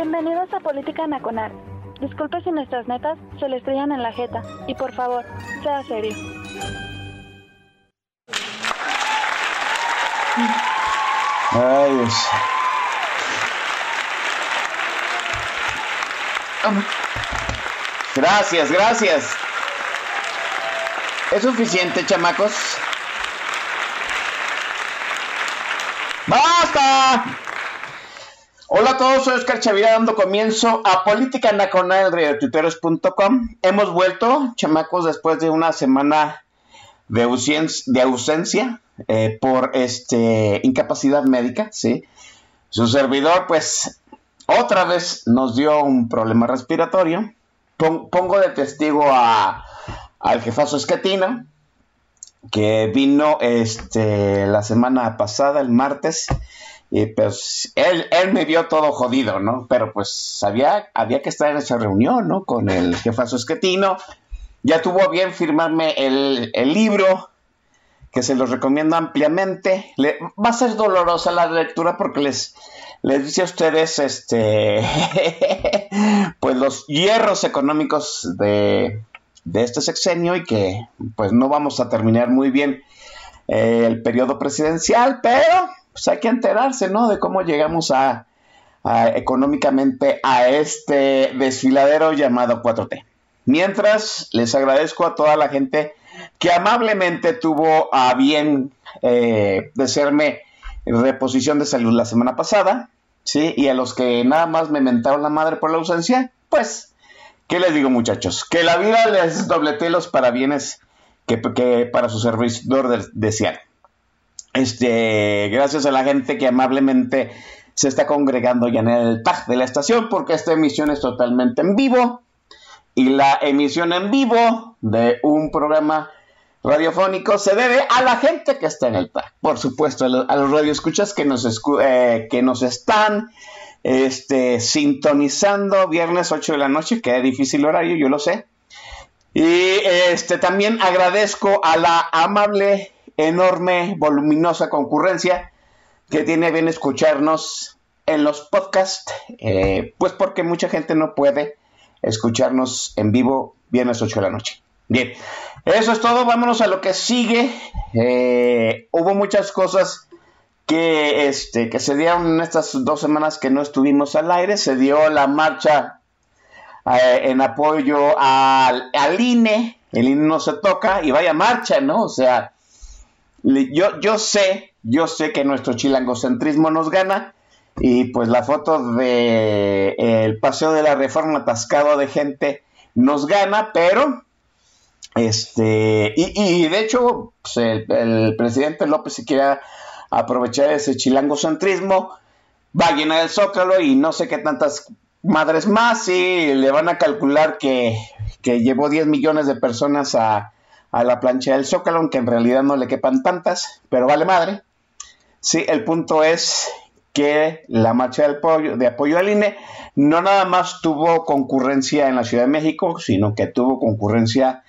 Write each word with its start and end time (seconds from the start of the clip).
Bienvenidos 0.00 0.48
a 0.54 0.60
Política 0.60 1.08
Nacional. 1.08 1.50
Disculpe 2.00 2.40
si 2.42 2.52
nuestras 2.52 2.86
netas 2.86 3.18
se 3.40 3.48
le 3.48 3.56
estrellan 3.56 3.90
en 3.90 4.00
la 4.00 4.12
jeta. 4.12 4.44
Y 4.68 4.74
por 4.76 4.92
favor, 4.92 5.24
sea 5.64 5.82
serio. 5.82 6.14
Ay, 11.50 11.94
Dios. 11.96 12.14
Gracias, 18.14 18.70
gracias. 18.70 19.36
¿Es 21.32 21.42
suficiente, 21.42 22.06
chamacos? 22.06 22.52
¡Basta! 26.28 27.47
Hola 28.70 28.90
a 28.90 28.96
todos, 28.98 29.24
soy 29.24 29.34
Oscar 29.36 29.60
Chavira 29.60 29.92
dando 29.92 30.14
comienzo 30.14 30.82
a 30.84 31.02
Política 31.04 31.52
Nacional 31.52 32.10
de 32.12 32.34
Tuiteros.com. 32.34 33.48
Hemos 33.62 33.92
vuelto, 33.92 34.52
chamacos, 34.56 35.06
después 35.06 35.38
de 35.40 35.48
una 35.48 35.72
semana 35.72 36.44
de, 37.08 37.22
ausencia, 38.02 38.80
eh, 39.06 39.38
por 39.40 39.70
este, 39.74 40.60
incapacidad 40.64 41.22
médica. 41.24 41.70
Su 42.70 42.86
servidor, 42.86 43.46
pues, 43.48 44.00
otra 44.46 44.84
vez 44.84 45.22
nos 45.26 45.56
dio 45.56 45.82
un 45.82 46.08
problema 46.10 46.46
respiratorio. 46.46 47.32
Pon- 47.78 48.10
pongo 48.10 48.38
de 48.38 48.50
testigo 48.50 49.04
a, 49.06 49.64
al 50.20 50.42
jefazo 50.42 50.76
Esquetino, 50.76 51.46
que 52.52 52.90
vino 52.94 53.38
este, 53.40 54.46
la 54.46 54.62
semana 54.62 55.16
pasada, 55.16 55.60
el 55.62 55.70
martes, 55.70 56.26
y 56.90 57.06
pues 57.06 57.72
él, 57.74 58.08
me 58.32 58.44
vio 58.44 58.66
todo 58.66 58.92
jodido, 58.92 59.40
¿no? 59.40 59.66
Pero 59.68 59.92
pues 59.92 60.40
había, 60.42 60.88
había 60.94 61.20
que 61.22 61.28
estar 61.28 61.50
en 61.50 61.58
esa 61.58 61.76
reunión, 61.76 62.28
¿no? 62.28 62.44
Con 62.44 62.70
el 62.70 62.96
jefazo 62.96 63.36
Esquetino. 63.36 63.96
Ya 64.62 64.80
tuvo 64.82 65.08
bien 65.10 65.32
firmarme 65.32 65.92
el, 65.98 66.50
el 66.54 66.72
libro, 66.72 67.28
que 68.10 68.22
se 68.22 68.34
los 68.34 68.50
recomiendo 68.50 68.96
ampliamente. 68.96 69.92
Le- 69.96 70.18
va 70.42 70.50
a 70.50 70.52
ser 70.54 70.76
dolorosa 70.76 71.30
la 71.30 71.46
lectura 71.50 71.96
porque 71.98 72.20
les, 72.20 72.54
les 73.02 73.24
dice 73.24 73.42
a 73.42 73.44
ustedes, 73.44 73.98
este, 73.98 74.80
pues 76.40 76.56
los 76.56 76.86
hierros 76.86 77.44
económicos 77.44 78.34
de, 78.38 79.02
de 79.44 79.62
este 79.62 79.80
sexenio 79.82 80.36
y 80.36 80.44
que 80.44 80.88
pues 81.16 81.32
no 81.32 81.48
vamos 81.48 81.80
a 81.80 81.88
terminar 81.88 82.30
muy 82.30 82.50
bien 82.50 82.82
eh, 83.46 83.84
el 83.86 84.02
periodo 84.02 84.38
presidencial, 84.38 85.20
pero 85.22 85.68
pues 85.92 86.06
hay 86.08 86.18
que 86.20 86.28
enterarse, 86.28 86.88
¿no? 86.88 87.08
De 87.08 87.18
cómo 87.18 87.42
llegamos 87.42 87.90
a, 87.90 88.26
económicamente 89.14 90.20
a 90.22 90.48
este 90.48 91.32
desfiladero 91.38 92.12
llamado 92.12 92.62
4T. 92.62 93.04
Mientras, 93.44 94.28
les 94.32 94.54
agradezco 94.54 95.06
a 95.06 95.14
toda 95.14 95.36
la 95.36 95.48
gente 95.48 95.94
que 96.38 96.52
amablemente 96.52 97.32
tuvo 97.32 97.92
a 97.94 98.14
bien 98.14 98.72
eh, 99.02 99.70
desearme 99.74 100.40
reposición 100.86 101.58
de 101.58 101.66
salud 101.66 101.92
la 101.92 102.04
semana 102.04 102.34
pasada, 102.36 102.90
¿sí? 103.24 103.54
Y 103.56 103.68
a 103.68 103.74
los 103.74 103.94
que 103.94 104.24
nada 104.24 104.46
más 104.46 104.70
me 104.70 104.80
mentaron 104.80 105.22
la 105.22 105.28
madre 105.28 105.56
por 105.56 105.70
la 105.70 105.78
ausencia, 105.78 106.30
pues, 106.48 106.94
¿qué 107.46 107.58
les 107.60 107.74
digo 107.74 107.90
muchachos? 107.90 108.44
Que 108.48 108.62
la 108.62 108.76
vida 108.78 109.06
les 109.10 109.48
doblete 109.48 109.90
los 109.90 110.08
parabienes 110.08 110.80
que, 111.26 111.40
que 111.54 111.86
para 111.92 112.08
su 112.08 112.20
servidor 112.20 112.88
de- 112.88 113.06
desean. 113.12 113.56
Este, 114.62 115.48
gracias 115.52 115.86
a 115.86 115.90
la 115.92 116.04
gente 116.04 116.36
que 116.38 116.48
amablemente 116.48 117.30
se 117.74 117.88
está 117.88 118.06
congregando 118.06 118.68
ya 118.68 118.80
en 118.80 118.88
el 118.88 119.22
tag 119.22 119.46
de 119.46 119.56
la 119.56 119.64
estación, 119.64 120.08
porque 120.08 120.32
esta 120.34 120.52
emisión 120.52 120.90
es 120.90 121.00
totalmente 121.00 121.62
en 121.62 121.76
vivo. 121.76 122.22
Y 122.94 123.10
la 123.10 123.38
emisión 123.40 123.92
en 123.92 124.10
vivo 124.10 124.76
de 124.80 125.18
un 125.22 125.52
programa 125.52 126.10
radiofónico 126.64 127.38
se 127.38 127.54
debe 127.54 127.84
a 127.88 128.02
la 128.02 128.16
gente 128.16 128.58
que 128.58 128.66
está 128.66 128.88
en 128.88 128.96
el 128.96 129.10
tag. 129.10 129.32
Por 129.40 129.58
supuesto, 129.58 130.06
a, 130.06 130.08
lo- 130.08 130.28
a 130.28 130.34
los 130.36 130.50
radioescuchas 130.50 131.14
que 131.14 131.24
nos, 131.24 131.46
eh, 131.80 132.28
están 132.62 133.30
este, 133.84 134.58
sintonizando 134.58 135.86
viernes 135.86 136.32
8 136.32 136.52
de 136.52 136.58
la 136.58 136.68
noche, 136.68 137.00
que 137.00 137.16
es 137.16 137.22
difícil 137.22 137.64
horario, 137.64 137.96
yo 137.96 138.08
lo 138.08 138.18
sé. 138.18 138.46
Y 139.34 139.44
este, 140.10 140.38
también 140.38 140.82
agradezco 140.82 141.60
a 141.62 141.76
la 141.76 142.08
amable, 142.10 142.90
enorme, 143.18 143.96
voluminosa 143.98 144.70
concurrencia 144.70 145.52
que 146.08 146.22
tiene 146.22 146.50
bien 146.50 146.68
escucharnos 146.68 147.76
en 148.06 148.24
los 148.24 148.40
podcasts, 148.40 149.12
eh, 149.38 149.94
pues 149.98 150.14
porque 150.14 150.42
mucha 150.42 150.70
gente 150.70 150.94
no 150.94 151.14
puede 151.14 151.56
escucharnos 152.00 152.94
en 152.96 153.12
vivo 153.12 153.54
viernes 153.68 154.00
8 154.00 154.14
de 154.14 154.22
la 154.22 154.30
noche. 154.30 154.62
Bien, 154.88 155.12
eso 155.66 155.92
es 155.92 156.00
todo, 156.00 156.24
vámonos 156.24 156.62
a 156.62 156.66
lo 156.66 156.80
que 156.80 156.94
sigue. 156.94 157.52
Eh, 157.92 158.88
hubo 158.92 159.14
muchas 159.14 159.52
cosas 159.52 160.08
que, 160.64 161.28
este, 161.28 161.68
que 161.68 161.80
se 161.80 161.94
dieron 161.94 162.26
en 162.26 162.40
estas 162.40 162.72
dos 162.84 163.00
semanas 163.00 163.36
que 163.36 163.50
no 163.50 163.60
estuvimos 163.60 164.16
al 164.16 164.30
aire. 164.30 164.56
Se 164.56 164.76
dio 164.76 165.10
la 165.10 165.26
marcha 165.26 166.00
eh, 166.86 167.20
en 167.24 167.42
apoyo 167.42 168.18
al, 168.18 168.90
al 168.94 169.20
INE, 169.20 169.78
el 169.92 170.08
INE 170.08 170.26
no 170.26 170.40
se 170.40 170.54
toca 170.54 171.02
y 171.02 171.10
vaya 171.10 171.34
marcha, 171.34 171.80
¿no? 171.80 172.04
O 172.04 172.08
sea, 172.08 172.52
yo, 173.42 174.18
sé, 174.18 174.74
yo 174.82 175.06
sé 175.06 175.32
que 175.32 175.44
nuestro 175.44 175.74
chilangocentrismo 175.74 176.70
nos 176.70 176.90
gana. 176.90 177.34
Y 177.80 178.06
pues 178.06 178.28
la 178.28 178.42
foto 178.42 178.94
de 178.94 179.94
el 179.98 180.40
paseo 180.40 180.72
de 180.72 180.82
la 180.82 180.96
reforma 180.96 181.40
atascado 181.40 181.96
de 181.96 182.08
gente 182.08 182.64
nos 182.96 183.26
gana, 183.26 183.70
pero 183.72 184.24
este 185.14 186.12
y, 186.16 186.66
de 186.66 186.80
hecho 186.80 187.32
pues, 187.40 187.56
el, 187.56 187.86
el 187.88 188.36
presidente 188.36 188.86
López 188.86 189.14
si 189.14 189.24
quiere 189.24 189.58
aprovechar 190.10 190.72
ese 190.72 190.96
chilangocentrismo 190.96 192.10
va 192.78 192.86
a 192.88 192.96
llenar 192.96 193.22
el 193.22 193.28
zócalo 193.28 193.80
y 193.80 193.94
no 193.94 194.12
sé 194.12 194.28
qué 194.28 194.38
tantas 194.38 194.92
madres 195.22 195.66
más 195.66 196.08
y 196.08 196.54
le 196.54 196.70
van 196.70 196.88
a 196.88 196.98
calcular 196.98 197.58
que, 197.58 197.96
que 198.42 198.60
llevó 198.60 198.88
10 198.88 199.06
millones 199.06 199.46
de 199.46 199.56
personas 199.56 200.14
a, 200.14 200.52
a 200.90 201.04
la 201.04 201.20
plancha 201.20 201.54
del 201.54 201.66
zócalo, 201.66 201.98
aunque 201.98 202.18
en 202.18 202.26
realidad 202.26 202.62
no 202.62 202.76
le 202.76 202.88
quepan 202.88 203.22
tantas, 203.22 203.82
pero 203.88 204.06
vale 204.06 204.24
madre. 204.24 204.62
Sí, 205.40 205.64
el 205.68 205.84
punto 205.84 206.24
es 206.24 206.68
que 207.12 207.64
la 207.68 207.94
marcha 207.94 208.22
del 208.22 208.36
apoyo, 208.36 208.76
de 208.76 208.86
apoyo 208.86 209.18
al 209.18 209.28
INE 209.28 209.56
no 209.96 210.22
nada 210.22 210.44
más 210.44 210.80
tuvo 210.80 211.24
concurrencia 211.24 212.08
en 212.08 212.16
la 212.16 212.24
Ciudad 212.24 212.44
de 212.44 212.50
México, 212.50 212.98
sino 212.98 213.34
que 213.34 213.46
tuvo 213.46 213.80
concurrencia 213.80 214.62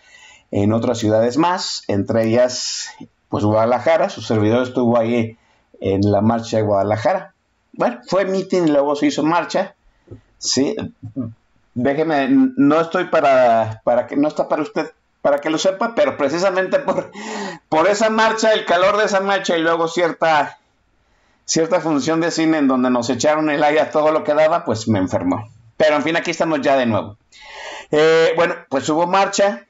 en 0.52 0.74
otras 0.74 0.98
ciudades 0.98 1.38
más, 1.38 1.84
entre 1.88 2.26
ellas 2.28 2.90
pues 3.30 3.44
Guadalajara, 3.44 4.10
su 4.10 4.22
servidor 4.22 4.64
estuvo 4.64 4.98
ahí 4.98 5.38
en 5.80 6.12
la 6.12 6.22
marcha 6.22 6.58
de 6.58 6.64
Guadalajara. 6.64 7.36
Bueno, 7.74 8.00
fue 8.08 8.26
meeting 8.26 8.72
luego 8.72 8.96
se 8.96 9.06
hizo 9.08 9.24
marcha. 9.24 9.76
Sí, 10.40 10.76
déjeme, 11.76 12.28
no 12.30 12.82
estoy 12.82 13.06
para, 13.06 13.82
para 13.84 14.08
que, 14.08 14.16
no 14.16 14.28
está 14.28 14.48
para 14.50 14.64
usted, 14.64 14.90
para 15.22 15.40
que 15.40 15.50
lo 15.50 15.58
sepa, 15.58 15.94
pero 15.96 16.18
precisamente 16.18 16.80
por, 16.80 17.12
por 17.68 17.88
esa 17.88 18.10
marcha, 18.10 18.54
el 18.54 18.66
calor 18.66 18.98
de 18.98 19.06
esa 19.06 19.20
marcha 19.20 19.58
y 19.58 19.62
luego 19.62 19.88
cierta, 19.88 20.60
cierta 21.46 21.82
función 21.82 22.22
de 22.22 22.32
cine 22.32 22.58
en 22.60 22.68
donde 22.68 22.90
nos 22.90 23.10
echaron 23.10 23.50
el 23.50 23.64
aire 23.64 23.82
a 23.82 23.92
todo 23.92 24.12
lo 24.12 24.24
que 24.24 24.34
daba, 24.34 24.66
pues 24.66 24.88
me 24.88 25.00
enfermó. 25.00 25.50
Pero 25.78 25.96
en 25.96 26.04
fin, 26.04 26.16
aquí 26.16 26.32
estamos 26.32 26.62
ya 26.62 26.78
de 26.78 26.86
nuevo. 26.86 27.18
Eh, 27.92 28.34
bueno, 28.36 28.56
pues 28.70 28.88
hubo 28.90 29.08
marcha 29.08 29.66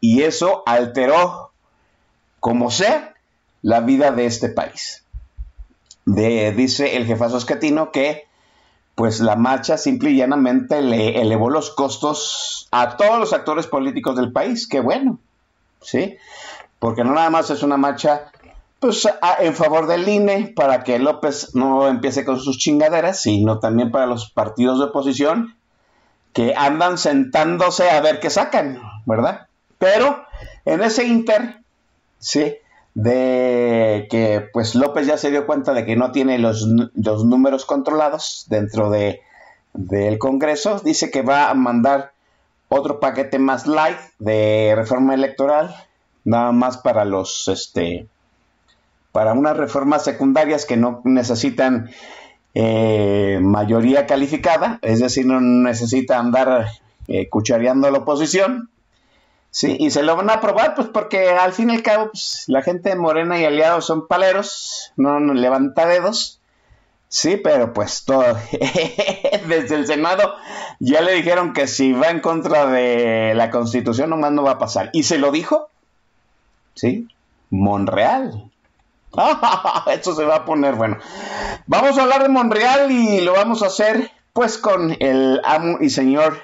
y 0.00 0.22
eso 0.22 0.62
alteró, 0.66 1.52
como 2.40 2.70
sea, 2.70 3.14
la 3.62 3.80
vida 3.80 4.10
de 4.10 4.26
este 4.26 4.48
país. 4.48 5.04
Dice 6.06 6.96
el 6.96 7.06
jefazo 7.06 7.36
escatino 7.36 7.92
que 7.92 8.26
pues 9.00 9.20
la 9.20 9.34
marcha 9.34 9.78
simple 9.78 10.10
y 10.10 10.16
llanamente 10.16 10.82
le 10.82 11.22
elevó 11.22 11.48
los 11.48 11.70
costos 11.70 12.68
a 12.70 12.98
todos 12.98 13.18
los 13.18 13.32
actores 13.32 13.66
políticos 13.66 14.14
del 14.14 14.30
país, 14.30 14.68
qué 14.68 14.80
bueno, 14.80 15.18
¿sí? 15.80 16.18
Porque 16.78 17.02
no 17.02 17.14
nada 17.14 17.30
más 17.30 17.48
es 17.48 17.62
una 17.62 17.78
marcha 17.78 18.30
pues 18.78 19.08
en 19.38 19.54
favor 19.54 19.86
del 19.86 20.06
INE 20.06 20.52
para 20.54 20.84
que 20.84 20.98
López 20.98 21.54
no 21.54 21.88
empiece 21.88 22.26
con 22.26 22.40
sus 22.40 22.58
chingaderas, 22.58 23.22
sino 23.22 23.58
también 23.58 23.90
para 23.90 24.04
los 24.04 24.28
partidos 24.28 24.78
de 24.78 24.84
oposición 24.84 25.56
que 26.34 26.52
andan 26.54 26.98
sentándose 26.98 27.88
a 27.88 28.02
ver 28.02 28.20
qué 28.20 28.28
sacan, 28.28 28.82
¿verdad? 29.06 29.46
Pero 29.78 30.26
en 30.66 30.82
ese 30.82 31.06
inter, 31.06 31.62
sí, 32.18 32.54
de 33.02 34.08
que 34.10 34.46
pues 34.52 34.74
López 34.74 35.06
ya 35.06 35.16
se 35.16 35.30
dio 35.30 35.46
cuenta 35.46 35.72
de 35.72 35.86
que 35.86 35.96
no 35.96 36.12
tiene 36.12 36.38
los, 36.38 36.66
los 36.94 37.24
números 37.24 37.64
controlados 37.64 38.46
dentro 38.48 38.90
de 38.90 39.20
del 39.72 40.18
Congreso, 40.18 40.80
dice 40.80 41.10
que 41.10 41.22
va 41.22 41.48
a 41.48 41.54
mandar 41.54 42.12
otro 42.68 43.00
paquete 43.00 43.38
más 43.38 43.66
light 43.66 43.96
de 44.18 44.74
reforma 44.76 45.14
electoral, 45.14 45.74
nada 46.24 46.52
más 46.52 46.78
para 46.78 47.04
los 47.04 47.48
este 47.48 48.06
para 49.12 49.32
unas 49.32 49.56
reformas 49.56 50.04
secundarias 50.04 50.66
que 50.66 50.76
no 50.76 51.00
necesitan 51.04 51.90
eh, 52.54 53.38
mayoría 53.40 54.06
calificada, 54.06 54.78
es 54.82 55.00
decir, 55.00 55.24
no 55.24 55.40
necesita 55.40 56.18
andar 56.18 56.66
eh, 57.08 57.28
cuchareando 57.28 57.88
a 57.88 57.90
la 57.90 57.98
oposición. 57.98 58.68
Sí, 59.50 59.76
y 59.80 59.90
se 59.90 60.04
lo 60.04 60.14
van 60.16 60.30
a 60.30 60.34
aprobar, 60.34 60.74
pues 60.76 60.88
porque 60.88 61.30
al 61.30 61.52
fin 61.52 61.70
y 61.70 61.74
al 61.74 61.82
cabo, 61.82 62.10
pues, 62.12 62.44
la 62.46 62.62
gente 62.62 62.90
de 62.90 62.96
Morena 62.96 63.40
y 63.40 63.44
aliados 63.44 63.84
son 63.84 64.06
paleros, 64.06 64.92
no, 64.96 65.18
levanta 65.18 65.86
dedos. 65.86 66.40
Sí, 67.08 67.36
pero 67.36 67.72
pues 67.72 68.04
todo, 68.04 68.22
desde 69.48 69.74
el 69.74 69.86
Senado 69.88 70.32
ya 70.78 71.00
le 71.00 71.14
dijeron 71.14 71.52
que 71.52 71.66
si 71.66 71.92
va 71.92 72.10
en 72.10 72.20
contra 72.20 72.66
de 72.66 73.34
la 73.34 73.50
Constitución 73.50 74.10
nomás 74.10 74.30
no 74.30 74.44
va 74.44 74.52
a 74.52 74.58
pasar. 74.58 74.90
Y 74.92 75.02
se 75.02 75.18
lo 75.18 75.32
dijo, 75.32 75.70
sí, 76.74 77.08
Monreal. 77.50 78.48
Esto 79.92 80.14
se 80.14 80.24
va 80.24 80.36
a 80.36 80.44
poner 80.44 80.76
bueno. 80.76 80.98
Vamos 81.66 81.98
a 81.98 82.02
hablar 82.02 82.22
de 82.22 82.28
Monreal 82.28 82.92
y 82.92 83.20
lo 83.22 83.32
vamos 83.32 83.64
a 83.64 83.66
hacer 83.66 84.12
pues 84.32 84.58
con 84.58 84.96
el 85.00 85.40
amo 85.44 85.78
y 85.80 85.90
señor 85.90 86.38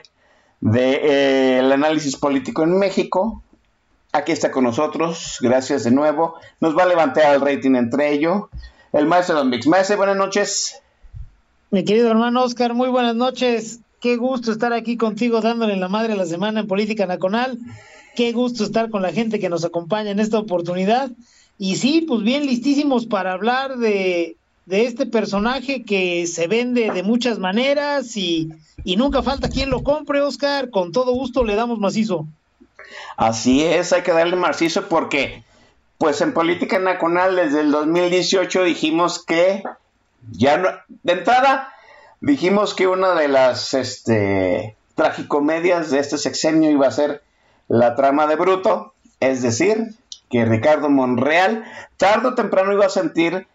del 0.61 0.73
de, 0.73 1.59
eh, 1.59 1.73
análisis 1.73 2.17
político 2.17 2.63
en 2.63 2.79
México. 2.79 3.43
Aquí 4.13 4.33
está 4.33 4.51
con 4.51 4.65
nosotros, 4.65 5.39
gracias 5.41 5.85
de 5.85 5.91
nuevo. 5.91 6.37
Nos 6.61 6.77
va 6.77 6.85
a 6.85 6.87
levantar 6.87 7.35
el 7.35 7.41
rating 7.41 7.75
entre 7.75 8.13
ellos. 8.13 8.45
El 8.93 9.07
maestro 9.07 9.37
Don 9.37 9.51
Mix. 9.51 9.67
Maestro, 9.67 9.99
buenas 9.99 10.17
noches. 10.17 10.81
Mi 11.71 11.85
querido 11.85 12.11
hermano 12.11 12.43
Oscar, 12.45 12.73
muy 12.73 12.89
buenas 12.89 13.15
noches. 13.15 13.81
Qué 14.01 14.17
gusto 14.17 14.53
estar 14.53 14.73
aquí 14.73 14.97
contigo 14.97 15.41
dándole 15.41 15.77
la 15.77 15.89
madre 15.89 16.15
a 16.15 16.17
la 16.17 16.27
semana 16.27 16.61
en 16.61 16.67
Política 16.67 17.07
Nacional. 17.07 17.59
Qué 18.15 18.33
gusto 18.33 18.65
estar 18.65 18.89
con 18.89 19.03
la 19.03 19.13
gente 19.13 19.39
que 19.39 19.51
nos 19.51 19.65
acompaña 19.65 20.11
en 20.11 20.21
esta 20.21 20.39
oportunidad. 20.39 21.11
Y 21.59 21.77
sí, 21.77 22.03
pues 22.07 22.23
bien 22.23 22.47
listísimos 22.47 23.07
para 23.07 23.33
hablar 23.33 23.77
de, 23.77 24.37
este 24.69 25.07
personaje 25.07 25.85
que 25.85 26.27
se 26.27 26.49
vende 26.49 26.91
de 26.91 27.03
muchas 27.03 27.39
maneras 27.39 28.17
y, 28.17 28.51
nunca 28.85 29.23
falta 29.23 29.49
quien 29.49 29.71
lo 29.71 29.83
compre, 29.83 30.21
Oscar. 30.21 30.71
Con 30.71 30.93
todo 30.93 31.13
gusto 31.13 31.45
le 31.45 31.55
damos 31.55 31.79
macizo. 31.79 32.27
Así 33.17 33.65
es, 33.65 33.93
hay 33.93 34.03
que 34.03 34.13
darle 34.13 34.37
macizo 34.37 34.89
porque, 34.89 35.43
pues 35.99 36.21
en 36.21 36.33
política 36.33 36.79
nacional 36.79 37.37
desde 37.37 37.61
el 37.61 37.71
2018 37.71 38.65
dijimos 38.65 39.25
que 39.25 39.63
ya 40.33 40.57
no, 40.59 40.69
de 41.03 41.13
entrada 41.13 41.73
dijimos 42.21 42.75
que 42.75 42.87
una 42.87 43.15
de 43.15 43.29
las 43.29 43.75
este, 43.75 44.77
tragicomedias 44.95 45.91
de 45.91 46.01
este 46.01 46.19
sexenio 46.19 46.71
iba 46.71 46.87
a 46.87 46.93
ser 46.93 47.23
la 47.69 47.95
trama 47.95 48.27
de 48.27 48.37
Bruto, 48.37 48.95
es 49.21 49.43
decir, 49.43 49.95
que 50.31 50.45
Ricardo 50.45 50.89
Monreal 50.89 51.65
tarde 51.97 52.29
o 52.29 52.35
temprano 52.35 52.73
iba 52.73 52.87
a 52.87 52.91
sentir 52.91 53.47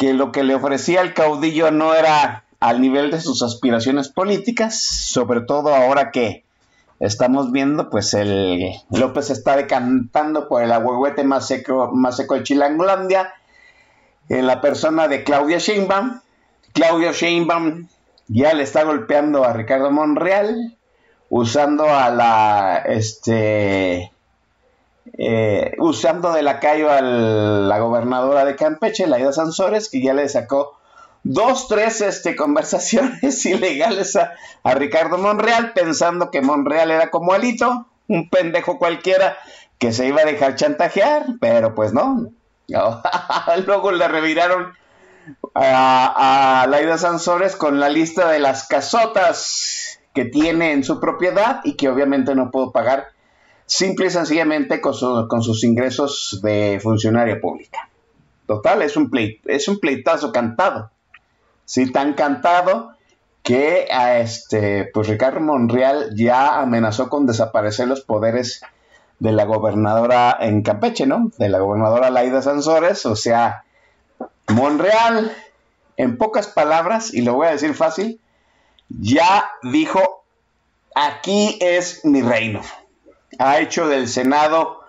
que 0.00 0.14
lo 0.14 0.32
que 0.32 0.44
le 0.44 0.54
ofrecía 0.54 1.02
el 1.02 1.12
caudillo 1.12 1.70
no 1.70 1.94
era 1.94 2.44
al 2.58 2.80
nivel 2.80 3.10
de 3.10 3.20
sus 3.20 3.42
aspiraciones 3.42 4.08
políticas, 4.08 4.80
sobre 4.80 5.42
todo 5.42 5.74
ahora 5.74 6.10
que 6.10 6.42
estamos 7.00 7.52
viendo, 7.52 7.90
pues 7.90 8.14
el 8.14 8.72
López 8.88 9.28
está 9.28 9.56
decantando 9.56 10.48
por 10.48 10.62
el 10.62 10.72
agüehuete 10.72 11.22
más 11.22 11.46
seco, 11.46 11.90
más 11.92 12.16
seco 12.16 12.34
de 12.34 12.44
Chilangolandia, 12.44 13.34
en 14.30 14.46
la 14.46 14.62
persona 14.62 15.06
de 15.06 15.22
Claudia 15.22 15.58
Sheinbaum. 15.58 16.22
Claudia 16.72 17.12
Sheinbaum 17.12 17.86
ya 18.26 18.54
le 18.54 18.62
está 18.62 18.84
golpeando 18.84 19.44
a 19.44 19.52
Ricardo 19.52 19.90
Monreal, 19.90 20.78
usando 21.28 21.84
a 21.84 22.08
la 22.08 22.84
este 22.86 24.12
eh, 25.22 25.74
usando 25.76 26.32
de 26.32 26.40
lacayo 26.40 26.90
a 26.90 27.02
la 27.02 27.78
gobernadora 27.78 28.46
de 28.46 28.56
Campeche, 28.56 29.06
Laida 29.06 29.34
Sansores, 29.34 29.90
que 29.90 30.00
ya 30.00 30.14
le 30.14 30.26
sacó 30.30 30.78
dos, 31.24 31.68
tres 31.68 32.00
este, 32.00 32.34
conversaciones 32.34 33.44
ilegales 33.44 34.16
a, 34.16 34.32
Ricardo 34.64 35.18
Monreal, 35.18 35.74
pensando 35.74 36.30
que 36.30 36.40
Monreal 36.40 36.90
era 36.90 37.10
como 37.10 37.34
Alito, 37.34 37.86
un 38.08 38.30
pendejo 38.30 38.78
cualquiera 38.78 39.36
que 39.78 39.92
se 39.92 40.06
iba 40.06 40.22
a 40.22 40.24
dejar 40.24 40.54
chantajear, 40.54 41.26
pero 41.38 41.74
pues 41.74 41.92
no. 41.92 42.30
Luego 43.66 43.92
le 43.92 44.08
reviraron 44.08 44.72
a, 45.54 46.62
a 46.62 46.66
Laida 46.66 46.96
Sansores 46.96 47.56
con 47.56 47.78
la 47.78 47.90
lista 47.90 48.30
de 48.30 48.38
las 48.38 48.66
casotas 48.66 50.00
que 50.14 50.24
tiene 50.24 50.72
en 50.72 50.82
su 50.82 50.98
propiedad 50.98 51.60
y 51.62 51.74
que 51.74 51.90
obviamente 51.90 52.34
no 52.34 52.50
pudo 52.50 52.72
pagar 52.72 53.08
simple 53.70 54.06
y 54.06 54.10
sencillamente 54.10 54.80
con, 54.80 54.94
sus 54.94 55.62
ingresos 55.62 56.40
de 56.42 56.80
funcionaria 56.82 57.40
pública. 57.40 57.88
Total, 58.48 58.82
es 58.82 58.96
un, 58.96 59.08
es 59.44 59.68
un 59.68 59.78
pleitazo 59.78 60.32
cantado. 60.32 60.90
Sí, 61.66 61.92
tan 61.92 62.14
cantado 62.14 62.96
que 63.44 63.86
a 63.92 64.18
este, 64.18 64.90
pues 64.92 65.06
Ricardo 65.06 65.38
Monreal 65.38 66.16
ya 66.16 66.58
amenazó 66.58 67.08
con 67.08 67.26
desaparecer 67.26 67.86
los 67.86 68.00
poderes 68.00 68.60
de 69.20 69.30
la 69.30 69.44
gobernadora 69.44 70.36
en 70.40 70.62
Campeche, 70.62 71.06
¿no? 71.06 71.30
De 71.38 71.48
la 71.48 71.60
gobernadora 71.60 72.10
Laida 72.10 72.42
Sansores, 72.42 73.06
o 73.06 73.14
sea, 73.14 73.62
Monreal, 74.48 75.32
en 75.96 76.18
pocas 76.18 76.48
palabras, 76.48 77.14
y 77.14 77.22
lo 77.22 77.34
voy 77.34 77.46
a 77.46 77.52
decir 77.52 77.74
fácil, 77.74 78.20
ya 78.88 79.48
dijo, 79.62 80.24
aquí 80.96 81.56
es 81.60 82.04
mi 82.04 82.20
reino 82.20 82.62
ha 83.40 83.58
hecho 83.58 83.88
del 83.88 84.06
Senado 84.06 84.80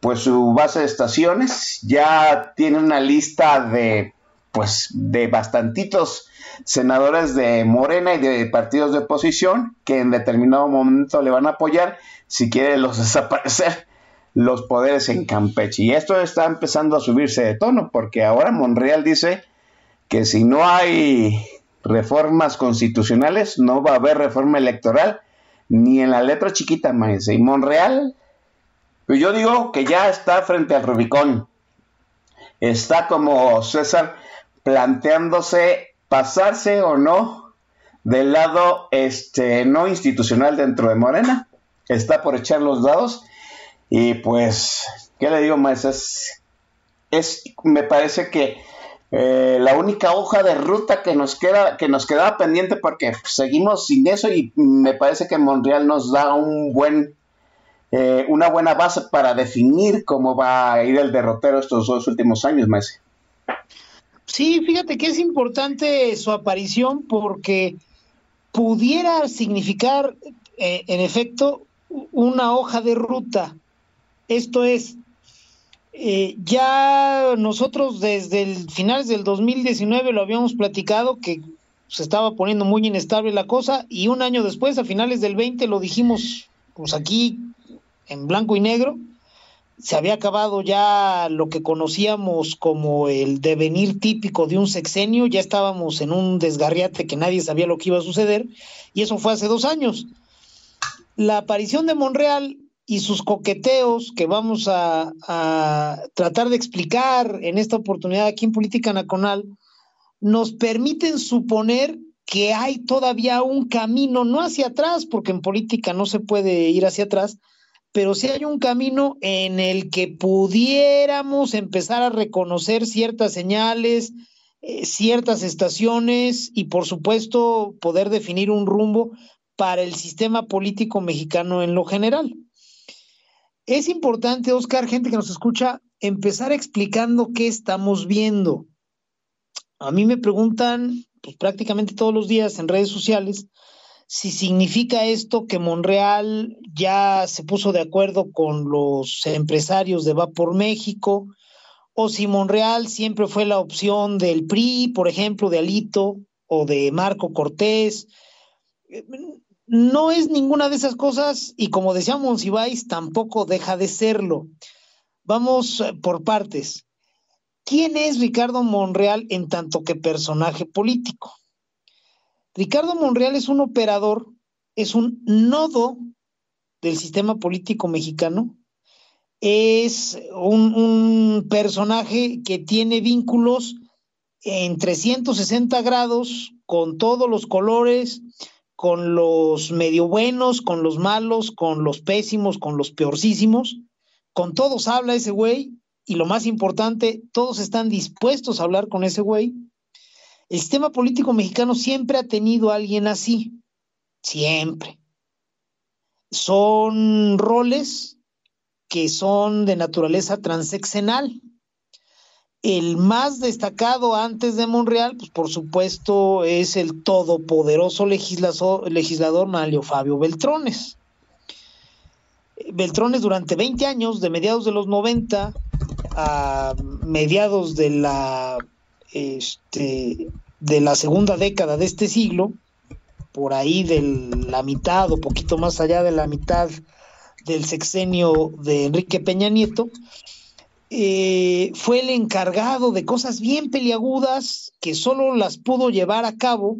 pues 0.00 0.20
su 0.20 0.54
base 0.54 0.78
de 0.80 0.86
estaciones, 0.86 1.80
ya 1.82 2.54
tiene 2.56 2.78
una 2.78 3.00
lista 3.00 3.60
de 3.60 4.14
pues 4.50 4.88
de 4.94 5.26
bastantitos 5.26 6.26
senadores 6.64 7.34
de 7.34 7.64
Morena 7.66 8.14
y 8.14 8.18
de 8.18 8.46
partidos 8.46 8.92
de 8.92 8.98
oposición 8.98 9.76
que 9.84 10.00
en 10.00 10.10
determinado 10.10 10.68
momento 10.68 11.20
le 11.20 11.30
van 11.30 11.46
a 11.46 11.50
apoyar 11.50 11.98
si 12.26 12.48
quiere 12.48 12.78
los 12.78 12.96
desaparecer 12.98 13.86
los 14.34 14.62
poderes 14.62 15.10
en 15.10 15.26
Campeche. 15.26 15.82
Y 15.82 15.92
esto 15.92 16.18
está 16.18 16.46
empezando 16.46 16.96
a 16.96 17.00
subirse 17.00 17.44
de 17.44 17.56
tono 17.56 17.90
porque 17.92 18.24
ahora 18.24 18.52
Monreal 18.52 19.04
dice 19.04 19.42
que 20.08 20.24
si 20.24 20.44
no 20.44 20.66
hay 20.66 21.44
reformas 21.84 22.56
constitucionales 22.56 23.58
no 23.58 23.82
va 23.82 23.92
a 23.92 23.96
haber 23.96 24.16
reforma 24.16 24.56
electoral 24.56 25.20
ni 25.68 26.00
en 26.00 26.10
la 26.10 26.22
letra 26.22 26.52
chiquita, 26.52 26.92
maese. 26.92 27.34
Y 27.34 27.38
Monreal, 27.38 28.14
pues 29.06 29.20
yo 29.20 29.32
digo 29.32 29.72
que 29.72 29.84
ya 29.84 30.08
está 30.08 30.42
frente 30.42 30.74
al 30.74 30.82
Rubicón. 30.82 31.48
Está 32.60 33.06
como 33.06 33.62
César 33.62 34.16
planteándose 34.62 35.94
pasarse 36.08 36.82
o 36.82 36.96
no 36.96 37.54
del 38.04 38.32
lado 38.32 38.88
este 38.90 39.64
no 39.64 39.86
institucional 39.86 40.56
dentro 40.56 40.88
de 40.88 40.94
Morena. 40.94 41.48
Está 41.88 42.22
por 42.22 42.34
echar 42.34 42.60
los 42.60 42.82
dados. 42.82 43.24
Y 43.90 44.14
pues, 44.14 45.12
¿qué 45.18 45.30
le 45.30 45.40
digo, 45.40 45.56
maese? 45.56 45.90
es 47.10 47.42
me 47.64 47.82
parece 47.82 48.30
que 48.30 48.62
eh, 49.10 49.58
la 49.60 49.76
única 49.76 50.12
hoja 50.12 50.42
de 50.42 50.54
ruta 50.54 51.02
que 51.02 51.14
nos 51.14 51.34
queda 51.36 51.76
que 51.76 51.88
nos 51.88 52.06
quedaba 52.06 52.36
pendiente 52.36 52.76
porque 52.76 53.12
seguimos 53.24 53.86
sin 53.86 54.06
eso 54.06 54.30
y 54.32 54.52
me 54.54 54.94
parece 54.94 55.26
que 55.26 55.38
Monreal 55.38 55.86
nos 55.86 56.12
da 56.12 56.34
un 56.34 56.72
buen 56.72 57.14
eh, 57.90 58.26
una 58.28 58.50
buena 58.50 58.74
base 58.74 59.02
para 59.10 59.32
definir 59.32 60.04
cómo 60.04 60.36
va 60.36 60.74
a 60.74 60.84
ir 60.84 60.98
el 60.98 61.10
derrotero 61.10 61.58
estos 61.58 61.86
dos 61.86 62.06
últimos 62.06 62.44
años, 62.44 62.68
Messi. 62.68 62.94
Sí, 64.26 64.60
fíjate 64.66 64.98
que 64.98 65.06
es 65.06 65.18
importante 65.18 66.14
su 66.16 66.30
aparición 66.30 67.04
porque 67.08 67.76
pudiera 68.52 69.26
significar, 69.26 70.14
eh, 70.58 70.84
en 70.86 71.00
efecto, 71.00 71.62
una 72.12 72.54
hoja 72.54 72.82
de 72.82 72.94
ruta. 72.94 73.56
Esto 74.28 74.64
es, 74.64 74.96
eh, 76.00 76.36
ya 76.44 77.34
nosotros 77.36 77.98
desde 77.98 78.42
el 78.42 78.70
finales 78.70 79.08
del 79.08 79.24
2019 79.24 80.12
lo 80.12 80.22
habíamos 80.22 80.54
platicado 80.54 81.18
que 81.20 81.40
se 81.88 82.04
estaba 82.04 82.36
poniendo 82.36 82.64
muy 82.64 82.86
inestable 82.86 83.32
la 83.32 83.48
cosa 83.48 83.84
y 83.88 84.06
un 84.06 84.22
año 84.22 84.44
después, 84.44 84.78
a 84.78 84.84
finales 84.84 85.20
del 85.20 85.34
20, 85.34 85.66
lo 85.66 85.80
dijimos 85.80 86.48
pues 86.74 86.94
aquí 86.94 87.40
en 88.06 88.28
blanco 88.28 88.54
y 88.54 88.60
negro, 88.60 88.96
se 89.80 89.96
había 89.96 90.14
acabado 90.14 90.62
ya 90.62 91.28
lo 91.30 91.48
que 91.48 91.64
conocíamos 91.64 92.54
como 92.54 93.08
el 93.08 93.40
devenir 93.40 93.98
típico 93.98 94.46
de 94.46 94.56
un 94.56 94.68
sexenio, 94.68 95.26
ya 95.26 95.40
estábamos 95.40 96.00
en 96.00 96.12
un 96.12 96.38
desgarriate 96.38 97.08
que 97.08 97.16
nadie 97.16 97.40
sabía 97.40 97.66
lo 97.66 97.76
que 97.76 97.88
iba 97.88 97.98
a 97.98 98.02
suceder, 98.02 98.46
y 98.94 99.02
eso 99.02 99.18
fue 99.18 99.32
hace 99.32 99.48
dos 99.48 99.64
años. 99.64 100.06
La 101.16 101.38
aparición 101.38 101.86
de 101.86 101.96
Monreal 101.96 102.56
y 102.90 103.00
sus 103.00 103.22
coqueteos 103.22 104.12
que 104.16 104.24
vamos 104.24 104.66
a, 104.66 105.12
tratar 106.14 106.48
de 106.48 106.56
explicar 106.56 107.38
en 107.42 107.58
esta 107.58 107.76
oportunidad 107.76 108.26
aquí 108.26 108.46
en 108.46 108.52
Política 108.52 108.94
Nacional, 108.94 109.44
nos 110.20 110.52
permiten 110.52 111.18
suponer 111.18 111.98
que 112.24 112.54
hay 112.54 112.78
todavía 112.78 113.42
un 113.42 113.68
camino, 113.68 114.24
no 114.24 114.40
hacia 114.40 114.68
atrás, 114.68 115.04
porque 115.04 115.32
en 115.32 115.42
política 115.42 115.92
no 115.92 116.06
se 116.06 116.18
puede 116.18 116.70
ir 116.70 116.86
hacia 116.86 117.04
atrás, 117.04 117.36
pero 117.92 118.14
sí 118.14 118.28
hay 118.28 118.46
un 118.46 118.58
camino 118.58 119.18
en 119.20 119.60
el 119.60 119.90
que 119.90 120.08
pudiéramos 120.08 121.52
empezar 121.52 122.02
a 122.02 122.08
reconocer 122.08 122.86
ciertas 122.86 123.34
señales, 123.34 124.14
eh, 124.62 124.86
ciertas 124.86 125.42
estaciones 125.42 126.50
y 126.54 126.64
por 126.64 126.86
supuesto 126.86 127.74
poder 127.82 128.08
definir 128.08 128.50
un 128.50 128.64
rumbo 128.64 129.10
para 129.56 129.82
el 129.82 129.94
sistema 129.94 130.46
político 130.46 131.02
mexicano 131.02 131.62
en 131.62 131.74
lo 131.74 131.84
general. 131.84 132.34
Es 133.68 133.86
importante, 133.90 134.54
Oscar, 134.54 134.88
gente 134.88 135.10
que 135.10 135.16
nos 135.16 135.28
escucha, 135.28 135.82
empezar 136.00 136.52
explicando 136.52 137.32
qué 137.34 137.48
estamos 137.48 138.06
viendo. 138.06 138.64
A 139.78 139.90
mí 139.90 140.06
me 140.06 140.16
preguntan 140.16 141.04
pues, 141.20 141.36
prácticamente 141.36 141.94
todos 141.94 142.14
los 142.14 142.28
días 142.28 142.58
en 142.58 142.66
redes 142.66 142.88
sociales 142.88 143.46
si 144.06 144.30
significa 144.30 145.04
esto 145.04 145.46
que 145.46 145.58
Monreal 145.58 146.56
ya 146.72 147.26
se 147.26 147.44
puso 147.44 147.72
de 147.72 147.80
acuerdo 147.80 148.32
con 148.32 148.70
los 148.70 149.20
empresarios 149.26 150.06
de 150.06 150.14
Va 150.14 150.28
por 150.28 150.54
México, 150.54 151.26
o 151.92 152.08
si 152.08 152.26
Monreal 152.26 152.88
siempre 152.88 153.26
fue 153.26 153.44
la 153.44 153.58
opción 153.58 154.16
del 154.16 154.46
PRI, 154.46 154.92
por 154.94 155.08
ejemplo, 155.08 155.50
de 155.50 155.58
Alito 155.58 156.16
o 156.46 156.64
de 156.64 156.90
Marco 156.90 157.34
Cortés. 157.34 158.06
No 159.68 160.10
es 160.10 160.30
ninguna 160.30 160.70
de 160.70 160.76
esas 160.76 160.96
cosas 160.96 161.52
y 161.56 161.68
como 161.68 161.92
decía 161.92 162.16
Monsiváis, 162.16 162.88
tampoco 162.88 163.44
deja 163.44 163.76
de 163.76 163.86
serlo. 163.86 164.48
Vamos 165.24 165.80
eh, 165.80 165.92
por 165.92 166.24
partes. 166.24 166.86
¿Quién 167.64 167.98
es 167.98 168.18
Ricardo 168.18 168.62
Monreal 168.62 169.26
en 169.28 169.48
tanto 169.48 169.84
que 169.84 169.94
personaje 169.94 170.64
político? 170.64 171.34
Ricardo 172.54 172.94
Monreal 172.94 173.36
es 173.36 173.48
un 173.48 173.60
operador, 173.60 174.26
es 174.74 174.94
un 174.94 175.20
nodo 175.26 175.98
del 176.80 176.96
sistema 176.96 177.36
político 177.36 177.88
mexicano, 177.88 178.56
es 179.42 180.18
un, 180.34 180.74
un 180.74 181.46
personaje 181.50 182.40
que 182.42 182.58
tiene 182.58 183.02
vínculos 183.02 183.74
en 184.42 184.78
360 184.78 185.82
grados 185.82 186.54
con 186.64 186.96
todos 186.96 187.28
los 187.28 187.46
colores, 187.46 188.22
con 188.78 189.14
los 189.14 189.72
medio 189.72 190.06
buenos, 190.06 190.62
con 190.62 190.82
los 190.82 190.96
malos, 190.96 191.50
con 191.50 191.82
los 191.82 192.00
pésimos, 192.00 192.56
con 192.56 192.78
los 192.78 192.92
peorcísimos. 192.92 193.80
Con 194.32 194.54
todos 194.54 194.86
habla 194.86 195.14
ese 195.14 195.32
güey 195.32 195.72
y 196.06 196.14
lo 196.14 196.24
más 196.24 196.46
importante, 196.46 197.22
todos 197.32 197.58
están 197.58 197.88
dispuestos 197.88 198.60
a 198.60 198.62
hablar 198.62 198.88
con 198.88 199.02
ese 199.02 199.20
güey 199.20 199.52
el 200.48 200.60
sistema 200.60 200.90
político 200.90 201.34
mexicano 201.34 201.74
siempre 201.74 202.16
ha 202.16 202.26
tenido 202.26 202.70
a 202.70 202.76
alguien 202.76 203.06
así, 203.06 203.60
siempre. 204.22 204.98
Son 206.30 207.38
roles 207.38 208.18
que 208.88 209.10
son 209.10 209.66
de 209.66 209.76
naturaleza 209.76 210.40
transeccional. 210.40 211.42
El 212.68 212.98
más 212.98 213.40
destacado 213.40 214.14
antes 214.14 214.56
de 214.56 214.66
Monreal, 214.66 215.16
pues 215.16 215.30
por 215.30 215.48
supuesto, 215.48 216.44
es 216.44 216.76
el 216.76 217.02
todopoderoso 217.02 218.04
legislador, 218.04 218.92
legislador 218.92 219.48
Fabio 219.82 220.18
Beltrones. 220.18 220.98
Beltrones 222.70 223.22
durante 223.22 223.56
20 223.56 223.86
años, 223.86 224.20
de 224.20 224.28
mediados 224.28 224.66
de 224.66 224.72
los 224.72 224.86
90 224.86 225.54
a 226.10 226.74
mediados 227.06 227.74
de 227.74 227.88
la 227.88 228.58
este, 229.14 230.28
de 230.60 230.80
la 230.82 230.94
segunda 230.94 231.38
década 231.38 231.78
de 231.78 231.86
este 231.86 232.06
siglo, 232.06 232.52
por 233.32 233.54
ahí 233.54 233.82
de 233.82 234.02
la 234.46 234.62
mitad 234.62 235.10
o 235.10 235.16
poquito 235.16 235.56
más 235.56 235.80
allá 235.80 236.02
de 236.02 236.10
la 236.10 236.26
mitad 236.26 236.68
del 237.46 237.64
sexenio 237.64 238.52
de 238.58 238.84
Enrique 238.84 239.20
Peña 239.20 239.48
Nieto, 239.48 239.88
eh, 240.90 241.70
fue 241.74 242.00
el 242.00 242.10
encargado 242.10 242.92
de 242.92 243.04
cosas 243.04 243.40
bien 243.40 243.70
peliagudas 243.70 244.72
que 244.80 244.94
solo 244.94 245.36
las 245.36 245.58
pudo 245.58 245.90
llevar 245.90 246.24
a 246.24 246.36
cabo, 246.36 246.78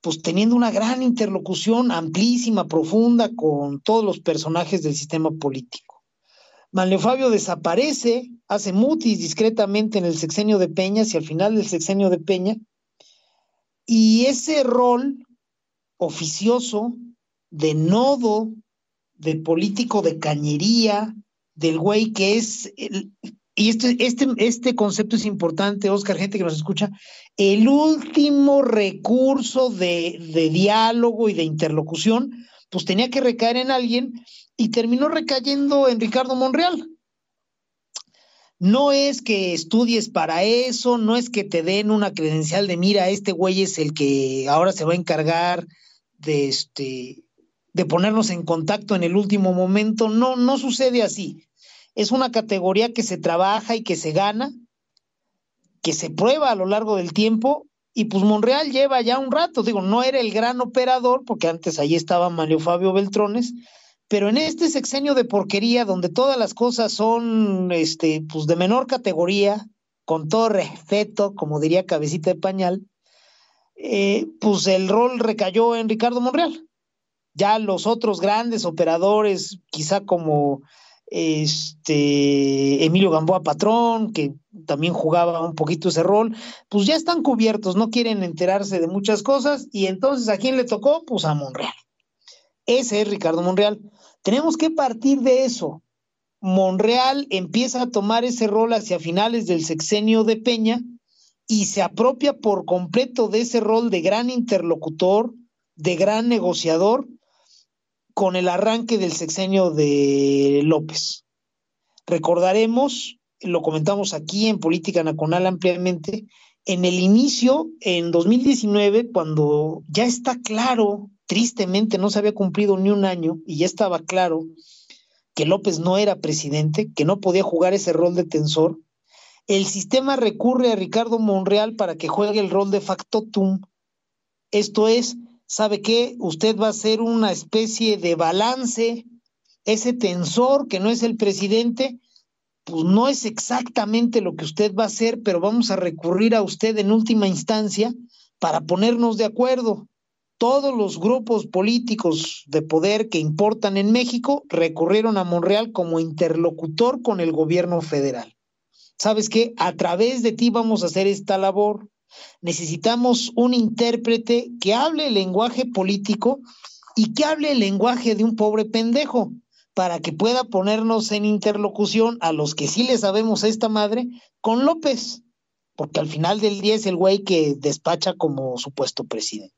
pues 0.00 0.22
teniendo 0.22 0.56
una 0.56 0.70
gran 0.70 1.02
interlocución 1.02 1.90
amplísima, 1.90 2.66
profunda 2.66 3.30
con 3.34 3.80
todos 3.80 4.04
los 4.04 4.20
personajes 4.20 4.82
del 4.82 4.94
sistema 4.94 5.30
político. 5.30 6.02
Manlio 6.70 6.98
Fabio 6.98 7.28
desaparece, 7.28 8.30
hace 8.48 8.72
mutis 8.72 9.18
discretamente 9.18 9.98
en 9.98 10.06
el 10.06 10.16
sexenio 10.16 10.58
de 10.58 10.68
Peña, 10.68 11.02
y 11.04 11.16
al 11.16 11.24
final 11.24 11.54
del 11.54 11.66
sexenio 11.66 12.08
de 12.08 12.18
Peña, 12.18 12.56
y 13.84 14.24
ese 14.24 14.62
rol 14.62 15.26
oficioso 15.98 16.96
de 17.50 17.74
nodo, 17.74 18.48
de 19.14 19.36
político 19.36 20.00
de 20.00 20.18
cañería, 20.18 21.14
del 21.54 21.78
güey 21.78 22.12
que 22.12 22.36
es, 22.36 22.72
y 23.54 23.68
este, 23.68 23.96
este, 23.98 24.26
este 24.38 24.74
concepto 24.74 25.16
es 25.16 25.26
importante, 25.26 25.90
Oscar, 25.90 26.16
gente 26.16 26.38
que 26.38 26.44
nos 26.44 26.56
escucha, 26.56 26.90
el 27.36 27.68
último 27.68 28.62
recurso 28.62 29.70
de, 29.70 30.18
de 30.32 30.50
diálogo 30.50 31.28
y 31.28 31.34
de 31.34 31.42
interlocución, 31.42 32.46
pues 32.70 32.84
tenía 32.84 33.10
que 33.10 33.20
recaer 33.20 33.58
en 33.58 33.70
alguien 33.70 34.24
y 34.56 34.70
terminó 34.70 35.08
recayendo 35.08 35.88
en 35.88 36.00
Ricardo 36.00 36.34
Monreal. 36.34 36.88
No 38.58 38.92
es 38.92 39.22
que 39.22 39.54
estudies 39.54 40.08
para 40.08 40.44
eso, 40.44 40.96
no 40.96 41.16
es 41.16 41.28
que 41.28 41.42
te 41.42 41.62
den 41.62 41.90
una 41.90 42.14
credencial 42.14 42.68
de 42.68 42.76
mira, 42.76 43.08
este 43.08 43.32
güey 43.32 43.62
es 43.62 43.76
el 43.78 43.92
que 43.92 44.46
ahora 44.48 44.72
se 44.72 44.84
va 44.84 44.92
a 44.92 44.96
encargar 44.96 45.66
de 46.18 46.48
este 46.48 47.24
de 47.72 47.84
ponernos 47.84 48.30
en 48.30 48.44
contacto 48.44 48.94
en 48.94 49.02
el 49.02 49.16
último 49.16 49.52
momento. 49.52 50.08
No, 50.08 50.36
no 50.36 50.58
sucede 50.58 51.02
así. 51.02 51.46
Es 51.94 52.12
una 52.12 52.30
categoría 52.30 52.92
que 52.92 53.02
se 53.02 53.18
trabaja 53.18 53.76
y 53.76 53.82
que 53.82 53.96
se 53.96 54.12
gana, 54.12 54.52
que 55.82 55.92
se 55.92 56.10
prueba 56.10 56.50
a 56.50 56.54
lo 56.54 56.66
largo 56.66 56.96
del 56.96 57.12
tiempo 57.12 57.66
y 57.94 58.06
pues 58.06 58.24
Monreal 58.24 58.70
lleva 58.70 59.02
ya 59.02 59.18
un 59.18 59.30
rato, 59.30 59.62
digo, 59.62 59.82
no 59.82 60.02
era 60.02 60.18
el 60.18 60.30
gran 60.32 60.60
operador, 60.60 61.24
porque 61.26 61.48
antes 61.48 61.78
ahí 61.78 61.94
estaba 61.94 62.30
Mario 62.30 62.58
Fabio 62.58 62.92
Beltrones, 62.92 63.52
pero 64.08 64.28
en 64.28 64.38
este 64.38 64.70
sexenio 64.70 65.14
de 65.14 65.24
porquería, 65.24 65.84
donde 65.84 66.08
todas 66.08 66.38
las 66.38 66.54
cosas 66.54 66.92
son 66.92 67.70
este, 67.72 68.24
pues 68.32 68.46
de 68.46 68.56
menor 68.56 68.86
categoría, 68.86 69.66
con 70.04 70.28
todo 70.28 70.48
respeto, 70.48 71.34
como 71.34 71.60
diría 71.60 71.86
Cabecita 71.86 72.32
de 72.32 72.40
Pañal, 72.40 72.82
eh, 73.76 74.26
pues 74.40 74.66
el 74.66 74.88
rol 74.88 75.18
recayó 75.18 75.76
en 75.76 75.88
Ricardo 75.88 76.20
Monreal. 76.20 76.66
Ya 77.34 77.58
los 77.58 77.86
otros 77.86 78.20
grandes 78.20 78.64
operadores, 78.64 79.58
quizá 79.70 80.00
como 80.00 80.62
este 81.06 82.84
Emilio 82.84 83.10
Gamboa 83.10 83.42
Patrón, 83.42 84.12
que 84.12 84.34
también 84.66 84.94
jugaba 84.94 85.44
un 85.44 85.54
poquito 85.54 85.90
ese 85.90 86.02
rol, 86.02 86.34
pues 86.70 86.86
ya 86.86 86.96
están 86.96 87.22
cubiertos, 87.22 87.76
no 87.76 87.90
quieren 87.90 88.22
enterarse 88.22 88.80
de 88.80 88.86
muchas 88.86 89.22
cosas, 89.22 89.68
y 89.72 89.86
entonces 89.86 90.28
¿a 90.28 90.38
quién 90.38 90.56
le 90.56 90.64
tocó? 90.64 91.04
Pues 91.04 91.24
a 91.24 91.34
Monreal. 91.34 91.74
Ese 92.64 93.02
es 93.02 93.08
Ricardo 93.08 93.42
Monreal. 93.42 93.80
Tenemos 94.22 94.56
que 94.56 94.70
partir 94.70 95.20
de 95.20 95.44
eso. 95.44 95.82
Monreal 96.40 97.26
empieza 97.30 97.82
a 97.82 97.90
tomar 97.90 98.24
ese 98.24 98.46
rol 98.46 98.72
hacia 98.72 98.98
finales 98.98 99.46
del 99.46 99.64
sexenio 99.64 100.24
de 100.24 100.36
Peña 100.36 100.80
y 101.46 101.66
se 101.66 101.82
apropia 101.82 102.38
por 102.38 102.64
completo 102.64 103.28
de 103.28 103.42
ese 103.42 103.60
rol 103.60 103.90
de 103.90 104.00
gran 104.00 104.30
interlocutor, 104.30 105.34
de 105.76 105.96
gran 105.96 106.28
negociador, 106.28 107.06
con 108.14 108.36
el 108.36 108.48
arranque 108.48 108.98
del 108.98 109.12
sexenio 109.12 109.70
de 109.70 110.62
López. 110.64 111.24
Recordaremos, 112.06 113.18
lo 113.40 113.62
comentamos 113.62 114.14
aquí 114.14 114.48
en 114.48 114.58
Política 114.58 115.02
Nacional 115.02 115.46
ampliamente, 115.46 116.26
en 116.64 116.84
el 116.84 117.00
inicio, 117.00 117.68
en 117.80 118.12
2019, 118.12 119.10
cuando 119.10 119.82
ya 119.88 120.04
está 120.04 120.38
claro, 120.40 121.10
tristemente 121.26 121.98
no 121.98 122.10
se 122.10 122.18
había 122.18 122.34
cumplido 122.34 122.76
ni 122.76 122.90
un 122.90 123.04
año 123.04 123.38
y 123.46 123.58
ya 123.58 123.66
estaba 123.66 124.00
claro 124.00 124.46
que 125.34 125.46
López 125.46 125.78
no 125.78 125.98
era 125.98 126.20
presidente, 126.20 126.90
que 126.94 127.04
no 127.04 127.20
podía 127.20 127.42
jugar 127.42 127.74
ese 127.74 127.92
rol 127.92 128.14
de 128.14 128.24
tensor, 128.24 128.78
el 129.46 129.66
sistema 129.66 130.16
recurre 130.16 130.72
a 130.72 130.76
Ricardo 130.76 131.18
Monreal 131.18 131.74
para 131.74 131.96
que 131.96 132.08
juegue 132.08 132.38
el 132.38 132.50
rol 132.50 132.70
de 132.70 132.80
factotum. 132.80 133.60
Esto 134.50 134.88
es, 134.88 135.16
¿sabe 135.52 135.82
qué? 135.82 136.16
Usted 136.18 136.56
va 136.56 136.68
a 136.68 136.72
ser 136.72 137.02
una 137.02 137.30
especie 137.30 137.98
de 137.98 138.14
balance 138.14 139.04
ese 139.66 139.92
tensor 139.92 140.66
que 140.66 140.80
no 140.80 140.88
es 140.88 141.02
el 141.02 141.18
presidente, 141.18 141.98
pues 142.64 142.84
no 142.84 143.06
es 143.06 143.26
exactamente 143.26 144.22
lo 144.22 144.34
que 144.34 144.46
usted 144.46 144.74
va 144.74 144.84
a 144.84 144.86
hacer, 144.86 145.20
pero 145.22 145.40
vamos 145.40 145.70
a 145.70 145.76
recurrir 145.76 146.34
a 146.34 146.42
usted 146.42 146.78
en 146.78 146.90
última 146.90 147.28
instancia 147.28 147.92
para 148.38 148.62
ponernos 148.62 149.18
de 149.18 149.26
acuerdo. 149.26 149.88
Todos 150.38 150.74
los 150.74 150.98
grupos 150.98 151.46
políticos 151.46 152.44
de 152.46 152.62
poder 152.62 153.10
que 153.10 153.18
importan 153.18 153.76
en 153.76 153.92
México 153.92 154.44
recurrieron 154.48 155.18
a 155.18 155.24
Monreal 155.24 155.70
como 155.70 156.00
interlocutor 156.00 157.02
con 157.02 157.20
el 157.20 157.30
gobierno 157.30 157.82
federal. 157.82 158.34
¿Sabes 158.98 159.28
qué? 159.28 159.52
A 159.58 159.74
través 159.74 160.22
de 160.22 160.32
ti 160.32 160.48
vamos 160.48 160.82
a 160.82 160.86
hacer 160.86 161.06
esta 161.06 161.36
labor. 161.36 161.91
Necesitamos 162.40 163.32
un 163.34 163.54
intérprete 163.54 164.50
que 164.60 164.74
hable 164.74 165.08
el 165.08 165.14
lenguaje 165.14 165.66
político 165.66 166.40
y 166.96 167.14
que 167.14 167.24
hable 167.24 167.52
el 167.52 167.60
lenguaje 167.60 168.14
de 168.14 168.24
un 168.24 168.36
pobre 168.36 168.64
pendejo 168.64 169.32
para 169.74 170.00
que 170.00 170.12
pueda 170.12 170.44
ponernos 170.44 171.12
en 171.12 171.24
interlocución 171.24 172.18
a 172.20 172.32
los 172.32 172.54
que 172.54 172.68
sí 172.68 172.84
le 172.84 172.98
sabemos 172.98 173.44
a 173.44 173.48
esta 173.48 173.68
madre 173.68 174.06
con 174.40 174.64
López, 174.66 175.22
porque 175.76 176.00
al 176.00 176.08
final 176.08 176.40
del 176.40 176.60
día 176.60 176.74
es 176.74 176.86
el 176.86 176.96
güey 176.96 177.22
que 177.22 177.54
despacha 177.56 178.14
como 178.14 178.58
supuesto 178.58 179.04
presidente. 179.04 179.54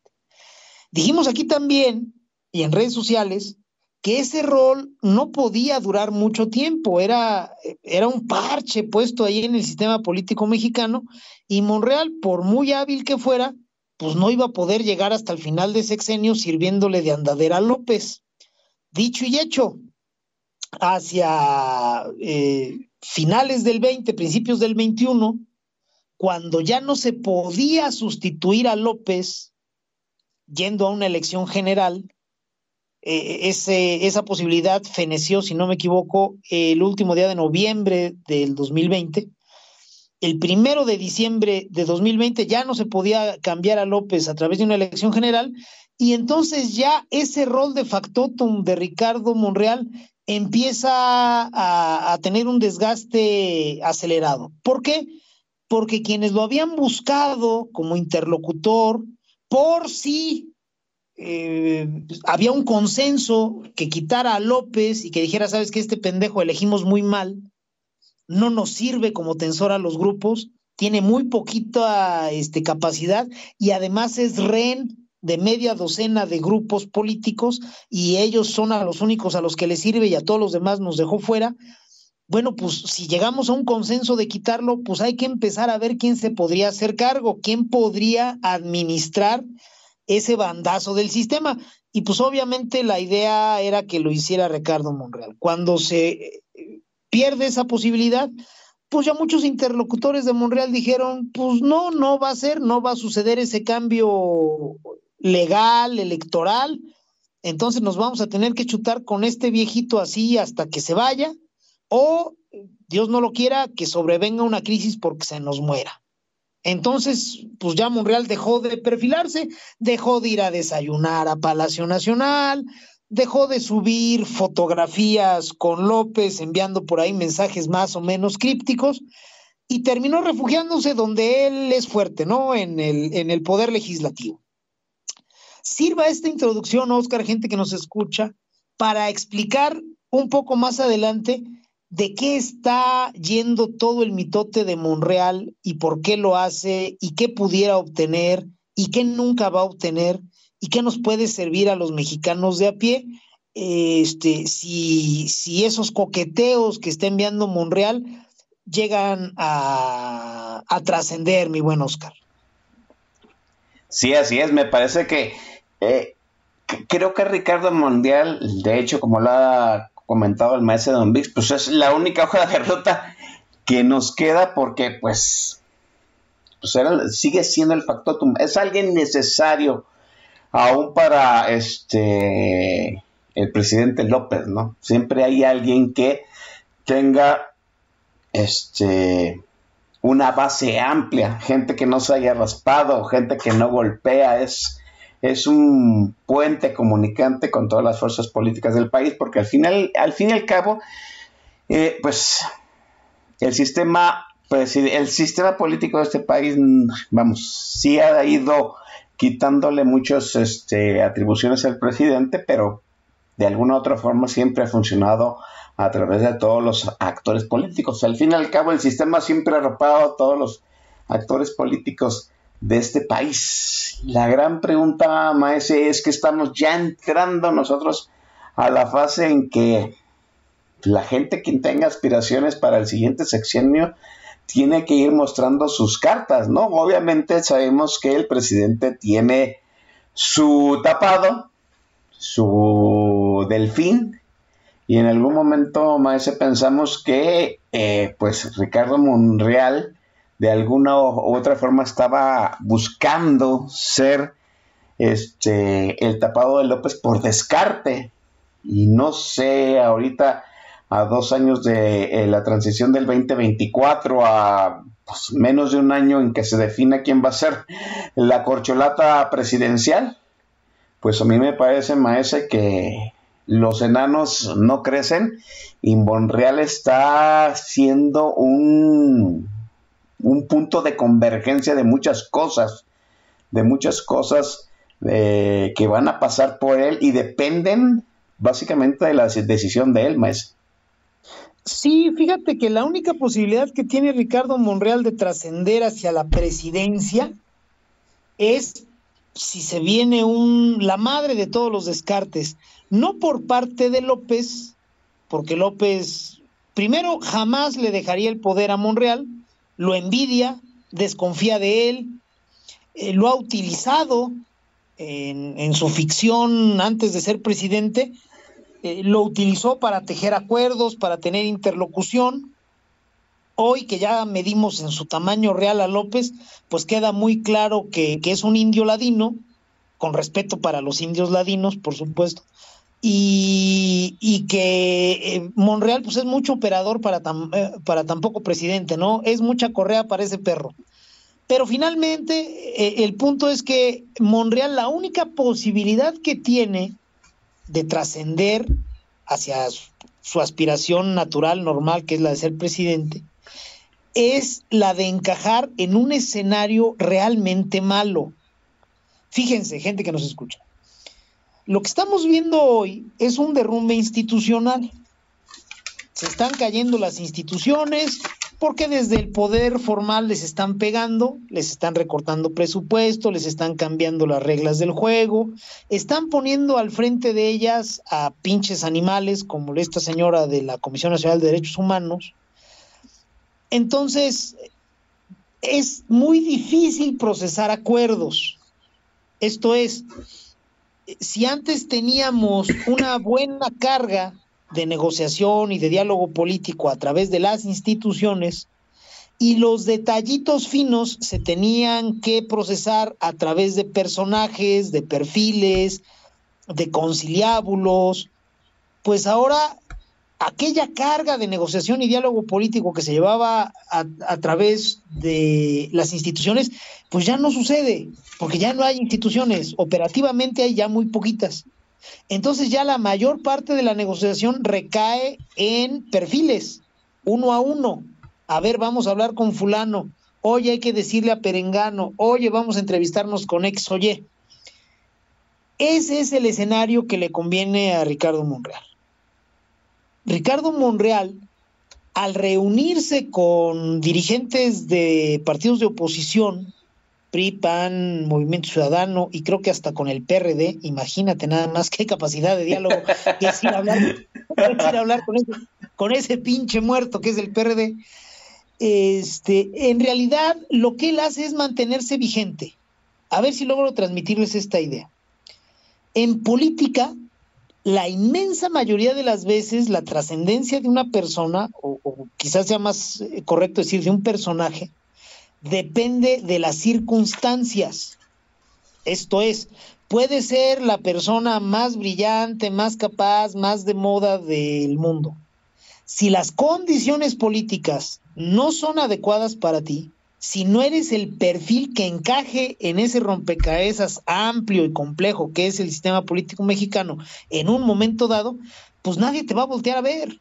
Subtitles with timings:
[0.93, 2.15] Dijimos aquí también,
[2.53, 3.57] y en redes sociales,
[4.05, 9.55] que ese rol no podía durar mucho tiempo, era, era un parche puesto ahí en
[9.55, 11.05] el sistema político mexicano,
[11.49, 13.55] y Monreal, por muy hábil que fuera,
[13.97, 17.61] pues no iba a poder llegar hasta el final de sexenio sirviéndole de andadera a
[17.63, 18.23] López.
[18.91, 19.79] Dicho y hecho,
[20.83, 25.39] hacia eh, finales del 20, principios del 21,
[26.19, 29.55] cuando ya no se podía sustituir a López
[30.47, 32.14] yendo a una elección general,
[33.07, 39.29] eh, esa posibilidad feneció, si no me equivoco, el último día de noviembre del 2020.
[40.23, 44.57] El primero de diciembre de 2020 ya no se podía cambiar a López a través
[44.57, 45.53] de una elección general
[45.99, 49.87] y entonces ya ese rol de factotum de Ricardo Monreal
[50.27, 54.51] empieza a, a, tener un desgaste acelerado.
[54.63, 55.07] ¿Por qué?
[55.69, 59.05] Porque quienes lo habían buscado como interlocutor,
[59.49, 60.54] por si
[61.17, 61.89] eh,
[62.25, 66.85] había un consenso que quitara a López y que dijera, sabes que este pendejo elegimos
[66.85, 67.41] muy mal,
[68.27, 73.29] no nos sirve como tensor a los grupos, tiene muy poquita este, capacidad
[73.59, 79.01] y además es rehén de media docena de grupos políticos y ellos son a los
[79.01, 81.55] únicos a los que les sirve y a todos los demás nos dejó fuera.
[82.27, 85.97] Bueno, pues si llegamos a un consenso de quitarlo, pues hay que empezar a ver
[85.97, 89.45] quién se podría hacer cargo, quién podría administrar
[90.07, 91.59] ese bandazo del sistema.
[91.93, 95.37] Y pues obviamente la idea era que lo hiciera Ricardo Monreal.
[95.39, 98.31] Cuando se eh, pierde esa posibilidad,
[98.89, 102.93] pues ya muchos interlocutores de Monreal dijeron, pues no, no va a ser, no va
[102.93, 104.77] a suceder ese cambio
[105.19, 106.81] legal, electoral,
[107.43, 111.35] entonces nos vamos a tener que chutar con este viejito así hasta que se vaya,
[111.89, 112.35] o
[112.89, 116.04] Dios no lo quiera, que sobrevenga una crisis porque se nos muera.
[116.65, 119.49] Entonces, pues ya Monreal dejó de perfilarse,
[119.79, 122.65] dejó de ir a desayunar a Palacio Nacional,
[123.11, 129.03] dejó de subir fotografías con López enviando por ahí mensajes más o menos crípticos
[129.69, 132.55] y terminó refugiándose donde él es fuerte, ¿no?
[132.55, 134.43] En el, en el poder legislativo.
[135.63, 138.35] Sirva esta introducción, Oscar, gente que nos escucha,
[138.77, 141.43] para explicar un poco más adelante
[141.95, 147.15] de qué está yendo todo el mitote de Monreal y por qué lo hace y
[147.15, 150.19] qué pudiera obtener y qué nunca va a obtener
[150.59, 153.07] y qué nos puede servir a los mexicanos de a pie.
[153.55, 158.03] Este, si, si esos coqueteos que está enviando Monreal
[158.69, 162.13] llegan a, a trascender, mi buen Oscar.
[163.89, 164.53] Sí, así es.
[164.53, 165.33] Me parece que
[165.81, 166.17] eh,
[166.89, 171.51] creo que Ricardo Mundial, de hecho, como lo ha comentado el maestro Don Vix, pues
[171.51, 173.17] es la única hoja de ruta
[173.65, 175.63] que nos queda porque pues,
[176.61, 176.77] pues
[177.17, 178.35] sigue siendo el factotum.
[178.39, 179.85] Es alguien necesario
[180.53, 183.03] aún para este
[183.35, 184.77] el presidente López, ¿no?
[184.81, 186.25] Siempre hay alguien que
[186.85, 187.55] tenga
[188.33, 189.41] este
[190.01, 194.81] una base amplia, gente que no se haya raspado, gente que no golpea, es
[195.25, 200.13] es un puente comunicante con todas las fuerzas políticas del país, porque al final, al
[200.13, 200.81] fin y al cabo,
[201.71, 202.43] eh, pues
[203.41, 206.57] el sistema, el sistema político de este país,
[207.11, 208.75] vamos, sí ha ido
[209.17, 212.83] quitándole muchas este, atribuciones al presidente, pero
[213.39, 215.39] de alguna u otra forma siempre ha funcionado
[215.79, 218.05] a través de todos los actores políticos.
[218.05, 220.63] Al fin y al cabo, el sistema siempre ha arropado a todos los
[221.09, 222.31] actores políticos
[222.65, 224.01] de este país.
[224.05, 228.09] La gran pregunta, maese, es que estamos ya entrando nosotros
[228.57, 229.95] a la fase en que
[230.83, 233.95] la gente que tenga aspiraciones para el siguiente sexenio
[234.47, 236.67] tiene que ir mostrando sus cartas, ¿no?
[236.69, 239.59] Obviamente sabemos que el presidente tiene
[240.15, 241.51] su tapado,
[242.11, 244.21] su delfín,
[244.87, 249.97] y en algún momento, maese, pensamos que, eh, pues, Ricardo Monreal
[250.39, 254.35] de alguna u otra forma estaba buscando ser
[254.99, 258.11] este el tapado de López por descarte.
[258.63, 260.45] y no sé, ahorita
[260.89, 266.21] a dos años de eh, la transición del 2024 a pues, menos de un año
[266.21, 267.65] en que se define quién va a ser
[268.15, 270.19] la corcholata presidencial,
[271.01, 273.13] pues a mí me parece, maese, que
[273.47, 275.39] los enanos no crecen
[275.83, 279.49] y Monreal está siendo un,
[280.25, 282.85] un punto de convergencia de muchas cosas,
[283.51, 284.69] de muchas cosas
[285.07, 288.05] eh, que van a pasar por él y dependen
[288.39, 290.55] básicamente de la decisión de él, maese.
[291.65, 297.33] Sí, fíjate que la única posibilidad que tiene Ricardo Monreal de trascender hacia la presidencia
[298.37, 298.87] es
[299.35, 302.57] si se viene un la madre de todos los descartes,
[302.91, 304.75] no por parte de López,
[305.29, 306.41] porque López
[306.75, 309.27] primero jamás le dejaría el poder a Monreal,
[309.77, 310.61] lo envidia,
[310.91, 312.09] desconfía de él,
[312.95, 314.31] eh, lo ha utilizado
[314.97, 318.13] en, su ficción antes de ser presidente
[318.85, 322.55] eh, lo utilizó para tejer acuerdos, para tener interlocución.
[323.55, 326.33] Hoy que ya medimos en su tamaño real a López,
[326.69, 329.35] pues queda muy claro que, es un indio ladino,
[329.97, 332.43] con respeto para los indios ladinos, por supuesto,
[333.07, 338.03] y, que eh, Monreal pues es mucho operador para tan, eh, para
[338.43, 339.21] presidente, ¿no?
[339.25, 340.75] Es mucha correa para ese perro.
[341.47, 346.95] Pero finalmente el punto es que Monreal la única posibilidad que tiene
[347.69, 348.67] de trascender
[349.27, 349.67] hacia
[350.23, 353.23] su aspiración natural, normal, que es la de ser presidente,
[354.15, 358.33] es la de encajar en un escenario realmente malo.
[359.29, 360.64] Fíjense, gente que nos escucha.
[361.67, 364.91] Lo que estamos viendo hoy es un derrumbe institucional.
[366.13, 368.21] Se están cayendo las instituciones,
[368.59, 374.27] porque desde el poder formal les están pegando, les están recortando presupuesto, les están cambiando
[374.27, 375.51] las reglas del juego,
[375.89, 381.13] están poniendo al frente de ellas a pinches animales como esta señora de la Comisión
[381.13, 382.35] Nacional de Derechos Humanos.
[383.71, 384.57] Entonces,
[385.63, 388.59] es muy difícil procesar acuerdos.
[389.41, 390.05] Esto es,
[391.21, 394.35] si antes teníamos una buena carga
[394.71, 398.69] de negociación y de diálogo político a través de las instituciones
[399.39, 406.03] y los detallitos finos se tenían que procesar a través de personajes, de perfiles,
[406.69, 408.31] de conciliábulos,
[409.03, 409.77] pues ahora
[410.39, 416.13] aquella carga de negociación y diálogo político que se llevaba a, a, través de las
[416.13, 416.71] instituciones,
[417.09, 421.65] pues ya no sucede, porque ya no hay instituciones, operativamente hay ya muy poquitas.
[422.29, 426.83] Entonces ya la mayor parte de la negociación recae en perfiles,
[427.25, 428.03] uno a uno.
[428.47, 430.11] A ver, vamos a hablar con fulano.
[430.43, 432.13] Oye, hay que decirle a Perengano.
[432.17, 434.25] Oye, vamos a entrevistarnos con ex oye.
[435.79, 438.85] Ese es el escenario que le conviene a Ricardo Monreal.
[440.27, 441.35] Ricardo Monreal,
[442.15, 446.73] al reunirse con dirigentes de partidos de oposición,
[447.31, 452.07] PRI, PAN, Movimiento Ciudadano y creo que hasta con el PRD, imagínate nada más qué
[452.07, 452.95] capacidad de diálogo
[453.41, 455.53] que es ir a hablar, ir a hablar con, ese,
[455.97, 457.97] con ese pinche muerto que es el PRD.
[458.79, 462.75] Este, en realidad lo que él hace es mantenerse vigente.
[463.31, 465.11] A ver si logro transmitirles esta idea.
[466.15, 467.13] En política,
[467.85, 472.01] la inmensa mayoría de las veces la trascendencia de una persona, o,
[472.39, 474.91] quizás sea más eh, correcto decir de un personaje,
[475.61, 478.19] depende de las circunstancias.
[479.05, 479.69] Esto es,
[480.09, 485.37] puede ser la persona más brillante, más capaz, más de moda del mundo.
[486.07, 490.11] Si las condiciones políticas no son adecuadas para ti,
[490.47, 495.81] si no eres el perfil que encaje en ese rompecabezas amplio y complejo que es
[495.81, 497.17] el sistema político mexicano
[497.49, 498.59] en un momento dado,
[499.01, 500.39] pues nadie te va a voltear a ver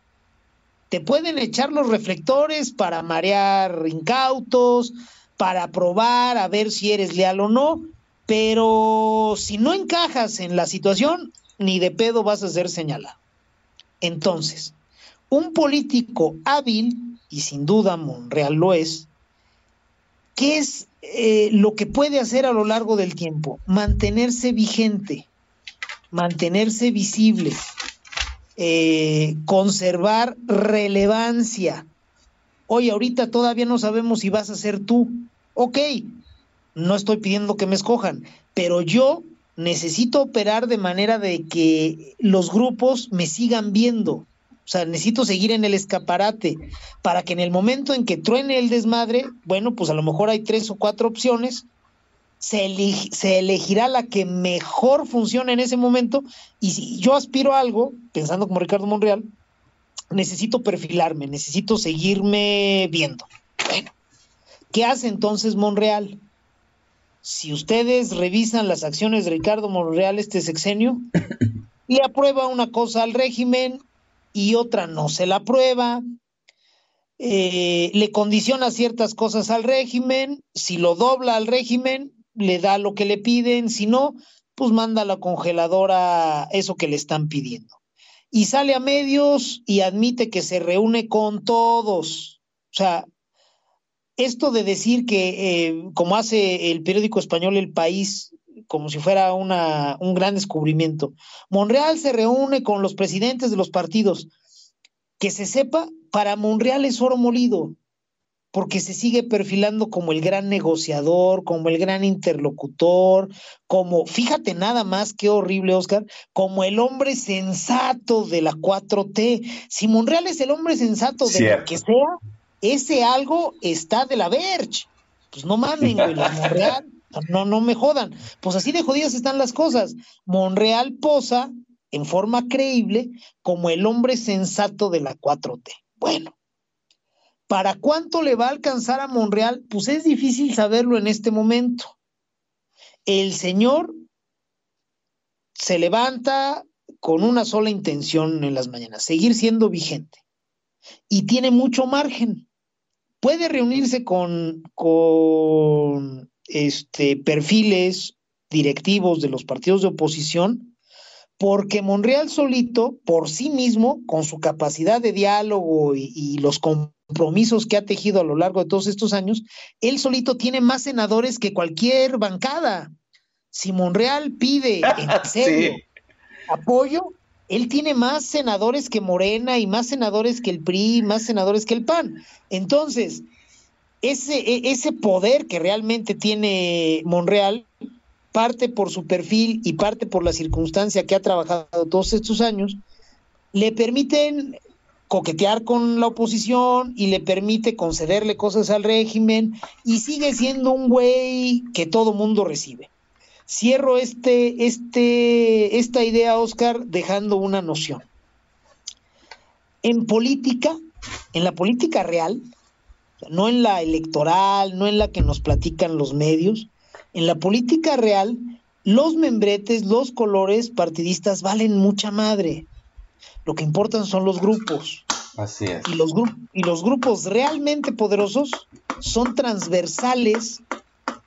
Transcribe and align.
te 0.90 1.00
pueden 1.00 1.40
echar 1.40 1.72
los 1.72 1.88
reflectores 1.88 2.72
para 2.72 3.02
marear 3.02 3.86
incautos, 3.88 4.94
para 5.38 5.72
probar 5.72 6.38
a 6.38 6.50
ver 6.50 6.70
si 6.70 6.92
eres 6.92 7.16
leal 7.16 7.40
o 7.40 7.48
no, 7.48 7.82
pero 8.28 9.36
si 9.38 9.58
no 9.58 9.74
encajas 9.74 10.42
en 10.42 10.56
la 10.56 10.68
situación, 10.68 11.32
ni 11.58 11.80
de 11.80 11.92
pedo 11.92 12.24
vas 12.24 12.44
a 12.44 12.50
ser 12.50 12.70
señalado. 12.70 13.18
Entonces, 14.02 14.76
un 15.30 15.54
político 15.54 16.36
hábil, 16.46 17.18
y 17.30 17.40
sin 17.40 17.66
duda 17.66 17.98
Monreal 17.98 18.54
lo 18.54 18.74
es, 18.74 19.08
¿qué 20.36 20.58
es 20.58 20.88
eh, 21.02 21.50
lo 21.52 21.76
que 21.76 21.86
puede 21.86 22.20
hacer 22.20 22.46
a 22.46 22.54
lo 22.54 22.66
largo 22.66 22.96
del 22.96 23.16
tiempo? 23.16 23.60
Mantenerse 23.66 24.52
vigente, 24.52 25.30
mantenerse 26.10 26.92
visible, 26.92 27.52
eh, 28.56 29.36
conservar 29.46 30.36
relevancia. 30.46 31.88
Oye, 32.66 32.92
ahorita 32.92 33.32
todavía 33.32 33.66
no 33.66 33.78
sabemos 33.78 34.20
si 34.20 34.30
vas 34.30 34.50
a 34.50 34.56
ser 34.56 34.80
tú. 34.80 35.10
Ok, 35.54 35.78
no 36.76 36.96
estoy 36.96 37.18
pidiendo 37.18 37.56
que 37.56 37.68
me 37.68 37.76
escojan, 37.76 38.24
pero 38.54 38.82
yo 38.82 39.24
necesito 39.56 40.22
operar 40.22 40.68
de 40.68 40.78
manera 40.78 41.20
de 41.20 41.46
que 41.46 42.16
los 42.20 42.52
grupos 42.52 43.10
me 43.12 43.28
sigan 43.28 43.72
viendo. 43.72 44.28
O 44.66 44.68
sea, 44.68 44.86
necesito 44.86 45.26
seguir 45.26 45.52
en 45.52 45.66
el 45.66 45.74
escaparate 45.74 46.58
para 47.02 47.24
que 47.24 47.34
en 47.34 47.40
el 47.42 47.52
momento 47.52 47.94
en 47.94 48.06
que 48.06 48.18
truene 48.18 48.60
el 48.60 48.70
desmadre, 48.70 49.26
bueno, 49.44 49.76
pues 49.76 49.90
a 49.90 49.94
lo 49.94 50.04
mejor 50.04 50.30
hay 50.30 50.40
tres 50.40 50.70
o 50.70 50.76
cuatro 50.76 51.08
opciones 51.08 51.66
se, 52.44 52.76
se, 53.12 53.40
elegirá 53.40 53.88
la 53.88 54.04
que 54.04 54.26
mejor 54.26 55.08
funcione 55.08 55.54
en 55.54 55.62
ese 55.62 55.78
momento. 55.78 56.26
Y 56.60 56.72
si 56.72 57.00
yo 57.00 57.16
aspiro 57.16 57.54
a 57.54 57.62
algo, 57.62 57.94
pensando 58.12 58.50
como 58.50 58.60
Ricardo 58.60 58.86
Monreal, 58.86 59.24
necesito 60.10 60.62
perfilarme, 60.62 61.28
necesito 61.28 61.78
seguirme 61.78 62.90
viendo. 62.92 63.26
Bueno, 63.70 63.92
¿qué 64.74 64.84
hace 64.84 65.08
entonces 65.08 65.56
Monreal? 65.56 66.20
Si 67.22 67.54
ustedes 67.54 68.14
revisan 68.14 68.68
las 68.68 68.84
acciones 68.84 69.24
de 69.24 69.32
Ricardo 69.32 69.70
Monreal 69.70 70.20
este 70.20 70.42
sexenio, 70.42 70.98
le 71.88 72.02
aprueba 72.04 72.48
una 72.48 72.72
cosa 72.72 73.04
al 73.04 73.14
régimen 73.14 73.80
y 74.34 74.56
otra 74.56 74.88
no 74.88 75.08
se 75.08 75.28
la 75.28 75.38
aprueba, 75.38 76.02
eh, 77.20 77.92
le 77.94 78.12
condiciona 78.12 78.72
ciertas 78.72 79.14
cosas 79.14 79.50
al 79.52 79.64
régimen, 79.64 80.44
si 80.54 80.78
lo 80.78 80.96
dobla 80.96 81.38
al 81.38 81.48
régimen, 81.48 82.12
le 82.34 82.60
da 82.60 82.80
lo 82.80 82.96
que 82.96 83.06
le 83.06 83.20
piden, 83.20 83.70
si 83.70 83.86
no, 83.86 84.16
pues 84.56 84.72
manda 84.72 85.04
a 85.04 85.06
la 85.06 85.18
congeladora 85.18 86.48
eso 86.52 86.76
que 86.76 86.88
le 86.88 86.96
están 86.96 87.30
pidiendo. 87.30 87.76
Y 88.32 88.46
sale 88.46 88.74
a 88.74 88.80
medios 88.80 89.62
y 89.66 89.82
admite 89.82 90.32
que 90.32 90.42
se 90.42 90.60
reúne 90.60 91.08
con 91.08 91.46
todos. 91.46 92.42
O 92.72 92.76
sea, 92.76 93.06
esto 94.18 94.52
de 94.52 94.64
decir 94.64 95.06
que, 95.06 95.68
eh, 95.68 95.84
como 95.94 96.16
hace 96.16 96.72
el 96.72 96.82
periódico 96.82 97.20
español 97.20 97.58
El 97.58 97.72
País, 97.72 98.33
como 98.68 98.90
si 98.90 99.00
fuera 99.00 99.34
una, 99.34 99.98
un 100.00 100.14
gran 100.14 100.36
descubrimiento, 100.36 101.14
Monreal 101.50 101.98
se 101.98 102.14
reúne 102.14 102.64
con 102.64 102.82
los 102.82 102.94
presidentes 102.94 103.52
de 103.52 103.58
los 103.58 103.70
partidos. 103.70 104.28
Que 105.20 105.32
se 105.32 105.46
sepa, 105.46 105.88
para 106.12 106.36
Monreal 106.36 106.86
es 106.86 107.02
oro 107.02 107.18
molido 107.18 107.76
porque 108.54 108.80
se 108.80 108.94
sigue 108.94 109.24
perfilando 109.24 109.90
como 109.90 110.12
el 110.12 110.22
gran 110.22 110.48
negociador, 110.48 111.44
como 111.44 111.70
el 111.70 111.80
gran 111.80 112.04
interlocutor, 112.04 113.30
como, 113.66 114.06
fíjate 114.06 114.54
nada 114.54 114.84
más 114.84 115.16
qué 115.16 115.28
horrible, 115.28 115.74
Oscar, 115.74 116.06
como 116.34 116.64
el 116.64 116.78
hombre 116.78 117.16
sensato 117.16 118.26
de 118.26 118.44
la 118.44 118.52
4T. 118.52 119.42
Si 119.70 119.88
Monreal 119.88 120.28
es 120.28 120.40
el 120.40 120.52
hombre 120.52 120.78
sensato 120.78 121.28
de 121.28 121.50
lo 121.50 121.66
que 121.66 121.80
sea, 121.80 122.20
ese 122.62 123.04
algo 123.04 123.56
está 123.62 124.06
de 124.06 124.18
la 124.18 124.30
Verge. 124.30 124.86
Pues 125.32 125.46
no 125.46 125.58
mamen, 125.58 125.96
güey, 125.96 126.14
la 126.14 126.30
Monreal, 126.30 126.86
no, 127.30 127.46
no 127.46 127.62
me 127.62 127.76
jodan. 127.76 128.14
Pues 128.42 128.56
así 128.56 128.72
de 128.72 128.84
jodidas 128.84 129.14
están 129.14 129.38
las 129.38 129.54
cosas. 129.54 129.96
Monreal 130.26 130.94
posa 130.94 131.52
en 131.92 132.06
forma 132.06 132.48
creíble 132.48 133.12
como 133.42 133.70
el 133.70 133.86
hombre 133.86 134.18
sensato 134.18 134.90
de 134.90 135.02
la 135.02 135.16
4T. 135.16 135.72
Bueno, 135.96 136.36
¿Para 137.54 137.76
cuánto 137.76 138.24
le 138.24 138.34
va 138.34 138.48
a 138.48 138.50
alcanzar 138.50 139.00
a 139.00 139.08
Monreal? 139.08 139.64
Pues 139.70 139.88
es 139.88 140.04
difícil 140.06 140.56
saberlo 140.56 140.98
en 140.98 141.06
este 141.06 141.30
momento. 141.30 142.00
El 143.06 143.32
señor 143.34 143.94
se 145.54 145.78
levanta 145.78 146.66
con 147.00 147.24
una 147.24 147.46
sola 147.46 147.70
intención 147.70 148.44
en 148.44 148.56
las 148.56 148.70
mañanas, 148.70 149.04
seguir 149.04 149.36
siendo 149.36 149.70
vigente. 149.70 150.24
Y 151.08 151.28
tiene 151.28 151.52
mucho 151.52 151.86
margen. 151.86 152.50
Puede 153.20 153.50
reunirse 153.50 154.04
con, 154.04 154.64
con 154.74 156.33
este, 156.48 157.18
perfiles 157.18 158.16
directivos 158.50 159.22
de 159.22 159.30
los 159.30 159.44
partidos 159.44 159.82
de 159.82 159.88
oposición, 159.90 160.76
porque 161.38 161.82
Monreal 161.82 162.30
solito, 162.30 162.98
por 163.06 163.30
sí 163.30 163.50
mismo, 163.50 164.02
con 164.06 164.24
su 164.24 164.40
capacidad 164.40 165.02
de 165.02 165.12
diálogo 165.12 165.96
y, 165.96 166.12
y 166.16 166.38
los 166.38 166.60
compromisos 166.60 167.66
que 167.66 167.78
ha 167.78 167.86
tejido 167.86 168.22
a 168.22 168.24
lo 168.24 168.36
largo 168.36 168.64
de 168.64 168.70
todos 168.70 168.88
estos 168.88 169.14
años, 169.14 169.44
él 169.82 170.00
solito 170.00 170.38
tiene 170.38 170.62
más 170.62 170.84
senadores 170.84 171.40
que 171.40 171.54
cualquier 171.54 172.18
bancada. 172.18 172.92
Si 173.50 173.72
Monreal 173.72 174.34
pide 174.34 174.82
en 174.98 175.30
serio 175.30 175.76
apoyo, 176.48 177.14
él 177.50 177.68
tiene 177.68 177.94
más 177.94 178.26
senadores 178.26 178.90
que 178.90 179.02
Morena 179.02 179.60
y 179.60 179.68
más 179.68 179.88
senadores 179.88 180.42
que 180.42 180.50
el 180.50 180.64
PRI, 180.64 181.02
más 181.04 181.24
senadores 181.24 181.66
que 181.66 181.74
el 181.74 181.86
PAN. 181.86 182.24
Entonces, 182.50 183.24
ese, 184.04 184.38
e, 184.38 184.72
ese 184.72 184.92
poder 184.92 185.48
que 185.48 185.58
realmente 185.58 186.14
tiene 186.14 187.02
Monreal 187.06 187.66
parte 188.32 188.70
por 188.70 188.92
su 188.92 189.06
perfil 189.08 189.62
y 189.64 189.74
parte 189.74 190.06
por 190.06 190.24
la 190.24 190.34
circunstancia 190.34 191.06
que 191.06 191.16
ha 191.16 191.22
trabajado 191.22 191.86
todos 191.90 192.14
estos 192.14 192.42
años, 192.42 192.76
le 193.54 193.72
permiten 193.72 194.58
coquetear 195.08 195.64
con 195.64 196.00
la 196.00 196.08
oposición 196.08 196.94
y 196.96 197.08
le 197.08 197.20
permite 197.20 197.76
concederle 197.76 198.36
cosas 198.36 198.72
al 198.72 198.84
régimen 198.84 199.54
y 199.84 200.00
sigue 200.00 200.34
siendo 200.34 200.74
un 200.74 200.90
güey 200.90 201.64
que 201.74 201.86
todo 201.86 202.14
mundo 202.14 202.44
recibe. 202.44 202.90
Cierro 203.48 203.98
este, 203.98 204.66
este, 204.66 205.78
esta 205.78 206.04
idea, 206.04 206.40
Oscar, 206.40 206.86
dejando 206.86 207.36
una 207.38 207.62
noción. 207.62 208.02
En 209.84 210.08
política, 210.08 210.76
en 211.34 211.44
la 211.44 211.52
política 211.52 212.02
real, 212.02 212.42
no 213.30 213.50
en 213.50 213.64
la 213.64 213.82
electoral, 213.82 214.78
no 214.78 214.88
en 214.88 214.98
la 214.98 215.10
que 215.10 215.22
nos 215.22 215.40
platican 215.40 215.98
los 215.98 216.14
medios, 216.14 216.68
en 217.14 217.28
la 217.28 217.36
política 217.36 217.98
real, 217.98 218.38
los 218.84 219.16
membretes, 219.16 219.86
los 219.86 220.12
colores 220.12 220.70
partidistas 220.70 221.42
valen 221.42 221.78
mucha 221.78 222.12
madre. 222.12 222.66
Lo 223.46 223.56
que 223.56 223.64
importan 223.64 224.06
son 224.06 224.26
los 224.26 224.40
grupos. 224.40 225.06
Así 225.38 225.66
es. 225.66 225.82
Y 225.92 225.96
los, 225.96 226.14
y 226.54 226.64
los 226.64 226.84
grupos 226.84 227.26
realmente 227.26 227.92
poderosos 227.92 228.52
son 229.00 229.36
transversales 229.36 230.62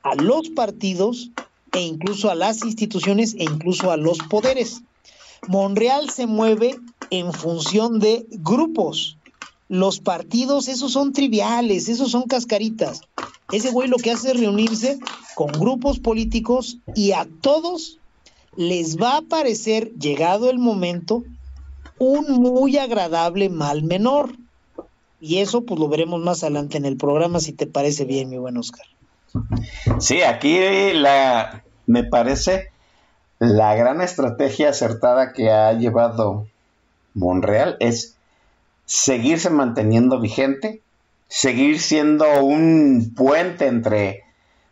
a 0.02 0.14
los 0.14 0.50
partidos 0.50 1.30
e 1.72 1.80
incluso 1.80 2.30
a 2.30 2.34
las 2.34 2.64
instituciones 2.64 3.34
e 3.34 3.44
incluso 3.44 3.90
a 3.90 3.96
los 3.96 4.18
poderes. 4.18 4.82
Monreal 5.48 6.10
se 6.10 6.26
mueve 6.26 6.76
en 7.10 7.32
función 7.32 8.00
de 8.00 8.26
grupos. 8.30 9.15
Los 9.68 10.00
partidos, 10.00 10.68
esos 10.68 10.92
son 10.92 11.12
triviales, 11.12 11.88
esos 11.88 12.10
son 12.10 12.24
cascaritas. 12.24 13.00
Ese 13.52 13.70
güey 13.70 13.88
lo 13.88 13.96
que 13.96 14.12
hace 14.12 14.30
es 14.30 14.40
reunirse 14.40 14.98
con 15.34 15.48
grupos 15.52 15.98
políticos 15.98 16.78
y 16.94 17.12
a 17.12 17.26
todos 17.40 17.98
les 18.56 18.96
va 19.00 19.18
a 19.18 19.22
parecer, 19.22 19.92
llegado 19.94 20.50
el 20.50 20.58
momento, 20.58 21.24
un 21.98 22.26
muy 22.30 22.78
agradable 22.78 23.48
mal 23.48 23.82
menor. 23.82 24.34
Y 25.20 25.38
eso 25.38 25.62
pues 25.62 25.80
lo 25.80 25.88
veremos 25.88 26.20
más 26.20 26.42
adelante 26.42 26.76
en 26.76 26.84
el 26.84 26.96
programa, 26.96 27.40
si 27.40 27.52
te 27.52 27.66
parece 27.66 28.04
bien, 28.04 28.28
mi 28.28 28.38
buen 28.38 28.56
Oscar. 28.56 28.86
Sí, 29.98 30.22
aquí 30.22 30.58
la 30.92 31.64
me 31.86 32.04
parece 32.04 32.70
la 33.38 33.74
gran 33.74 34.00
estrategia 34.00 34.70
acertada 34.70 35.32
que 35.32 35.50
ha 35.50 35.72
llevado 35.74 36.46
Monreal 37.14 37.76
es 37.80 38.15
seguirse 38.86 39.50
manteniendo 39.50 40.20
vigente, 40.20 40.80
seguir 41.28 41.80
siendo 41.80 42.42
un 42.44 43.12
puente 43.14 43.66
entre 43.66 44.24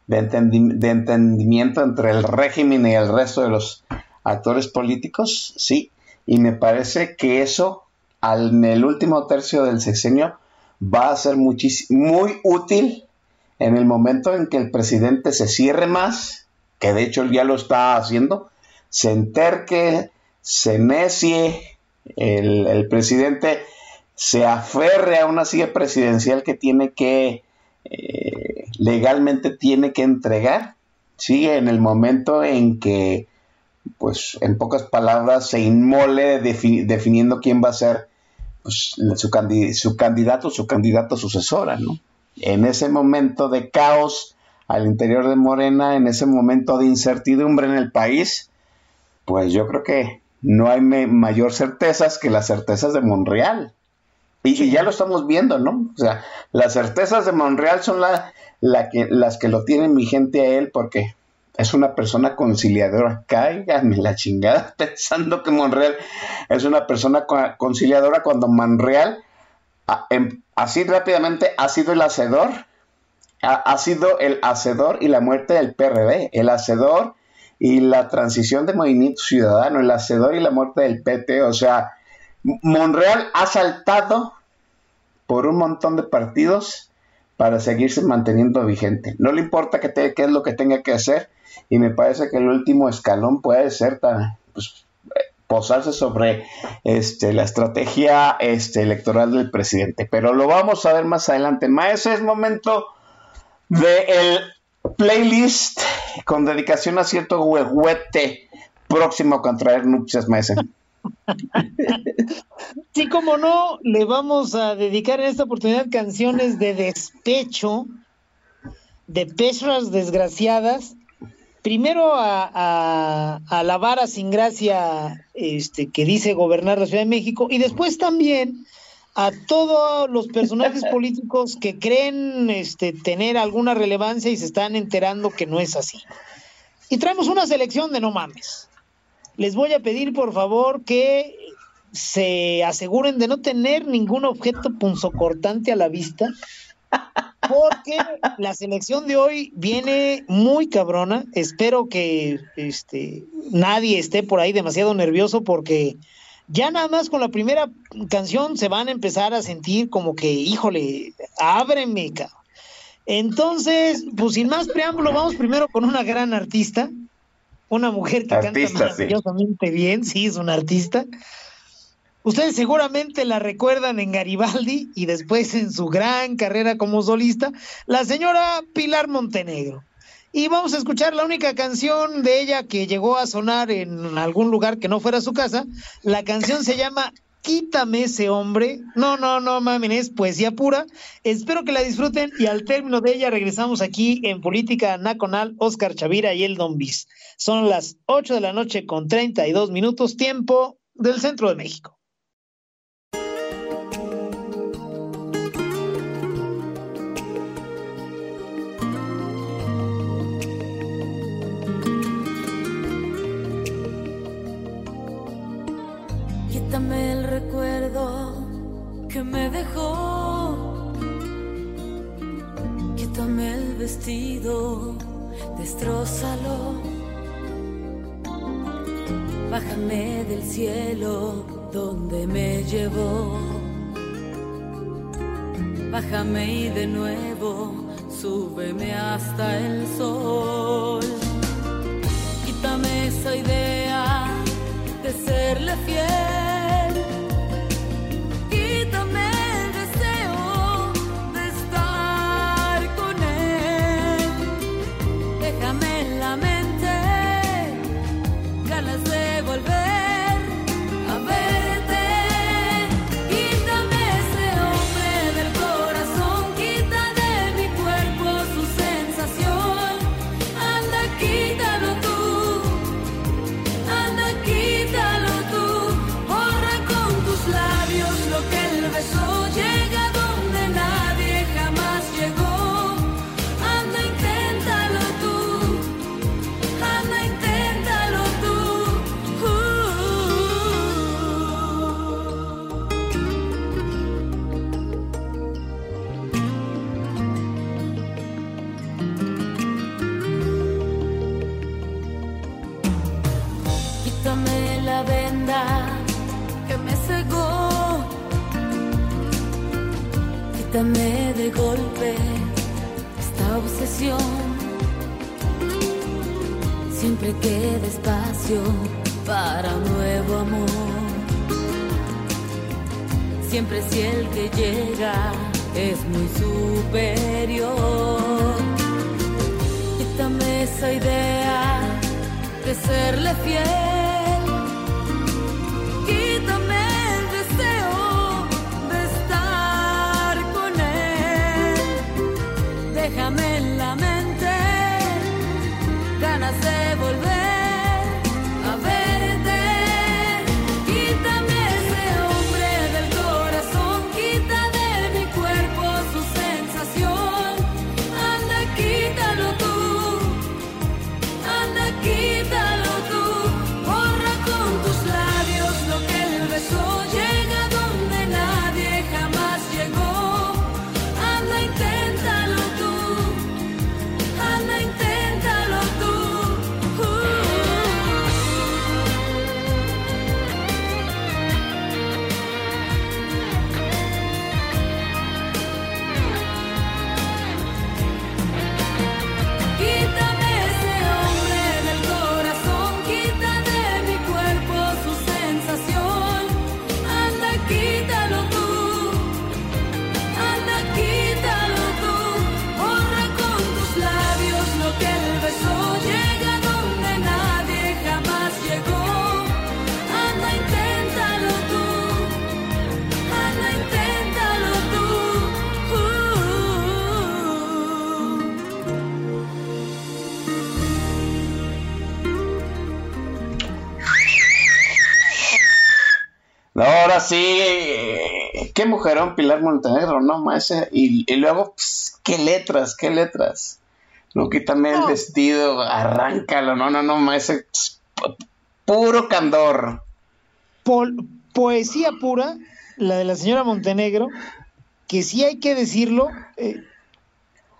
de, 0.06 0.18
entendimiento 0.18 1.82
entre 1.82 2.10
el 2.10 2.22
régimen 2.22 2.86
y 2.86 2.94
el 2.94 3.12
resto 3.12 3.42
de 3.42 3.50
los 3.50 3.84
actores 4.22 4.68
políticos, 4.68 5.54
sí, 5.56 5.90
y 6.26 6.38
me 6.38 6.52
parece 6.52 7.16
que 7.16 7.42
eso 7.42 7.82
al, 8.20 8.50
en 8.50 8.64
el 8.64 8.84
último 8.84 9.26
tercio 9.26 9.64
del 9.64 9.80
sexenio 9.80 10.38
va 10.82 11.10
a 11.10 11.16
ser 11.16 11.36
muy 11.36 12.40
útil 12.42 13.04
en 13.58 13.76
el 13.76 13.84
momento 13.84 14.34
en 14.34 14.46
que 14.46 14.56
el 14.56 14.70
presidente 14.70 15.32
se 15.32 15.48
cierre 15.48 15.86
más, 15.86 16.46
que 16.78 16.92
de 16.92 17.02
hecho 17.02 17.24
ya 17.26 17.44
lo 17.44 17.54
está 17.54 17.96
haciendo, 17.96 18.50
se 18.88 19.12
enterque, 19.12 20.10
se 20.40 20.78
necie, 20.78 21.74
el, 22.16 22.86
presidente 22.88 23.60
se 24.14 24.44
aferre 24.44 25.18
a 25.18 25.26
una 25.26 25.44
silla 25.44 25.72
presidencial 25.72 26.42
que 26.42 26.54
tiene 26.54 26.92
que, 26.92 27.42
eh, 27.84 28.64
legalmente 28.78 29.50
tiene 29.50 29.92
que 29.92 30.02
entregar, 30.02 30.76
¿sí? 31.16 31.48
En 31.48 31.68
el 31.68 31.80
momento 31.80 32.44
en 32.44 32.78
que 32.78 33.26
pues 33.98 34.38
en 34.40 34.56
pocas 34.58 34.84
palabras, 34.84 35.48
se 35.48 35.60
inmole 35.60 36.40
definiendo 36.40 37.40
quién 37.40 37.62
va 37.62 37.68
a 37.70 37.74
ser 37.74 38.08
pues, 38.62 38.94
su, 38.96 39.30
su, 39.74 39.96
candidato, 39.96 40.50
su 40.50 40.66
candidato 40.66 41.16
sucesora, 41.16 41.76
¿no? 41.78 41.98
En 42.36 42.64
ese 42.64 42.88
momento 42.88 43.48
de 43.48 43.70
caos 43.70 44.36
al 44.66 44.86
interior 44.86 45.28
de 45.28 45.36
Morena, 45.36 45.96
en 45.96 46.06
ese 46.06 46.26
momento 46.26 46.78
de 46.78 46.86
incertidumbre 46.86 47.66
en 47.66 47.74
el 47.74 47.92
país, 47.92 48.50
pues 49.24 49.52
yo 49.52 49.66
creo 49.66 49.82
que 49.82 50.22
no 50.40 50.68
hay 50.68 50.80
mayor 50.80 51.52
certezas 51.52 52.18
que 52.18 52.30
las 52.30 52.46
certezas 52.46 52.92
de 52.92 53.02
Monreal. 53.02 53.74
Y, 54.46 54.70
ya 54.70 54.82
lo 54.82 54.90
estamos 54.90 55.26
viendo, 55.26 55.58
¿no? 55.58 55.90
O 55.94 55.98
sea, 55.98 56.22
las 56.52 56.74
certezas 56.74 57.24
de 57.24 57.32
Monreal 57.32 57.82
son 57.82 58.00
la, 58.00 58.32
que, 58.92 59.06
las 59.08 59.38
que 59.38 59.48
lo 59.48 59.64
tienen 59.64 59.94
vigente 59.94 60.42
a 60.42 60.58
él 60.58 60.70
porque 60.70 61.16
es 61.56 61.72
una 61.72 61.94
persona 61.94 62.36
conciliadora. 62.36 63.24
Cáiganme 63.26 63.96
la 63.96 64.14
chingada 64.14 64.74
pensando 64.78 65.42
que 65.42 65.50
Monreal 65.50 65.96
es 66.50 66.64
una 66.64 66.86
persona 66.86 67.24
conciliadora 67.56 68.22
cuando 68.22 68.46
Monreal, 68.46 69.24
em, 70.10 70.42
así 70.54 70.84
rápidamente, 70.84 71.52
ha 71.56 71.70
sido 71.70 71.94
el 71.94 72.02
hacedor, 72.02 72.50
ha, 73.40 73.54
ha 73.54 73.78
sido 73.78 74.18
el 74.18 74.40
hacedor 74.42 74.98
y 75.00 75.08
la 75.08 75.20
muerte 75.20 75.54
del 75.54 75.74
PRD, 75.74 76.28
el 76.34 76.50
hacedor 76.50 77.14
y 77.58 77.80
la 77.80 78.08
transición 78.08 78.66
de 78.66 78.74
Movimiento 78.74 79.22
Ciudadano, 79.22 79.80
el 79.80 79.90
hacedor 79.90 80.34
y 80.34 80.40
la 80.40 80.50
muerte 80.50 80.82
del 80.82 81.02
PT. 81.02 81.42
O 81.44 81.54
sea, 81.54 81.92
Monreal 82.42 83.30
ha 83.32 83.46
saltado 83.46 84.33
por 85.26 85.46
un 85.46 85.56
montón 85.56 85.96
de 85.96 86.02
partidos 86.02 86.90
para 87.36 87.60
seguirse 87.60 88.02
manteniendo 88.02 88.64
vigente. 88.64 89.16
No 89.18 89.32
le 89.32 89.42
importa 89.42 89.80
qué 89.80 90.14
es 90.16 90.30
lo 90.30 90.42
que 90.42 90.52
tenga 90.52 90.82
que 90.82 90.92
hacer 90.92 91.28
y 91.68 91.78
me 91.78 91.90
parece 91.90 92.30
que 92.30 92.36
el 92.36 92.48
último 92.48 92.88
escalón 92.88 93.40
puede 93.40 93.70
ser 93.70 94.00
pues, 94.52 94.84
posarse 95.46 95.92
sobre 95.92 96.46
este, 96.84 97.32
la 97.32 97.42
estrategia 97.42 98.36
este, 98.40 98.82
electoral 98.82 99.32
del 99.32 99.50
presidente. 99.50 100.06
Pero 100.10 100.32
lo 100.32 100.46
vamos 100.46 100.86
a 100.86 100.92
ver 100.92 101.04
más 101.04 101.28
adelante. 101.28 101.68
Maestro, 101.68 102.12
es 102.12 102.22
momento 102.22 102.86
de 103.68 104.04
el 104.08 104.38
playlist 104.96 105.80
con 106.24 106.44
dedicación 106.44 106.98
a 106.98 107.04
cierto 107.04 107.42
huehuete 107.42 108.48
próximo 108.88 109.36
a 109.36 109.42
contraer 109.42 109.86
nupcias, 109.86 110.28
maestro. 110.28 110.62
Sí, 112.94 113.08
como 113.08 113.36
no, 113.36 113.78
le 113.82 114.04
vamos 114.04 114.54
a 114.54 114.74
dedicar 114.74 115.20
en 115.20 115.26
esta 115.26 115.44
oportunidad 115.44 115.86
canciones 115.90 116.58
de 116.58 116.74
despecho, 116.74 117.86
de 119.06 119.26
pechas 119.26 119.90
desgraciadas. 119.90 120.96
Primero 121.62 122.14
a, 122.14 123.40
a, 123.48 123.62
la 123.62 123.78
vara 123.78 124.06
sin 124.06 124.30
gracia 124.30 125.26
este, 125.32 125.88
que 125.90 126.04
dice 126.04 126.34
gobernar 126.34 126.78
la 126.78 126.86
Ciudad 126.86 127.02
de 127.02 127.08
México 127.08 127.48
y 127.50 127.58
después 127.58 127.96
también 127.96 128.66
a 129.14 129.30
todos 129.46 130.10
los 130.10 130.26
personajes 130.28 130.84
políticos 130.90 131.56
que 131.58 131.78
creen 131.78 132.50
este, 132.50 132.92
tener 132.92 133.38
alguna 133.38 133.72
relevancia 133.72 134.30
y 134.30 134.36
se 134.36 134.44
están 134.44 134.76
enterando 134.76 135.30
que 135.30 135.46
no 135.46 135.58
es 135.58 135.74
así. 135.74 136.02
Y 136.90 136.98
traemos 136.98 137.28
una 137.28 137.46
selección 137.46 137.92
de 137.92 138.00
no 138.00 138.10
mames 138.10 138.68
les 139.36 139.54
voy 139.54 139.72
a 139.72 139.80
pedir 139.80 140.12
por 140.12 140.32
favor 140.32 140.84
que 140.84 141.36
se 141.92 142.64
aseguren 142.64 143.18
de 143.18 143.28
no 143.28 143.40
tener 143.40 143.86
ningún 143.86 144.24
objeto 144.24 144.70
punzocortante 144.78 145.70
a 145.70 145.76
la 145.76 145.88
vista, 145.88 146.28
porque 147.48 147.98
la 148.38 148.54
selección 148.54 149.06
de 149.06 149.16
hoy 149.16 149.52
viene 149.54 150.24
muy 150.28 150.68
cabrona. 150.68 151.24
Espero 151.32 151.88
que 151.88 152.40
este, 152.56 153.24
nadie 153.50 153.98
esté 153.98 154.22
por 154.22 154.40
ahí 154.40 154.52
demasiado 154.52 154.94
nervioso 154.94 155.44
porque 155.44 155.96
ya 156.48 156.70
nada 156.70 156.88
más 156.88 157.10
con 157.10 157.20
la 157.20 157.28
primera 157.28 157.70
canción 158.10 158.58
se 158.58 158.68
van 158.68 158.88
a 158.88 158.92
empezar 158.92 159.32
a 159.32 159.42
sentir 159.42 159.88
como 159.88 160.14
que, 160.14 160.32
híjole, 160.32 161.14
ábreme, 161.38 162.12
cabrón. 162.12 162.38
Entonces, 163.06 164.04
pues 164.16 164.34
sin 164.34 164.48
más 164.48 164.68
preámbulo, 164.68 165.12
vamos 165.12 165.34
primero 165.34 165.68
con 165.68 165.84
una 165.84 166.02
gran 166.02 166.32
artista, 166.32 166.90
una 167.68 167.90
mujer 167.90 168.22
que 168.22 168.28
canta 168.28 168.60
maravillosamente 168.72 169.70
bien, 169.70 170.04
sí, 170.04 170.26
es 170.26 170.36
una 170.36 170.54
artista. 170.54 171.04
Ustedes 172.22 172.56
seguramente 172.56 173.24
la 173.26 173.38
recuerdan 173.38 174.00
en 174.00 174.12
Garibaldi 174.12 174.90
y 174.94 175.06
después 175.06 175.54
en 175.54 175.70
su 175.70 175.86
gran 175.86 176.36
carrera 176.36 176.78
como 176.78 177.02
solista, 177.02 177.52
la 177.86 178.04
señora 178.04 178.62
Pilar 178.74 179.08
Montenegro. 179.08 179.84
Y 180.32 180.48
vamos 180.48 180.74
a 180.74 180.78
escuchar 180.78 181.14
la 181.14 181.24
única 181.24 181.54
canción 181.54 182.22
de 182.22 182.40
ella 182.40 182.64
que 182.64 182.86
llegó 182.86 183.18
a 183.18 183.26
sonar 183.26 183.70
en 183.70 184.18
algún 184.18 184.50
lugar 184.50 184.78
que 184.78 184.88
no 184.88 184.98
fuera 185.00 185.20
su 185.20 185.32
casa. 185.32 185.64
La 186.02 186.24
canción 186.24 186.64
se 186.64 186.76
llama 186.76 187.12
Quítame 187.44 188.04
ese 188.04 188.30
hombre. 188.30 188.80
No, 188.96 189.18
no, 189.18 189.38
no, 189.38 189.60
mamen, 189.60 189.92
es 189.92 190.08
poesía 190.08 190.52
pura. 190.52 190.86
Espero 191.24 191.62
que 191.62 191.72
la 191.72 191.82
disfruten 191.82 192.32
y 192.38 192.46
al 192.46 192.64
término 192.64 193.02
de 193.02 193.12
ella 193.12 193.28
regresamos 193.28 193.82
aquí 193.82 194.22
en 194.24 194.40
Política 194.40 194.96
Nacional, 194.96 195.54
Oscar 195.58 195.94
Chavira 195.94 196.32
y 196.32 196.42
el 196.44 196.56
Don 196.56 196.78
Bis. 196.78 197.06
Son 197.36 197.68
las 197.68 197.98
8 198.06 198.32
de 198.32 198.40
la 198.40 198.54
noche 198.54 198.86
con 198.86 199.08
32 199.08 199.70
minutos, 199.70 200.16
tiempo 200.16 200.78
del 200.94 201.20
centro 201.20 201.50
de 201.50 201.56
México. 201.56 201.93
Que 219.14 219.22
me 219.22 219.48
dejó. 219.48 220.92
Quítame 222.96 223.54
el 223.54 223.76
vestido, 223.76 224.96
destrózalo. 225.56 226.56
Bájame 229.52 230.24
del 230.24 230.42
cielo 230.42 231.44
donde 231.72 232.26
me 232.26 232.64
llevó. 232.64 233.38
Bájame 235.92 236.52
y 236.52 236.68
de 236.70 236.86
nuevo 236.88 237.72
súbeme 238.20 238.94
hasta 238.94 239.58
el 239.58 239.86
sol. 239.96 241.04
Quítame 242.44 243.06
esa 243.06 243.36
idea 243.36 244.26
de 245.04 245.12
serle 245.12 245.76
fiel. 245.86 246.43
Qué 428.84 428.90
mujerón 428.90 429.34
Pilar 429.34 429.62
Montenegro, 429.62 430.20
¿no, 430.20 430.38
maese? 430.40 430.88
Y, 430.92 431.24
y 431.32 431.36
luego, 431.36 431.72
pues, 431.74 432.18
qué 432.22 432.36
letras, 432.38 432.94
qué 432.96 433.10
letras. 433.10 433.78
No, 434.34 434.50
quítame 434.50 434.92
el 434.92 435.06
vestido, 435.06 435.80
arráncalo, 435.80 436.76
no, 436.76 436.90
no, 436.90 437.02
no, 437.02 437.16
maese. 437.16 437.66
Puro 438.84 439.28
candor. 439.28 440.02
poesía 441.52 442.10
pura, 442.20 442.58
la 442.98 443.16
de 443.16 443.24
la 443.24 443.36
señora 443.36 443.64
Montenegro, 443.64 444.28
que 445.08 445.22
sí 445.22 445.44
hay 445.44 445.60
que 445.60 445.74
decirlo, 445.74 446.28
eh, 446.56 446.82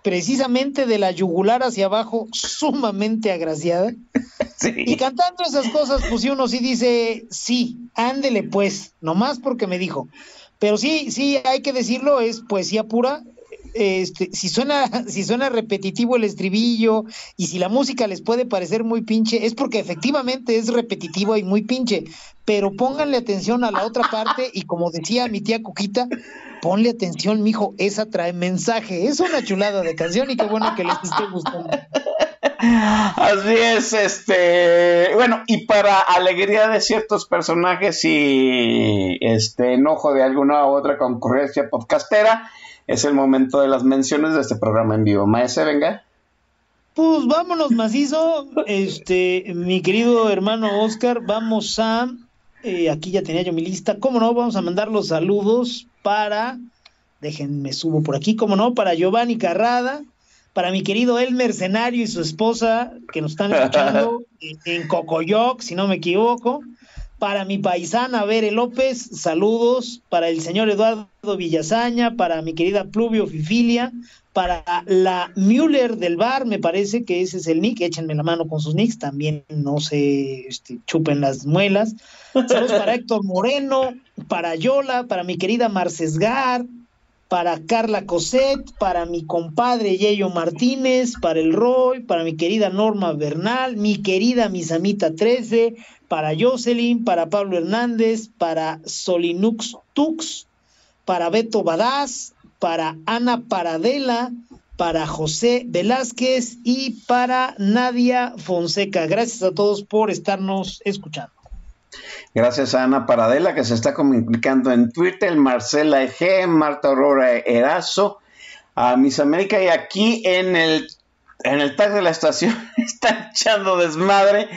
precisamente 0.01 0.87
de 0.87 0.97
la 0.97 1.11
yugular 1.11 1.61
hacia 1.61 1.85
abajo, 1.85 2.27
sumamente 2.31 3.31
agraciada. 3.31 3.93
Y 4.77 4.95
cantando 4.95 5.43
esas 5.43 5.67
cosas, 5.67 6.01
pues 6.09 6.21
si 6.21 6.29
uno 6.29 6.47
sí 6.47 6.59
dice, 6.59 7.27
sí, 7.29 7.77
ándele 7.93 8.41
pues, 8.41 8.93
nomás 9.01 9.37
porque 9.37 9.67
me 9.67 9.77
dijo. 9.77 10.07
Pero 10.65 10.79
sí, 10.79 11.11
sí, 11.11 11.37
hay 11.45 11.61
que 11.61 11.73
decirlo, 11.73 12.21
es 12.21 12.41
poesía 12.41 12.85
pura. 12.85 13.21
Este, 13.75 14.31
si 14.33 14.49
suena, 14.49 14.89
si 15.07 15.23
suena 15.23 15.49
repetitivo 15.49 16.15
el 16.15 16.23
estribillo 16.23 17.05
y 17.37 17.45
si 17.45 17.59
la 17.59 17.69
música 17.69 18.07
les 18.07 18.21
puede 18.21 18.47
parecer 18.47 18.83
muy 18.83 19.03
pinche, 19.03 19.45
es 19.45 19.53
porque 19.53 19.77
efectivamente 19.77 20.57
es 20.57 20.69
repetitivo 20.69 21.37
y 21.37 21.43
muy 21.43 21.61
pinche. 21.61 22.05
Pero 22.45 22.71
pónganle 22.71 23.17
atención 23.17 23.63
a 23.63 23.69
la 23.69 23.85
otra 23.85 24.09
parte 24.09 24.49
y 24.51 24.63
como 24.63 24.89
decía 24.89 25.27
mi 25.27 25.39
tía 25.39 25.61
Cuquita, 25.61 26.07
ponle 26.63 26.89
atención, 26.89 27.43
mijo, 27.43 27.75
esa 27.77 28.07
trae 28.07 28.33
mensaje. 28.33 29.05
Es 29.05 29.19
una 29.19 29.43
chulada 29.43 29.83
de 29.83 29.93
canción 29.93 30.31
y 30.31 30.35
qué 30.35 30.47
bueno 30.47 30.73
que 30.75 30.83
les 30.83 30.95
esté 31.03 31.27
gustando. 31.31 31.69
Así 33.15 33.53
es, 33.53 33.93
este, 33.93 35.13
bueno, 35.15 35.43
y 35.47 35.65
para 35.65 35.99
alegría 35.99 36.67
de 36.67 36.81
ciertos 36.81 37.25
personajes 37.25 38.03
y 38.03 39.17
este 39.21 39.73
enojo 39.73 40.13
de 40.13 40.23
alguna 40.23 40.65
u 40.65 40.69
otra 40.69 40.97
concurrencia 40.97 41.69
podcastera, 41.69 42.49
es 42.87 43.03
el 43.03 43.13
momento 43.13 43.61
de 43.61 43.67
las 43.67 43.83
menciones 43.83 44.33
de 44.33 44.41
este 44.41 44.55
programa 44.55 44.95
en 44.95 45.03
vivo. 45.03 45.27
Maese, 45.27 45.63
venga. 45.63 46.03
Pues 46.93 47.27
vámonos 47.27 47.71
macizo, 47.71 48.47
este, 48.67 49.51
mi 49.53 49.81
querido 49.81 50.29
hermano 50.29 50.81
Oscar, 50.81 51.19
vamos 51.25 51.77
a, 51.77 52.09
eh, 52.63 52.89
aquí 52.89 53.11
ya 53.11 53.21
tenía 53.21 53.41
yo 53.41 53.51
mi 53.51 53.65
lista, 53.65 53.99
cómo 53.99 54.19
no, 54.21 54.33
vamos 54.33 54.55
a 54.55 54.61
mandar 54.61 54.89
los 54.89 55.09
saludos 55.09 55.87
para, 56.03 56.57
déjenme 57.19 57.73
subo 57.73 58.01
por 58.01 58.15
aquí, 58.15 58.37
cómo 58.37 58.55
no, 58.55 58.73
para 58.73 58.93
Giovanni 58.93 59.37
Carrada, 59.37 60.03
para 60.55 60.71
mi 60.71 60.83
querido 60.83 61.19
El 61.19 61.35
Mercenario 61.35 62.01
y 62.01 62.07
su 62.07 62.21
esposa, 62.21 62.93
que 63.11 63.19
nos 63.19 63.31
están 63.31 63.53
escuchando 63.53 64.23
en 64.65 64.87
Cocoyoc, 64.87 65.59
si 65.59 65.75
no 65.75 65.85
me 65.85 65.95
equivoco. 65.95 66.61
Para 67.19 67.43
mi 67.43 67.57
paisana 67.57 68.23
Bere 68.23 68.51
López, 68.51 69.09
saludos. 69.19 70.01
Para 70.07 70.29
el 70.29 70.39
señor 70.39 70.69
Eduardo 70.69 71.09
Villazaña, 71.35 72.15
para 72.15 72.41
mi 72.41 72.53
querida 72.53 72.85
Pluvio 72.85 73.27
Fifilia, 73.27 73.91
para 74.31 74.63
la 74.85 75.29
Müller 75.35 75.97
del 75.97 76.15
bar, 76.15 76.45
me 76.45 76.57
parece 76.57 77.03
que 77.03 77.21
ese 77.21 77.35
es 77.35 77.47
el 77.47 77.59
nick, 77.59 77.81
échenme 77.81 78.15
la 78.15 78.23
mano 78.23 78.47
con 78.47 78.61
sus 78.61 78.75
nicks, 78.75 78.97
también 78.97 79.43
no 79.49 79.81
se 79.81 80.47
este, 80.47 80.79
chupen 80.87 81.19
las 81.19 81.45
muelas. 81.45 81.95
Saludos 82.31 82.71
para 82.71 82.93
Héctor 82.95 83.25
Moreno, 83.25 83.93
para 84.29 84.55
Yola, 84.55 85.03
para 85.03 85.25
mi 85.25 85.37
querida 85.37 85.67
Marcesgar, 85.67 86.65
para 87.35 87.59
Carla 87.65 88.05
Coset, 88.05 88.63
para 88.79 89.05
mi 89.05 89.25
compadre 89.25 89.97
Yeyo 89.97 90.29
Martínez, 90.29 91.15
para 91.21 91.41
el 91.41 91.51
Roy, 91.51 91.99
para 91.99 92.23
mi 92.23 92.37
querida 92.37 92.69
Norma 92.69 93.11
Bernal, 93.11 93.75
mi 93.75 94.01
querida 94.01 94.47
Misamita 94.47 95.13
13, 95.13 95.75
para 96.07 96.31
Jocelyn, 96.33 97.03
para 97.03 97.29
Pablo 97.29 97.57
Hernández, 97.57 98.29
para 98.37 98.79
Solinux 98.85 99.75
Tux, 99.91 100.47
para 101.03 101.29
Beto 101.29 101.61
Badaz, 101.61 102.33
para 102.57 102.95
Ana 103.05 103.43
Paradela, 103.49 104.31
para 104.77 105.05
José 105.05 105.65
Velázquez 105.67 106.59
y 106.63 107.01
para 107.05 107.53
Nadia 107.57 108.33
Fonseca. 108.37 109.07
Gracias 109.07 109.43
a 109.43 109.51
todos 109.51 109.83
por 109.83 110.09
estarnos 110.09 110.81
escuchando. 110.85 111.34
Gracias 112.33 112.75
a 112.75 112.83
Ana 112.83 113.05
Paradela 113.05 113.55
que 113.55 113.63
se 113.63 113.73
está 113.73 113.93
comunicando 113.93 114.71
en 114.71 114.91
Twitter, 114.91 115.35
Marcela 115.35 116.03
Eg, 116.03 116.47
Marta 116.47 116.89
Aurora 116.89 117.31
Erazo, 117.37 118.19
a 118.75 118.97
Miss 118.97 119.19
América 119.19 119.61
y 119.61 119.67
aquí 119.67 120.21
en 120.25 120.55
el 120.55 120.87
en 121.43 121.59
el 121.59 121.75
tag 121.75 121.93
de 121.93 122.01
la 122.01 122.09
estación 122.09 122.55
está 122.77 123.29
echando 123.31 123.77
desmadre 123.77 124.49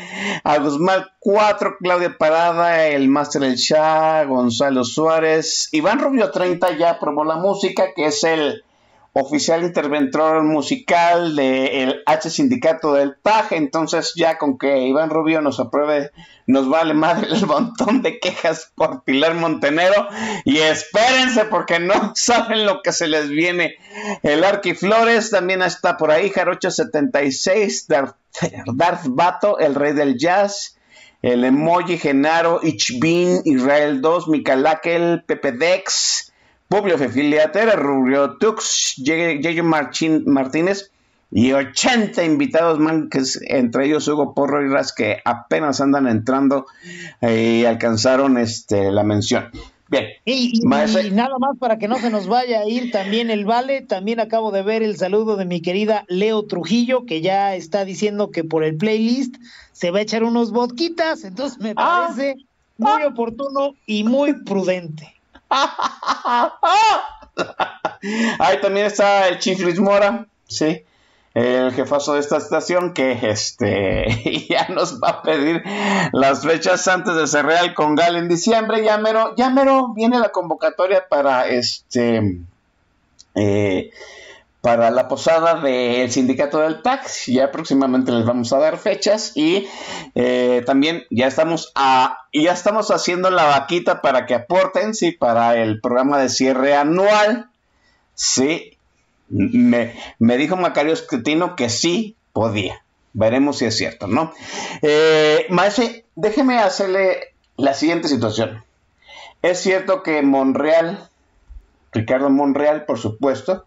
a 0.44 0.58
Guzmán 0.58 1.06
4, 1.20 1.76
Claudia 1.80 2.16
Parada, 2.16 2.86
el 2.86 3.08
Máster 3.08 3.42
El 3.42 3.56
Shah, 3.56 4.24
Gonzalo 4.24 4.84
Suárez, 4.84 5.68
Iván 5.72 5.98
Rubio 5.98 6.30
30 6.30 6.76
ya 6.76 6.98
probó 6.98 7.24
la 7.24 7.36
música, 7.36 7.88
que 7.94 8.06
es 8.06 8.24
el 8.24 8.64
oficial 9.20 9.64
interventor 9.64 10.42
musical 10.42 11.34
del 11.34 12.02
H 12.06 12.30
Sindicato 12.30 12.94
del 12.94 13.16
PAG, 13.16 13.52
entonces 13.52 14.12
ya 14.14 14.38
con 14.38 14.58
que 14.58 14.86
Iván 14.86 15.10
Rubio 15.10 15.40
nos 15.40 15.58
apruebe, 15.60 16.12
nos 16.46 16.68
vale 16.68 16.94
madre 16.94 17.28
el 17.32 17.46
montón 17.46 18.02
de 18.02 18.20
quejas 18.20 18.72
por 18.74 19.02
Pilar 19.04 19.34
Montenero 19.34 20.08
y 20.44 20.58
espérense 20.58 21.44
porque 21.46 21.80
no 21.80 22.12
saben 22.14 22.64
lo 22.64 22.82
que 22.82 22.92
se 22.92 23.08
les 23.08 23.28
viene. 23.28 23.76
El 24.22 24.44
Arqui 24.44 24.74
Flores 24.74 25.30
también 25.30 25.62
está 25.62 25.96
por 25.96 26.10
ahí, 26.10 26.30
Jarocho 26.30 26.70
76, 26.70 27.86
Darth, 27.88 28.16
Darth 28.74 29.06
Bato, 29.06 29.58
el 29.58 29.74
rey 29.74 29.92
del 29.94 30.16
jazz, 30.16 30.78
el 31.22 31.44
Emoji 31.44 31.98
Genaro, 31.98 32.60
Ichbin, 32.62 33.42
Israel 33.44 34.00
2, 34.00 34.28
Mikalakel, 34.28 35.24
Pepe 35.26 35.52
Dex, 35.52 36.27
Publio 36.68 36.98
Fefiliatera, 36.98 37.76
Rubio 37.76 38.36
Tux, 38.36 38.94
Yeyo 38.96 39.64
Martínez 39.64 40.90
y 41.30 41.52
80 41.52 42.22
invitados 42.24 42.78
más, 42.78 42.94
entre 43.48 43.86
ellos 43.86 44.06
Hugo 44.06 44.34
Porro 44.34 44.64
y 44.64 44.68
Ras, 44.68 44.92
que 44.92 45.18
apenas 45.24 45.80
andan 45.80 46.06
entrando 46.06 46.66
y 47.22 47.64
alcanzaron 47.64 48.38
este, 48.38 48.92
la 48.92 49.02
mención. 49.02 49.50
Bien. 49.90 50.04
Y, 50.26 50.60
nada 50.60 51.38
más 51.38 51.56
para 51.58 51.78
que 51.78 51.88
no 51.88 51.98
se 51.98 52.10
nos 52.10 52.26
vaya 52.26 52.60
a 52.60 52.68
ir 52.68 52.90
también 52.90 53.30
el 53.30 53.46
vale, 53.46 53.80
también 53.80 54.20
acabo 54.20 54.50
de 54.50 54.62
ver 54.62 54.82
el 54.82 54.98
saludo 54.98 55.36
de 55.36 55.46
mi 55.46 55.62
querida 55.62 56.04
Leo 56.08 56.44
Trujillo, 56.44 57.06
que 57.06 57.22
ya 57.22 57.54
está 57.54 57.86
diciendo 57.86 58.30
que 58.30 58.44
por 58.44 58.64
el 58.64 58.76
playlist 58.76 59.36
se 59.72 59.90
va 59.90 60.00
a 60.00 60.02
echar 60.02 60.24
unos 60.24 60.52
vodquitas, 60.52 61.24
entonces 61.24 61.58
me 61.58 61.72
ah. 61.76 62.08
parece 62.08 62.36
muy 62.76 63.02
oportuno 63.04 63.74
y 63.86 64.04
muy 64.04 64.34
prudente. 64.44 65.17
Ahí 68.38 68.60
también 68.60 68.86
está 68.86 69.28
el 69.28 69.38
Chief 69.38 69.58
Luis 69.60 69.80
Mora, 69.80 70.26
sí, 70.46 70.84
el 71.34 71.72
jefazo 71.72 72.14
de 72.14 72.20
esta 72.20 72.38
estación 72.38 72.94
que 72.94 73.18
este 73.22 74.46
ya 74.48 74.68
nos 74.68 75.00
va 75.00 75.08
a 75.10 75.22
pedir 75.22 75.62
las 76.12 76.44
fechas 76.44 76.86
antes 76.88 77.14
de 77.14 77.26
cerrar 77.26 77.64
el 77.64 77.74
Congal 77.74 78.16
en 78.16 78.28
diciembre. 78.28 78.84
Ya 78.84 78.98
mero, 78.98 79.34
ya 79.36 79.50
mero 79.50 79.92
viene 79.94 80.18
la 80.18 80.30
convocatoria 80.30 81.06
para 81.08 81.48
este 81.48 82.40
eh, 83.34 83.90
para 84.68 84.90
la 84.90 85.08
posada 85.08 85.62
del 85.62 86.10
sindicato 86.10 86.58
del 86.58 86.82
tax. 86.82 87.24
Ya 87.24 87.50
próximamente 87.50 88.12
les 88.12 88.26
vamos 88.26 88.52
a 88.52 88.58
dar 88.58 88.76
fechas 88.76 89.32
y 89.34 89.66
eh, 90.14 90.62
también 90.66 91.04
ya 91.08 91.26
estamos 91.26 91.72
a 91.74 92.26
ya 92.34 92.52
estamos 92.52 92.90
haciendo 92.90 93.30
la 93.30 93.44
vaquita 93.44 94.02
para 94.02 94.26
que 94.26 94.34
aporten, 94.34 94.92
sí, 94.94 95.10
para 95.10 95.56
el 95.56 95.80
programa 95.80 96.18
de 96.18 96.28
cierre 96.28 96.74
anual. 96.76 97.48
Sí, 98.14 98.76
me, 99.30 99.96
dijo 100.36 100.56
Macario 100.56 100.92
Escritino 100.92 101.56
que 101.56 101.70
sí 101.70 102.14
podía. 102.34 102.84
Veremos 103.14 103.56
si 103.56 103.64
es 103.64 103.74
cierto, 103.74 104.06
¿no? 104.06 104.34
Eh, 104.82 105.46
maese, 105.48 106.04
déjeme 106.14 106.58
hacerle 106.58 107.34
la 107.56 107.72
siguiente 107.72 108.06
situación. 108.06 108.62
Es 109.40 109.60
cierto 109.60 110.02
que 110.02 110.20
Monreal, 110.20 111.08
Ricardo 111.90 112.28
Monreal, 112.28 112.84
por 112.84 112.98
supuesto, 112.98 113.64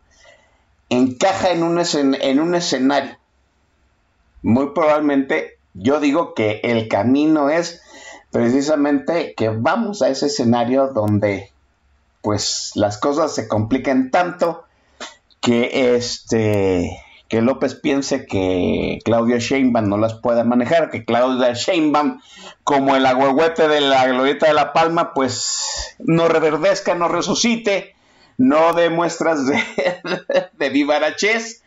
encaja 0.91 1.51
en 1.51 1.63
un, 1.63 1.79
en 1.79 2.39
un 2.39 2.53
escenario. 2.53 3.17
Muy 4.43 4.71
probablemente 4.73 5.57
yo 5.73 5.99
digo 5.99 6.33
que 6.35 6.59
el 6.63 6.87
camino 6.89 7.49
es 7.49 7.81
precisamente 8.29 9.33
que 9.35 9.49
vamos 9.49 10.01
a 10.01 10.09
ese 10.09 10.27
escenario 10.27 10.89
donde 10.89 11.51
pues 12.21 12.71
las 12.75 12.97
cosas 12.97 13.33
se 13.33 13.47
complican 13.47 14.11
tanto 14.11 14.65
que 15.39 15.95
este 15.95 16.99
que 17.29 17.41
López 17.41 17.75
piense 17.75 18.25
que 18.25 18.99
Claudia 19.05 19.37
Sheinbaum 19.37 19.87
no 19.87 19.97
las 19.97 20.15
pueda 20.15 20.43
manejar, 20.43 20.89
que 20.89 21.05
Claudia 21.05 21.53
Sheinbaum, 21.53 22.19
como 22.65 22.97
el 22.97 23.05
agüehuete 23.05 23.69
de 23.69 23.79
la 23.79 24.05
glorieta 24.05 24.47
de 24.47 24.53
la 24.53 24.73
palma, 24.73 25.13
pues 25.13 25.95
no 25.99 26.27
reverdezca, 26.27 26.93
no 26.93 27.07
resucite, 27.07 27.95
no 28.41 28.73
de 28.75 28.89
muestras 28.89 29.45
de, 29.45 29.61
de 30.57 30.69
vivaraches, 30.69 31.63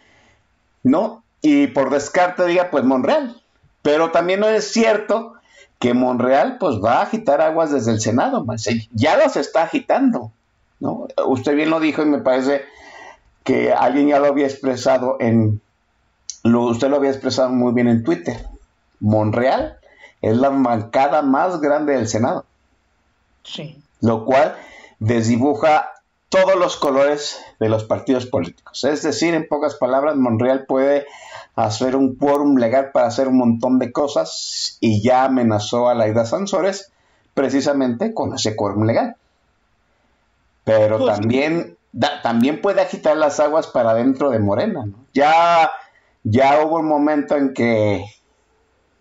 ¿no? 0.82 1.22
Y 1.40 1.68
por 1.68 1.90
descarte 1.90 2.46
diga, 2.46 2.70
pues 2.70 2.84
Monreal. 2.84 3.40
Pero 3.82 4.10
también 4.10 4.40
no 4.40 4.48
es 4.48 4.72
cierto 4.72 5.34
que 5.78 5.92
Monreal 5.92 6.56
pues 6.58 6.76
va 6.82 6.98
a 6.98 7.02
agitar 7.02 7.42
aguas 7.42 7.70
desde 7.70 7.92
el 7.92 8.00
Senado, 8.00 8.44
ya 8.92 9.16
las 9.16 9.36
está 9.36 9.64
agitando. 9.64 10.32
¿no? 10.80 11.06
Usted 11.26 11.54
bien 11.54 11.70
lo 11.70 11.80
dijo 11.80 12.02
y 12.02 12.06
me 12.06 12.18
parece 12.18 12.62
que 13.42 13.72
alguien 13.72 14.08
ya 14.08 14.18
lo 14.18 14.28
había 14.28 14.46
expresado 14.46 15.18
en, 15.20 15.60
lo, 16.42 16.62
usted 16.62 16.88
lo 16.88 16.96
había 16.96 17.10
expresado 17.10 17.50
muy 17.50 17.74
bien 17.74 17.88
en 17.88 18.02
Twitter. 18.02 18.46
Monreal 19.00 19.78
es 20.22 20.36
la 20.38 20.48
bancada 20.48 21.20
más 21.20 21.60
grande 21.60 21.94
del 21.94 22.08
Senado. 22.08 22.46
Sí. 23.42 23.76
Lo 24.00 24.24
cual 24.24 24.56
desdibuja 24.98 25.93
todos 26.34 26.56
los 26.56 26.76
colores 26.76 27.38
de 27.60 27.68
los 27.68 27.84
partidos 27.84 28.26
políticos. 28.26 28.82
Es 28.84 29.02
decir, 29.02 29.34
en 29.34 29.46
pocas 29.46 29.76
palabras, 29.76 30.16
Monreal 30.16 30.66
puede 30.66 31.06
hacer 31.54 31.94
un 31.94 32.16
quórum 32.16 32.56
legal 32.56 32.90
para 32.92 33.06
hacer 33.06 33.28
un 33.28 33.38
montón 33.38 33.78
de 33.78 33.92
cosas 33.92 34.76
y 34.80 35.00
ya 35.02 35.24
amenazó 35.24 35.88
a 35.88 35.94
Laida 35.94 36.26
Sansores 36.26 36.90
precisamente 37.34 38.12
con 38.14 38.34
ese 38.34 38.56
quórum 38.56 38.84
legal. 38.84 39.16
Pero 40.64 41.04
también, 41.06 41.76
da- 41.92 42.22
también 42.22 42.60
puede 42.60 42.80
agitar 42.80 43.16
las 43.16 43.38
aguas 43.38 43.66
para 43.68 43.94
dentro 43.94 44.30
de 44.30 44.38
Morena. 44.40 44.86
¿no? 44.86 44.94
Ya, 45.12 45.70
ya 46.24 46.64
hubo 46.64 46.76
un 46.80 46.86
momento 46.88 47.36
en 47.36 47.54
que 47.54 48.04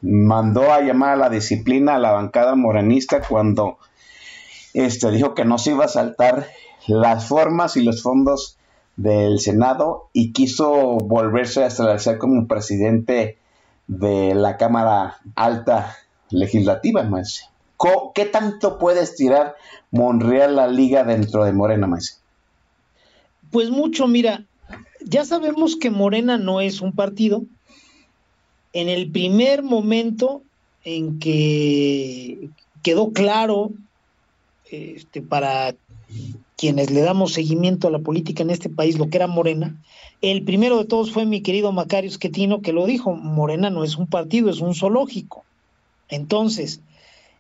mandó 0.02 0.72
a 0.74 0.82
llamar 0.82 1.14
a 1.14 1.16
la 1.16 1.30
disciplina 1.30 1.96
a 1.96 2.00
la 2.00 2.12
bancada 2.12 2.56
morenista 2.56 3.22
cuando 3.22 3.78
este, 4.74 5.10
dijo 5.12 5.34
que 5.34 5.46
no 5.46 5.58
se 5.58 5.72
iba 5.72 5.86
a 5.86 5.88
saltar 5.88 6.48
las 6.88 7.28
formas 7.28 7.78
y 7.78 7.84
los 7.84 8.02
fondos 8.02 8.58
del 8.96 9.40
Senado 9.40 10.10
y 10.14 10.32
quiso 10.34 10.98
volverse 10.98 11.64
a 11.64 11.68
establecer 11.68 12.18
como 12.18 12.48
presidente 12.48 13.38
de 13.88 14.36
la 14.36 14.58
Cámara 14.58 15.18
Alta 15.36 15.96
Legislativa, 16.30 17.04
maese. 17.04 17.46
¿Qué 18.16 18.26
tanto 18.26 18.80
puede 18.80 19.02
estirar 19.02 19.56
Monreal 19.92 20.56
la 20.56 20.68
liga 20.68 21.04
dentro 21.04 21.44
de 21.44 21.52
Morena, 21.52 21.88
maese? 21.88 22.16
Pues 23.52 23.70
mucho, 23.70 24.08
mira, 24.08 24.46
ya 25.02 25.26
sabemos 25.26 25.76
que 25.76 25.90
Morena 25.90 26.38
no 26.38 26.62
es 26.62 26.82
un 26.82 26.94
partido. 26.94 27.44
En 28.72 28.90
el 28.90 29.12
primer 29.12 29.64
momento 29.64 30.42
en 30.84 31.20
que 31.20 32.50
quedó 32.82 33.12
claro 33.12 33.72
este, 34.72 35.22
para 35.22 35.76
quienes 36.64 36.92
le 36.92 37.02
damos 37.02 37.34
seguimiento 37.34 37.90
a 37.90 37.92
la 37.92 38.00
política 38.00 38.42
en 38.42 38.50
este 38.50 38.70
país, 38.70 38.98
lo 38.98 39.10
que 39.10 39.18
era 39.18 39.28
Morena, 39.28 39.84
el 40.22 40.44
primero 40.44 40.78
de 40.78 40.86
todos 40.86 41.12
fue 41.12 41.26
mi 41.26 41.42
querido 41.42 41.74
Macario 41.74 42.10
Schettino 42.10 42.62
que 42.62 42.72
lo 42.72 42.86
dijo, 42.86 43.18
Morena 43.18 43.70
no 43.70 43.84
es 43.84 43.98
un 43.98 44.08
partido, 44.08 44.50
es 44.50 44.62
un 44.62 44.74
zoológico. 44.74 45.44
Entonces, 46.08 46.80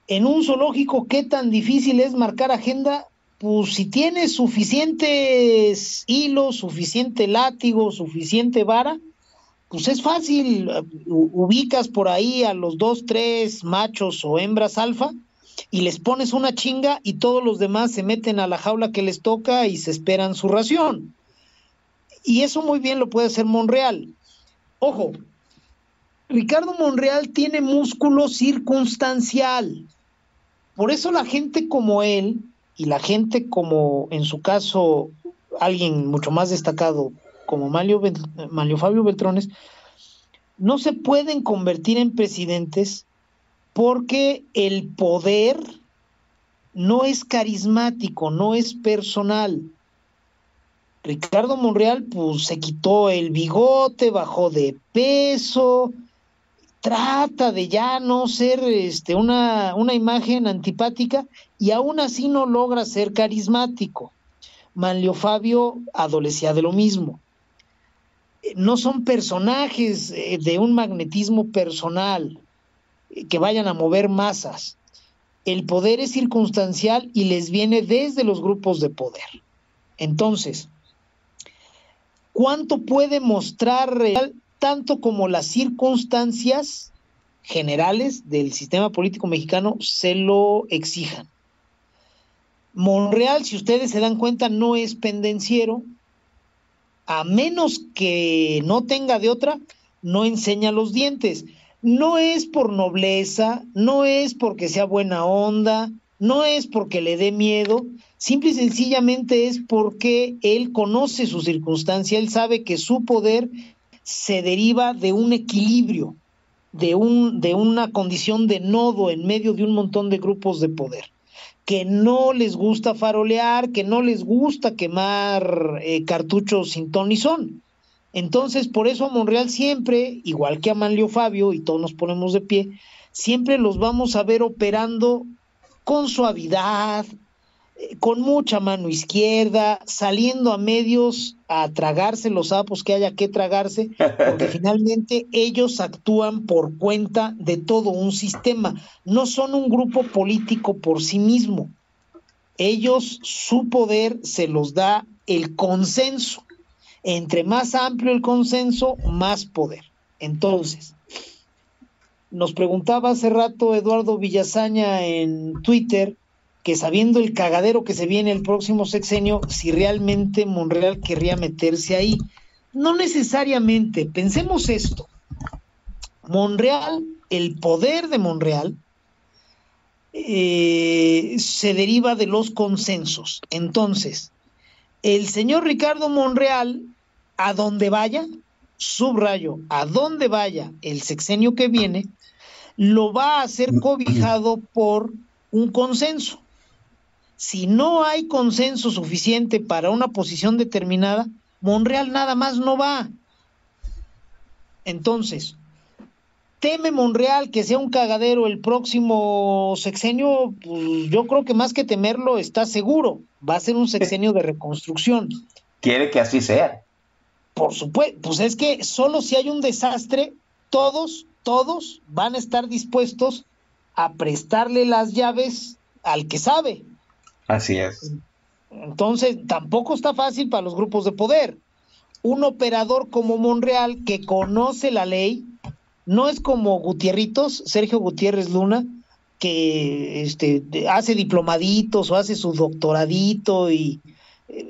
en 0.09 0.25
un 0.25 0.43
zoológico, 0.43 1.07
¿qué 1.07 1.23
tan 1.23 1.51
difícil 1.51 2.01
es 2.01 2.13
marcar 2.15 2.51
agenda? 2.51 3.07
Pues 3.37 3.75
si 3.75 3.85
tienes 3.85 4.35
suficientes 4.35 6.03
hilos, 6.05 6.57
suficiente 6.57 7.27
látigo, 7.27 7.93
suficiente 7.93 8.65
vara, 8.65 8.99
pues 9.69 9.87
es 9.87 10.01
fácil, 10.01 10.69
ubicas 11.07 11.87
por 11.87 12.09
ahí 12.09 12.43
a 12.43 12.53
los 12.53 12.77
dos, 12.77 13.05
tres 13.05 13.63
machos 13.63 14.25
o 14.25 14.37
hembras 14.37 14.77
alfa 14.77 15.13
y 15.71 15.81
les 15.81 15.99
pones 15.99 16.33
una 16.33 16.53
chinga 16.53 16.99
y 17.03 17.13
todos 17.13 17.43
los 17.43 17.59
demás 17.59 17.91
se 17.91 18.03
meten 18.03 18.39
a 18.39 18.47
la 18.47 18.57
jaula 18.57 18.91
que 18.91 19.01
les 19.01 19.21
toca 19.21 19.67
y 19.67 19.77
se 19.77 19.91
esperan 19.91 20.35
su 20.35 20.47
ración. 20.47 21.13
Y 22.23 22.41
eso 22.41 22.61
muy 22.61 22.79
bien 22.79 22.99
lo 22.99 23.09
puede 23.09 23.27
hacer 23.27 23.45
Monreal. 23.45 24.07
Ojo, 24.79 25.13
Ricardo 26.29 26.73
Monreal 26.73 27.29
tiene 27.29 27.61
músculo 27.61 28.27
circunstancial. 28.27 29.85
Por 30.75 30.91
eso 30.91 31.11
la 31.11 31.25
gente 31.25 31.67
como 31.67 32.01
él 32.01 32.39
y 32.75 32.85
la 32.85 32.99
gente 32.99 33.49
como, 33.49 34.07
en 34.09 34.23
su 34.23 34.41
caso, 34.41 35.09
alguien 35.59 36.07
mucho 36.07 36.31
más 36.31 36.49
destacado 36.49 37.11
como 37.45 37.69
Manlio 37.69 38.77
Fabio 38.77 39.03
Beltrones, 39.03 39.49
no 40.57 40.79
se 40.79 40.93
pueden 40.93 41.43
convertir 41.43 41.97
en 41.97 42.15
presidentes 42.15 43.05
porque 43.73 44.45
el 44.53 44.87
poder 44.87 45.57
no 46.73 47.03
es 47.03 47.25
carismático, 47.25 48.31
no 48.31 48.53
es 48.53 48.73
personal. 48.75 49.61
Ricardo 51.03 51.57
Monreal 51.57 52.03
pues 52.03 52.45
se 52.45 52.59
quitó 52.59 53.09
el 53.09 53.31
bigote, 53.31 54.09
bajó 54.09 54.49
de 54.49 54.77
peso, 54.93 55.91
trata 56.81 57.51
de 57.51 57.67
ya 57.67 57.99
no 57.99 58.27
ser 58.27 58.63
este, 58.63 59.15
una, 59.15 59.75
una 59.75 59.93
imagen 59.93 60.47
antipática 60.47 61.25
y 61.59 61.71
aún 61.71 61.99
así 61.99 62.27
no 62.27 62.45
logra 62.45 62.85
ser 62.85 63.11
carismático. 63.11 64.11
Manlio 64.75 65.13
Fabio 65.13 65.79
adolecía 65.93 66.53
de 66.53 66.61
lo 66.61 66.71
mismo. 66.71 67.19
No 68.55 68.77
son 68.77 69.03
personajes 69.03 70.11
eh, 70.11 70.37
de 70.41 70.59
un 70.59 70.73
magnetismo 70.73 71.47
personal 71.47 72.39
que 73.29 73.39
vayan 73.39 73.67
a 73.67 73.73
mover 73.73 74.09
masas. 74.09 74.77
El 75.45 75.65
poder 75.65 75.99
es 75.99 76.11
circunstancial 76.11 77.09
y 77.13 77.25
les 77.25 77.49
viene 77.49 77.81
desde 77.81 78.23
los 78.23 78.41
grupos 78.41 78.79
de 78.79 78.89
poder. 78.89 79.43
Entonces, 79.97 80.69
¿cuánto 82.31 82.79
puede 82.79 83.19
mostrar 83.19 83.97
real 83.97 84.33
tanto 84.59 85.01
como 85.01 85.27
las 85.27 85.45
circunstancias 85.45 86.91
generales 87.43 88.29
del 88.29 88.53
sistema 88.53 88.89
político 88.89 89.27
mexicano 89.27 89.75
se 89.81 90.15
lo 90.15 90.65
exijan? 90.69 91.27
Monreal, 92.73 93.45
si 93.45 93.55
ustedes 93.55 93.91
se 93.91 93.99
dan 93.99 94.17
cuenta, 94.17 94.49
no 94.49 94.75
es 94.75 94.95
pendenciero, 94.95 95.83
a 97.05 97.23
menos 97.23 97.81
que 97.93 98.61
no 98.65 98.83
tenga 98.83 99.19
de 99.19 99.29
otra, 99.29 99.59
no 100.01 100.25
enseña 100.25 100.71
los 100.71 100.93
dientes. 100.93 101.45
No 101.83 102.17
es 102.17 102.45
por 102.45 102.71
nobleza, 102.71 103.65
no 103.73 104.05
es 104.05 104.33
porque 104.33 104.69
sea 104.69 104.85
buena 104.85 105.25
onda, 105.25 105.91
no 106.17 106.45
es 106.45 106.65
porque 106.65 107.01
le 107.01 107.17
dé 107.17 107.33
miedo, 107.33 107.85
simple 108.17 108.51
y 108.51 108.53
sencillamente 108.53 109.47
es 109.47 109.59
porque 109.67 110.37
él 110.41 110.71
conoce 110.71 111.27
su 111.27 111.41
circunstancia, 111.41 112.19
él 112.19 112.29
sabe 112.29 112.63
que 112.63 112.77
su 112.77 113.03
poder 113.03 113.49
se 114.03 114.41
deriva 114.41 114.93
de 114.93 115.11
un 115.11 115.33
equilibrio, 115.33 116.15
de, 116.71 116.95
un, 116.95 117.41
de 117.41 117.53
una 117.53 117.91
condición 117.91 118.47
de 118.47 118.61
nodo 118.61 119.11
en 119.11 119.27
medio 119.27 119.53
de 119.53 119.65
un 119.65 119.73
montón 119.73 120.09
de 120.09 120.19
grupos 120.19 120.61
de 120.61 120.69
poder 120.69 121.11
que 121.65 121.85
no 121.85 122.33
les 122.33 122.55
gusta 122.55 122.93
farolear, 122.93 123.71
que 123.71 123.83
no 123.83 124.01
les 124.01 124.23
gusta 124.23 124.75
quemar 124.75 125.79
eh, 125.81 126.03
cartuchos 126.05 126.71
sin 126.71 126.91
ton 126.91 127.09
ni 127.09 127.17
son. 127.17 127.62
Entonces, 128.13 128.67
por 128.67 128.87
eso 128.87 129.05
a 129.05 129.09
Monreal 129.09 129.49
siempre, 129.49 130.21
igual 130.23 130.59
que 130.59 130.69
a 130.69 130.75
Manlio 130.75 131.09
Fabio, 131.09 131.51
y 131.51 131.59
todos 131.59 131.81
nos 131.81 131.93
ponemos 131.93 132.31
de 132.31 132.41
pie, 132.41 132.69
siempre 133.11 133.57
los 133.57 133.79
vamos 133.79 134.15
a 134.15 134.23
ver 134.23 134.43
operando 134.43 135.25
con 135.83 136.07
suavidad, 136.07 137.05
eh, 137.75 137.97
con 137.99 138.21
mucha 138.21 138.59
mano 138.59 138.87
izquierda, 138.87 139.79
saliendo 139.85 140.53
a 140.53 140.59
medios 140.59 141.37
a 141.47 141.69
tragarse 141.69 142.29
los 142.29 142.49
sapos 142.49 142.83
que 142.83 142.93
haya 142.93 143.15
que 143.15 143.27
tragarse, 143.27 143.89
porque 143.97 144.47
finalmente 144.51 145.25
ellos 145.31 145.79
actúan 145.79 146.45
por 146.45 146.77
cuenta 146.77 147.33
de 147.37 147.57
todo 147.57 147.89
un 147.89 148.11
sistema, 148.11 148.75
no 149.05 149.25
son 149.25 149.55
un 149.55 149.69
grupo 149.69 150.03
político 150.03 150.77
por 150.77 151.01
sí 151.01 151.17
mismo. 151.17 151.69
Ellos, 152.59 153.19
su 153.23 153.69
poder 153.69 154.19
se 154.21 154.47
los 154.47 154.75
da 154.75 155.07
el 155.25 155.55
consenso. 155.55 156.42
Entre 157.03 157.43
más 157.43 157.75
amplio 157.75 158.11
el 158.11 158.21
consenso, 158.21 158.95
más 159.05 159.45
poder. 159.45 159.83
Entonces, 160.19 160.95
nos 162.31 162.53
preguntaba 162.53 163.11
hace 163.11 163.29
rato 163.29 163.75
Eduardo 163.75 164.17
Villazaña 164.17 165.05
en 165.05 165.61
Twitter 165.61 166.17
que 166.63 166.75
sabiendo 166.77 167.19
el 167.19 167.33
cagadero 167.33 167.83
que 167.83 167.93
se 167.93 168.05
viene 168.05 168.31
el 168.31 168.41
próximo 168.41 168.85
sexenio, 168.85 169.41
si 169.49 169.71
realmente 169.71 170.45
Monreal 170.45 171.01
querría 171.01 171.35
meterse 171.35 171.97
ahí. 171.97 172.17
No 172.71 172.95
necesariamente, 172.95 174.05
pensemos 174.05 174.69
esto. 174.69 175.09
Monreal, 176.27 177.03
el 177.29 177.59
poder 177.59 178.07
de 178.07 178.17
Monreal, 178.17 178.77
eh, 180.13 181.35
se 181.37 181.73
deriva 181.73 182.15
de 182.15 182.27
los 182.27 182.51
consensos. 182.51 183.41
Entonces, 183.49 184.31
el 185.01 185.27
señor 185.27 185.65
Ricardo 185.65 186.07
Monreal, 186.07 186.81
a 187.37 187.53
donde 187.53 187.89
vaya, 187.89 188.25
subrayo, 188.77 189.59
a 189.69 189.85
donde 189.85 190.27
vaya 190.27 190.71
el 190.81 191.01
sexenio 191.01 191.55
que 191.55 191.67
viene, 191.67 192.05
lo 192.77 193.13
va 193.13 193.39
a 193.39 193.43
hacer 193.43 193.79
cobijado 193.79 194.57
por 194.57 195.11
un 195.51 195.71
consenso. 195.71 196.39
Si 197.35 197.67
no 197.67 198.03
hay 198.03 198.27
consenso 198.27 198.89
suficiente 198.89 199.59
para 199.59 199.89
una 199.89 200.07
posición 200.07 200.57
determinada, 200.57 201.27
Monreal 201.61 202.11
nada 202.11 202.35
más 202.35 202.57
no 202.57 202.77
va. 202.77 203.09
Entonces, 204.85 205.55
teme 206.59 206.91
Monreal 206.91 207.51
que 207.51 207.63
sea 207.63 207.77
un 207.77 207.89
cagadero 207.89 208.47
el 208.47 208.59
próximo 208.59 209.75
sexenio, 209.77 210.53
pues 210.63 211.09
yo 211.09 211.27
creo 211.27 211.45
que 211.45 211.53
más 211.53 211.73
que 211.73 211.83
temerlo 211.83 212.37
está 212.37 212.65
seguro 212.65 213.19
va 213.47 213.55
a 213.55 213.59
ser 213.59 213.75
un 213.75 213.87
sexenio 213.87 214.33
de 214.33 214.41
reconstrucción. 214.41 215.29
Quiere 215.81 216.09
que 216.09 216.19
así 216.19 216.41
sea. 216.41 216.81
Por 217.53 217.73
supuesto, 217.73 218.19
pues 218.21 218.39
es 218.39 218.55
que 218.55 218.83
solo 218.83 219.21
si 219.21 219.35
hay 219.35 219.49
un 219.49 219.61
desastre, 219.61 220.33
todos, 220.69 221.25
todos 221.43 222.01
van 222.07 222.35
a 222.35 222.39
estar 222.39 222.67
dispuestos 222.67 223.45
a 223.95 224.13
prestarle 224.13 224.85
las 224.85 225.13
llaves 225.13 225.77
al 226.01 226.27
que 226.27 226.39
sabe. 226.39 226.83
Así 227.47 227.77
es. 227.77 228.11
Entonces, 228.71 229.37
tampoco 229.47 229.93
está 229.93 230.13
fácil 230.13 230.49
para 230.49 230.63
los 230.63 230.75
grupos 230.75 231.05
de 231.05 231.11
poder. 231.11 231.57
Un 232.23 232.43
operador 232.43 233.09
como 233.09 233.37
Monreal 233.37 234.03
que 234.05 234.25
conoce 234.25 234.91
la 234.91 235.05
ley, 235.05 235.45
no 236.05 236.29
es 236.29 236.39
como 236.39 236.79
Gutierritos, 236.79 237.63
Sergio 237.65 237.99
Gutiérrez 237.99 238.49
Luna, 238.49 238.85
que 239.39 240.21
este, 240.21 240.63
hace 240.89 241.15
diplomaditos 241.15 242.09
o 242.09 242.15
hace 242.15 242.35
su 242.35 242.53
doctoradito 242.53 243.69
y 243.71 243.99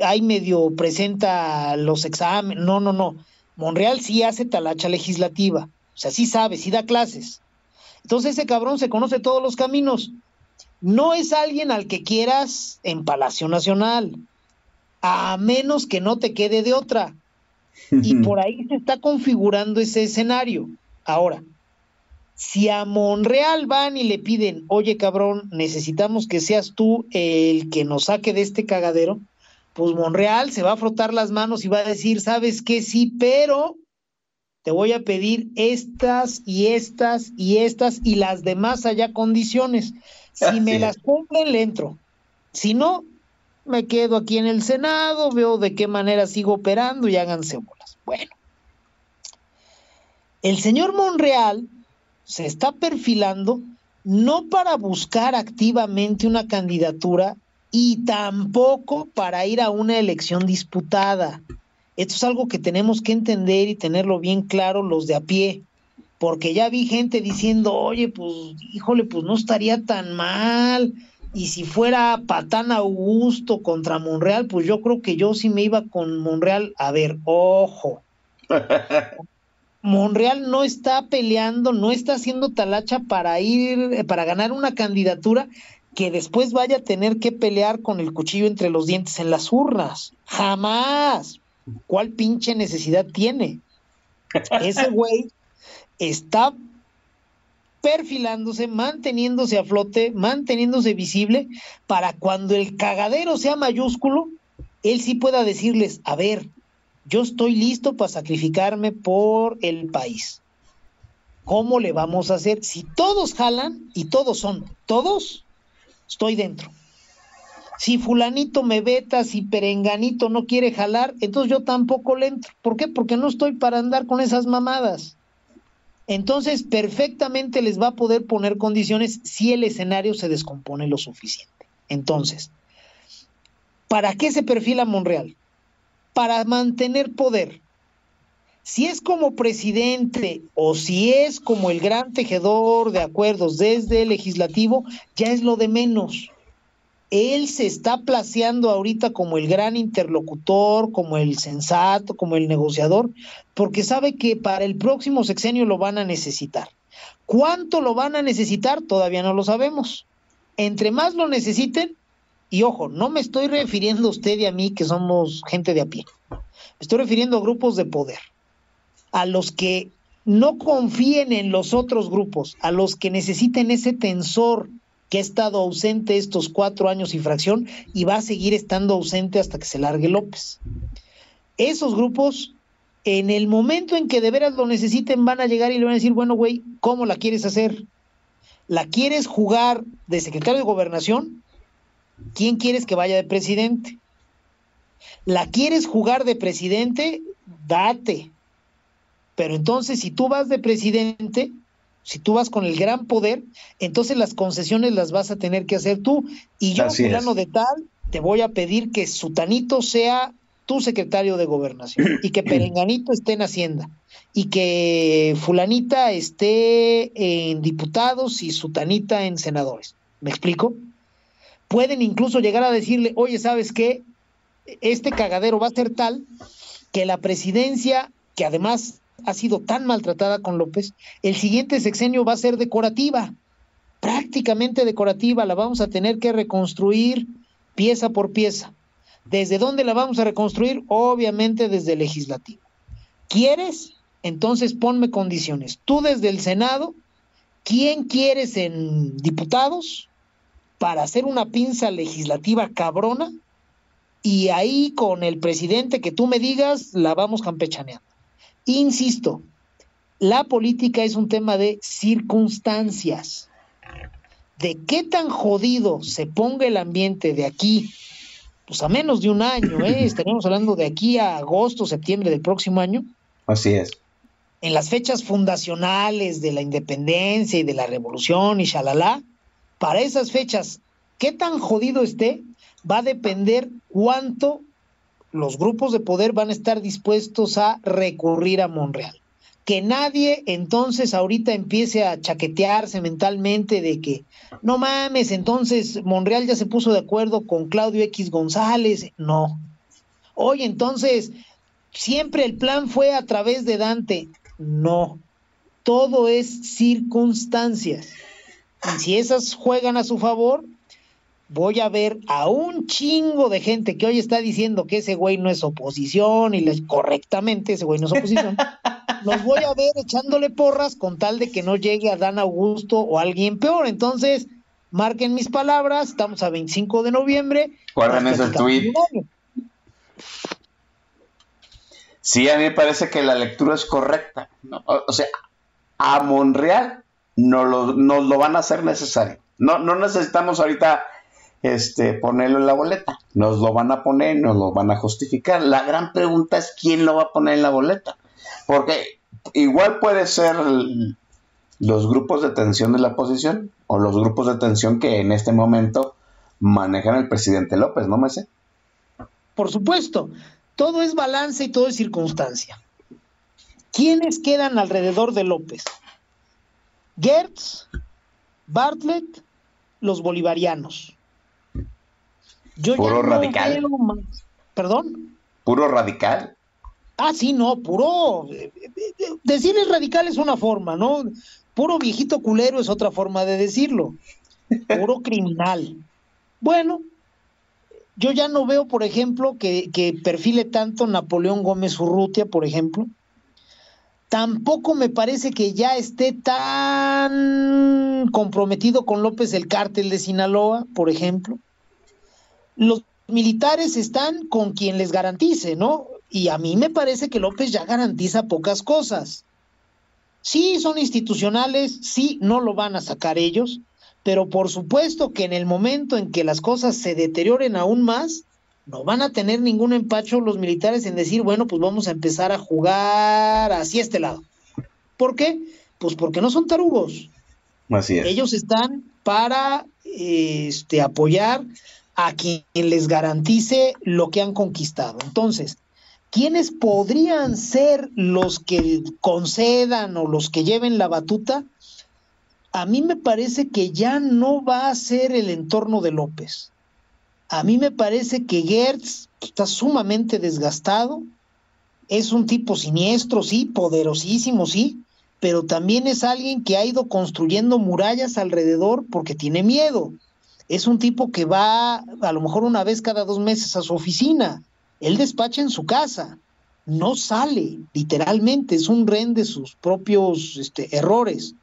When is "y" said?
17.92-18.16, 23.98-24.04, 31.66-31.68, 36.46-36.68, 37.36-37.58, 38.04-38.16, 47.08-47.18, 57.76-58.06, 63.68-63.74, 71.34-71.48, 113.94-114.06, 162.50-162.64, 164.40-164.48, 177.14-177.20, 177.94-178.04, 185.72-185.78, 206.60-206.74, 212.22-212.30, 214.34-214.46, 218.44-218.52, 254.22-254.50, 277.60-277.64, 278.62-278.66, 308.96-309.00, 316.56-316.62, 361.64-361.70, 406.30-406.48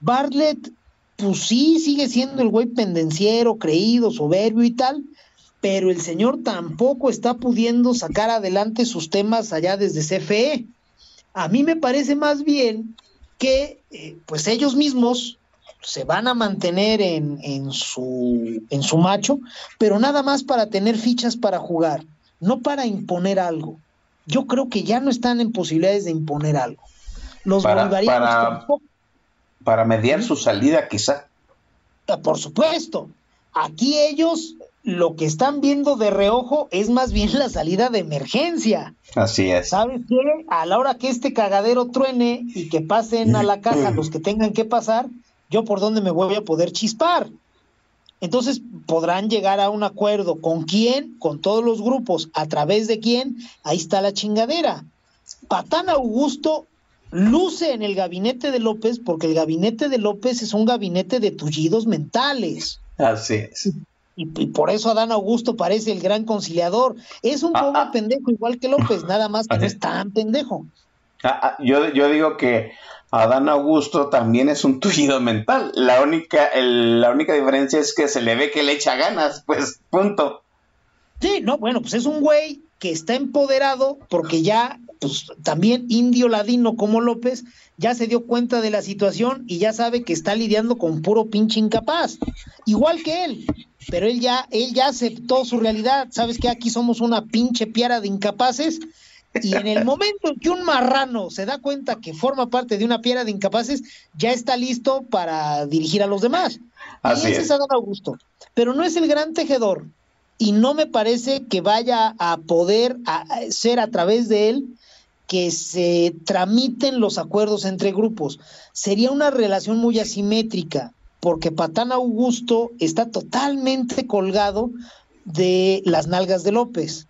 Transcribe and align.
Bartlett, 0.00 0.72
pues 1.16 1.40
sí, 1.40 1.78
sigue 1.78 2.08
siendo 2.08 2.42
el 2.42 2.48
güey 2.48 2.66
pendenciero, 2.66 3.56
creído, 3.56 4.10
soberbio 4.10 4.64
y 4.64 4.70
tal, 4.70 5.04
pero 5.60 5.90
el 5.90 6.00
señor 6.00 6.42
tampoco 6.42 7.10
está 7.10 7.34
pudiendo 7.34 7.94
sacar 7.94 8.30
adelante 8.30 8.84
sus 8.84 9.10
temas 9.10 9.52
allá 9.52 9.76
desde 9.76 10.00
CFE. 10.00 10.66
A 11.34 11.48
mí 11.48 11.62
me 11.62 11.76
parece 11.76 12.16
más 12.16 12.42
bien 12.42 12.96
que 13.38 13.80
eh, 13.90 14.16
pues 14.26 14.46
ellos 14.48 14.76
mismos 14.76 15.38
se 15.82 16.04
van 16.04 16.28
a 16.28 16.34
mantener 16.34 17.00
en, 17.02 17.38
en, 17.42 17.72
su, 17.72 18.62
en 18.70 18.82
su 18.82 18.98
macho, 18.98 19.38
pero 19.78 19.98
nada 19.98 20.22
más 20.22 20.42
para 20.44 20.66
tener 20.66 20.96
fichas 20.96 21.36
para 21.36 21.58
jugar, 21.58 22.04
no 22.40 22.60
para 22.60 22.86
imponer 22.86 23.38
algo. 23.40 23.78
Yo 24.26 24.46
creo 24.46 24.68
que 24.68 24.84
ya 24.84 25.00
no 25.00 25.10
están 25.10 25.40
en 25.40 25.52
posibilidades 25.52 26.04
de 26.04 26.12
imponer 26.12 26.56
algo. 26.56 26.82
Los 27.44 27.62
Para- 27.64 27.82
bolivarianos 27.82 28.28
para- 28.28 28.58
tampoco. 28.58 28.82
Para 29.64 29.84
mediar 29.84 30.22
su 30.22 30.36
salida, 30.36 30.88
quizá. 30.88 31.26
Ah, 32.08 32.16
Por 32.18 32.38
supuesto. 32.38 33.08
Aquí 33.54 33.98
ellos 33.98 34.54
lo 34.82 35.14
que 35.14 35.24
están 35.26 35.60
viendo 35.60 35.94
de 35.96 36.10
reojo 36.10 36.66
es 36.72 36.88
más 36.90 37.12
bien 37.12 37.36
la 37.38 37.48
salida 37.48 37.88
de 37.88 38.00
emergencia. 38.00 38.94
Así 39.14 39.50
es. 39.50 39.68
¿Sabes 39.68 40.00
qué? 40.08 40.16
A 40.48 40.66
la 40.66 40.78
hora 40.78 40.94
que 40.96 41.08
este 41.08 41.32
cagadero 41.32 41.88
truene 41.90 42.42
y 42.54 42.68
que 42.68 42.80
pasen 42.80 43.36
a 43.36 43.42
la 43.44 43.60
casa 43.60 43.90
los 43.94 44.10
que 44.10 44.18
tengan 44.18 44.52
que 44.52 44.64
pasar, 44.64 45.06
yo 45.52 45.64
por 45.64 45.78
dónde 45.78 46.00
me 46.00 46.10
voy 46.10 46.34
a 46.34 46.42
poder 46.42 46.72
chispar. 46.72 47.28
Entonces 48.20 48.60
podrán 48.86 49.28
llegar 49.28 49.60
a 49.60 49.68
un 49.70 49.82
acuerdo. 49.82 50.40
¿Con 50.40 50.62
quién? 50.62 51.18
Con 51.18 51.40
todos 51.40 51.62
los 51.64 51.82
grupos. 51.82 52.30
¿A 52.34 52.46
través 52.46 52.86
de 52.86 52.98
quién? 53.00 53.36
Ahí 53.62 53.76
está 53.76 54.00
la 54.00 54.12
chingadera. 54.12 54.84
Patán 55.48 55.88
Augusto 55.88 56.66
luce 57.10 57.72
en 57.72 57.82
el 57.82 57.94
gabinete 57.94 58.50
de 58.50 58.58
López 58.58 58.98
porque 59.04 59.26
el 59.26 59.34
gabinete 59.34 59.88
de 59.88 59.98
López 59.98 60.40
es 60.42 60.54
un 60.54 60.64
gabinete 60.64 61.20
de 61.20 61.30
tullidos 61.32 61.86
mentales. 61.86 62.80
Así 62.96 63.34
es. 63.34 63.66
Y, 64.14 64.28
y 64.40 64.46
por 64.46 64.70
eso 64.70 64.90
Adán 64.90 65.10
Augusto 65.10 65.56
parece 65.56 65.90
el 65.90 66.00
gran 66.00 66.24
conciliador. 66.24 66.96
Es 67.22 67.42
un 67.42 67.52
Ah, 67.56 67.60
pobre 67.60 67.80
ah. 67.80 67.90
pendejo 67.92 68.30
igual 68.30 68.58
que 68.58 68.68
López, 68.68 69.04
nada 69.04 69.28
más 69.28 69.48
que 69.48 69.58
no 69.58 69.64
es 69.66 69.78
tan 69.78 70.10
pendejo. 70.12 70.64
Ah, 71.24 71.40
ah, 71.42 71.56
yo, 71.62 71.88
yo 71.92 72.08
digo 72.08 72.36
que 72.36 72.72
Adán 73.12 73.50
Augusto 73.50 74.08
también 74.08 74.48
es 74.48 74.64
un 74.64 74.80
tullido 74.80 75.20
mental. 75.20 75.70
La 75.74 76.00
única, 76.00 76.48
la 76.56 77.10
única 77.10 77.34
diferencia 77.34 77.78
es 77.78 77.94
que 77.94 78.08
se 78.08 78.22
le 78.22 78.34
ve 78.36 78.50
que 78.50 78.62
le 78.62 78.72
echa 78.72 78.96
ganas, 78.96 79.44
pues 79.46 79.80
punto. 79.90 80.42
Sí, 81.20 81.40
no, 81.42 81.58
bueno, 81.58 81.82
pues 81.82 81.92
es 81.92 82.06
un 82.06 82.20
güey 82.20 82.62
que 82.78 82.90
está 82.90 83.14
empoderado 83.14 83.98
porque 84.08 84.40
ya, 84.40 84.80
pues 84.98 85.26
también 85.42 85.86
indio 85.90 86.28
ladino 86.28 86.74
como 86.74 87.02
López, 87.02 87.44
ya 87.76 87.94
se 87.94 88.06
dio 88.06 88.26
cuenta 88.26 88.62
de 88.62 88.70
la 88.70 88.80
situación 88.80 89.44
y 89.46 89.58
ya 89.58 89.74
sabe 89.74 90.04
que 90.04 90.14
está 90.14 90.34
lidiando 90.34 90.78
con 90.78 91.02
puro 91.02 91.26
pinche 91.26 91.60
incapaz, 91.60 92.16
igual 92.64 93.02
que 93.02 93.26
él. 93.26 93.46
pero 93.90 94.06
él 94.06 94.20
ya, 94.20 94.48
él 94.50 94.72
ya 94.72 94.88
aceptó 94.88 95.44
su 95.44 95.60
realidad. 95.60 96.08
¿Sabes 96.10 96.38
que 96.38 96.48
aquí 96.48 96.70
somos 96.70 97.02
una 97.02 97.26
pinche 97.26 97.66
piara 97.66 98.00
de 98.00 98.08
incapaces? 98.08 98.80
Y 99.34 99.54
en 99.54 99.66
el 99.66 99.84
momento 99.84 100.28
en 100.28 100.38
que 100.38 100.50
un 100.50 100.62
marrano 100.64 101.30
se 101.30 101.46
da 101.46 101.58
cuenta 101.58 101.96
que 101.96 102.12
forma 102.12 102.50
parte 102.50 102.76
de 102.76 102.84
una 102.84 103.00
piara 103.00 103.24
de 103.24 103.30
incapaces, 103.30 103.82
ya 104.16 104.32
está 104.32 104.56
listo 104.56 105.02
para 105.10 105.66
dirigir 105.66 106.02
a 106.02 106.06
los 106.06 106.20
demás. 106.20 106.60
Así 107.02 107.28
y 107.28 107.32
ese 107.32 107.40
es. 107.40 107.46
es 107.46 107.50
Adán 107.50 107.68
Augusto. 107.70 108.18
Pero 108.54 108.74
no 108.74 108.84
es 108.84 108.96
el 108.96 109.08
gran 109.08 109.32
tejedor. 109.32 109.86
Y 110.38 110.52
no 110.52 110.74
me 110.74 110.86
parece 110.86 111.44
que 111.46 111.60
vaya 111.60 112.14
a 112.18 112.38
poder 112.38 112.98
a 113.06 113.24
ser 113.50 113.80
a 113.80 113.90
través 113.90 114.28
de 114.28 114.50
él 114.50 114.66
que 115.26 115.50
se 115.50 116.14
tramiten 116.26 117.00
los 117.00 117.16
acuerdos 117.16 117.64
entre 117.64 117.92
grupos. 117.92 118.38
Sería 118.72 119.10
una 119.10 119.30
relación 119.30 119.78
muy 119.78 119.98
asimétrica, 119.98 120.92
porque 121.20 121.50
Patán 121.50 121.92
Augusto 121.92 122.70
está 122.80 123.10
totalmente 123.10 124.06
colgado 124.06 124.70
de 125.24 125.82
las 125.86 126.06
nalgas 126.06 126.42
de 126.42 126.52
López. 126.52 127.06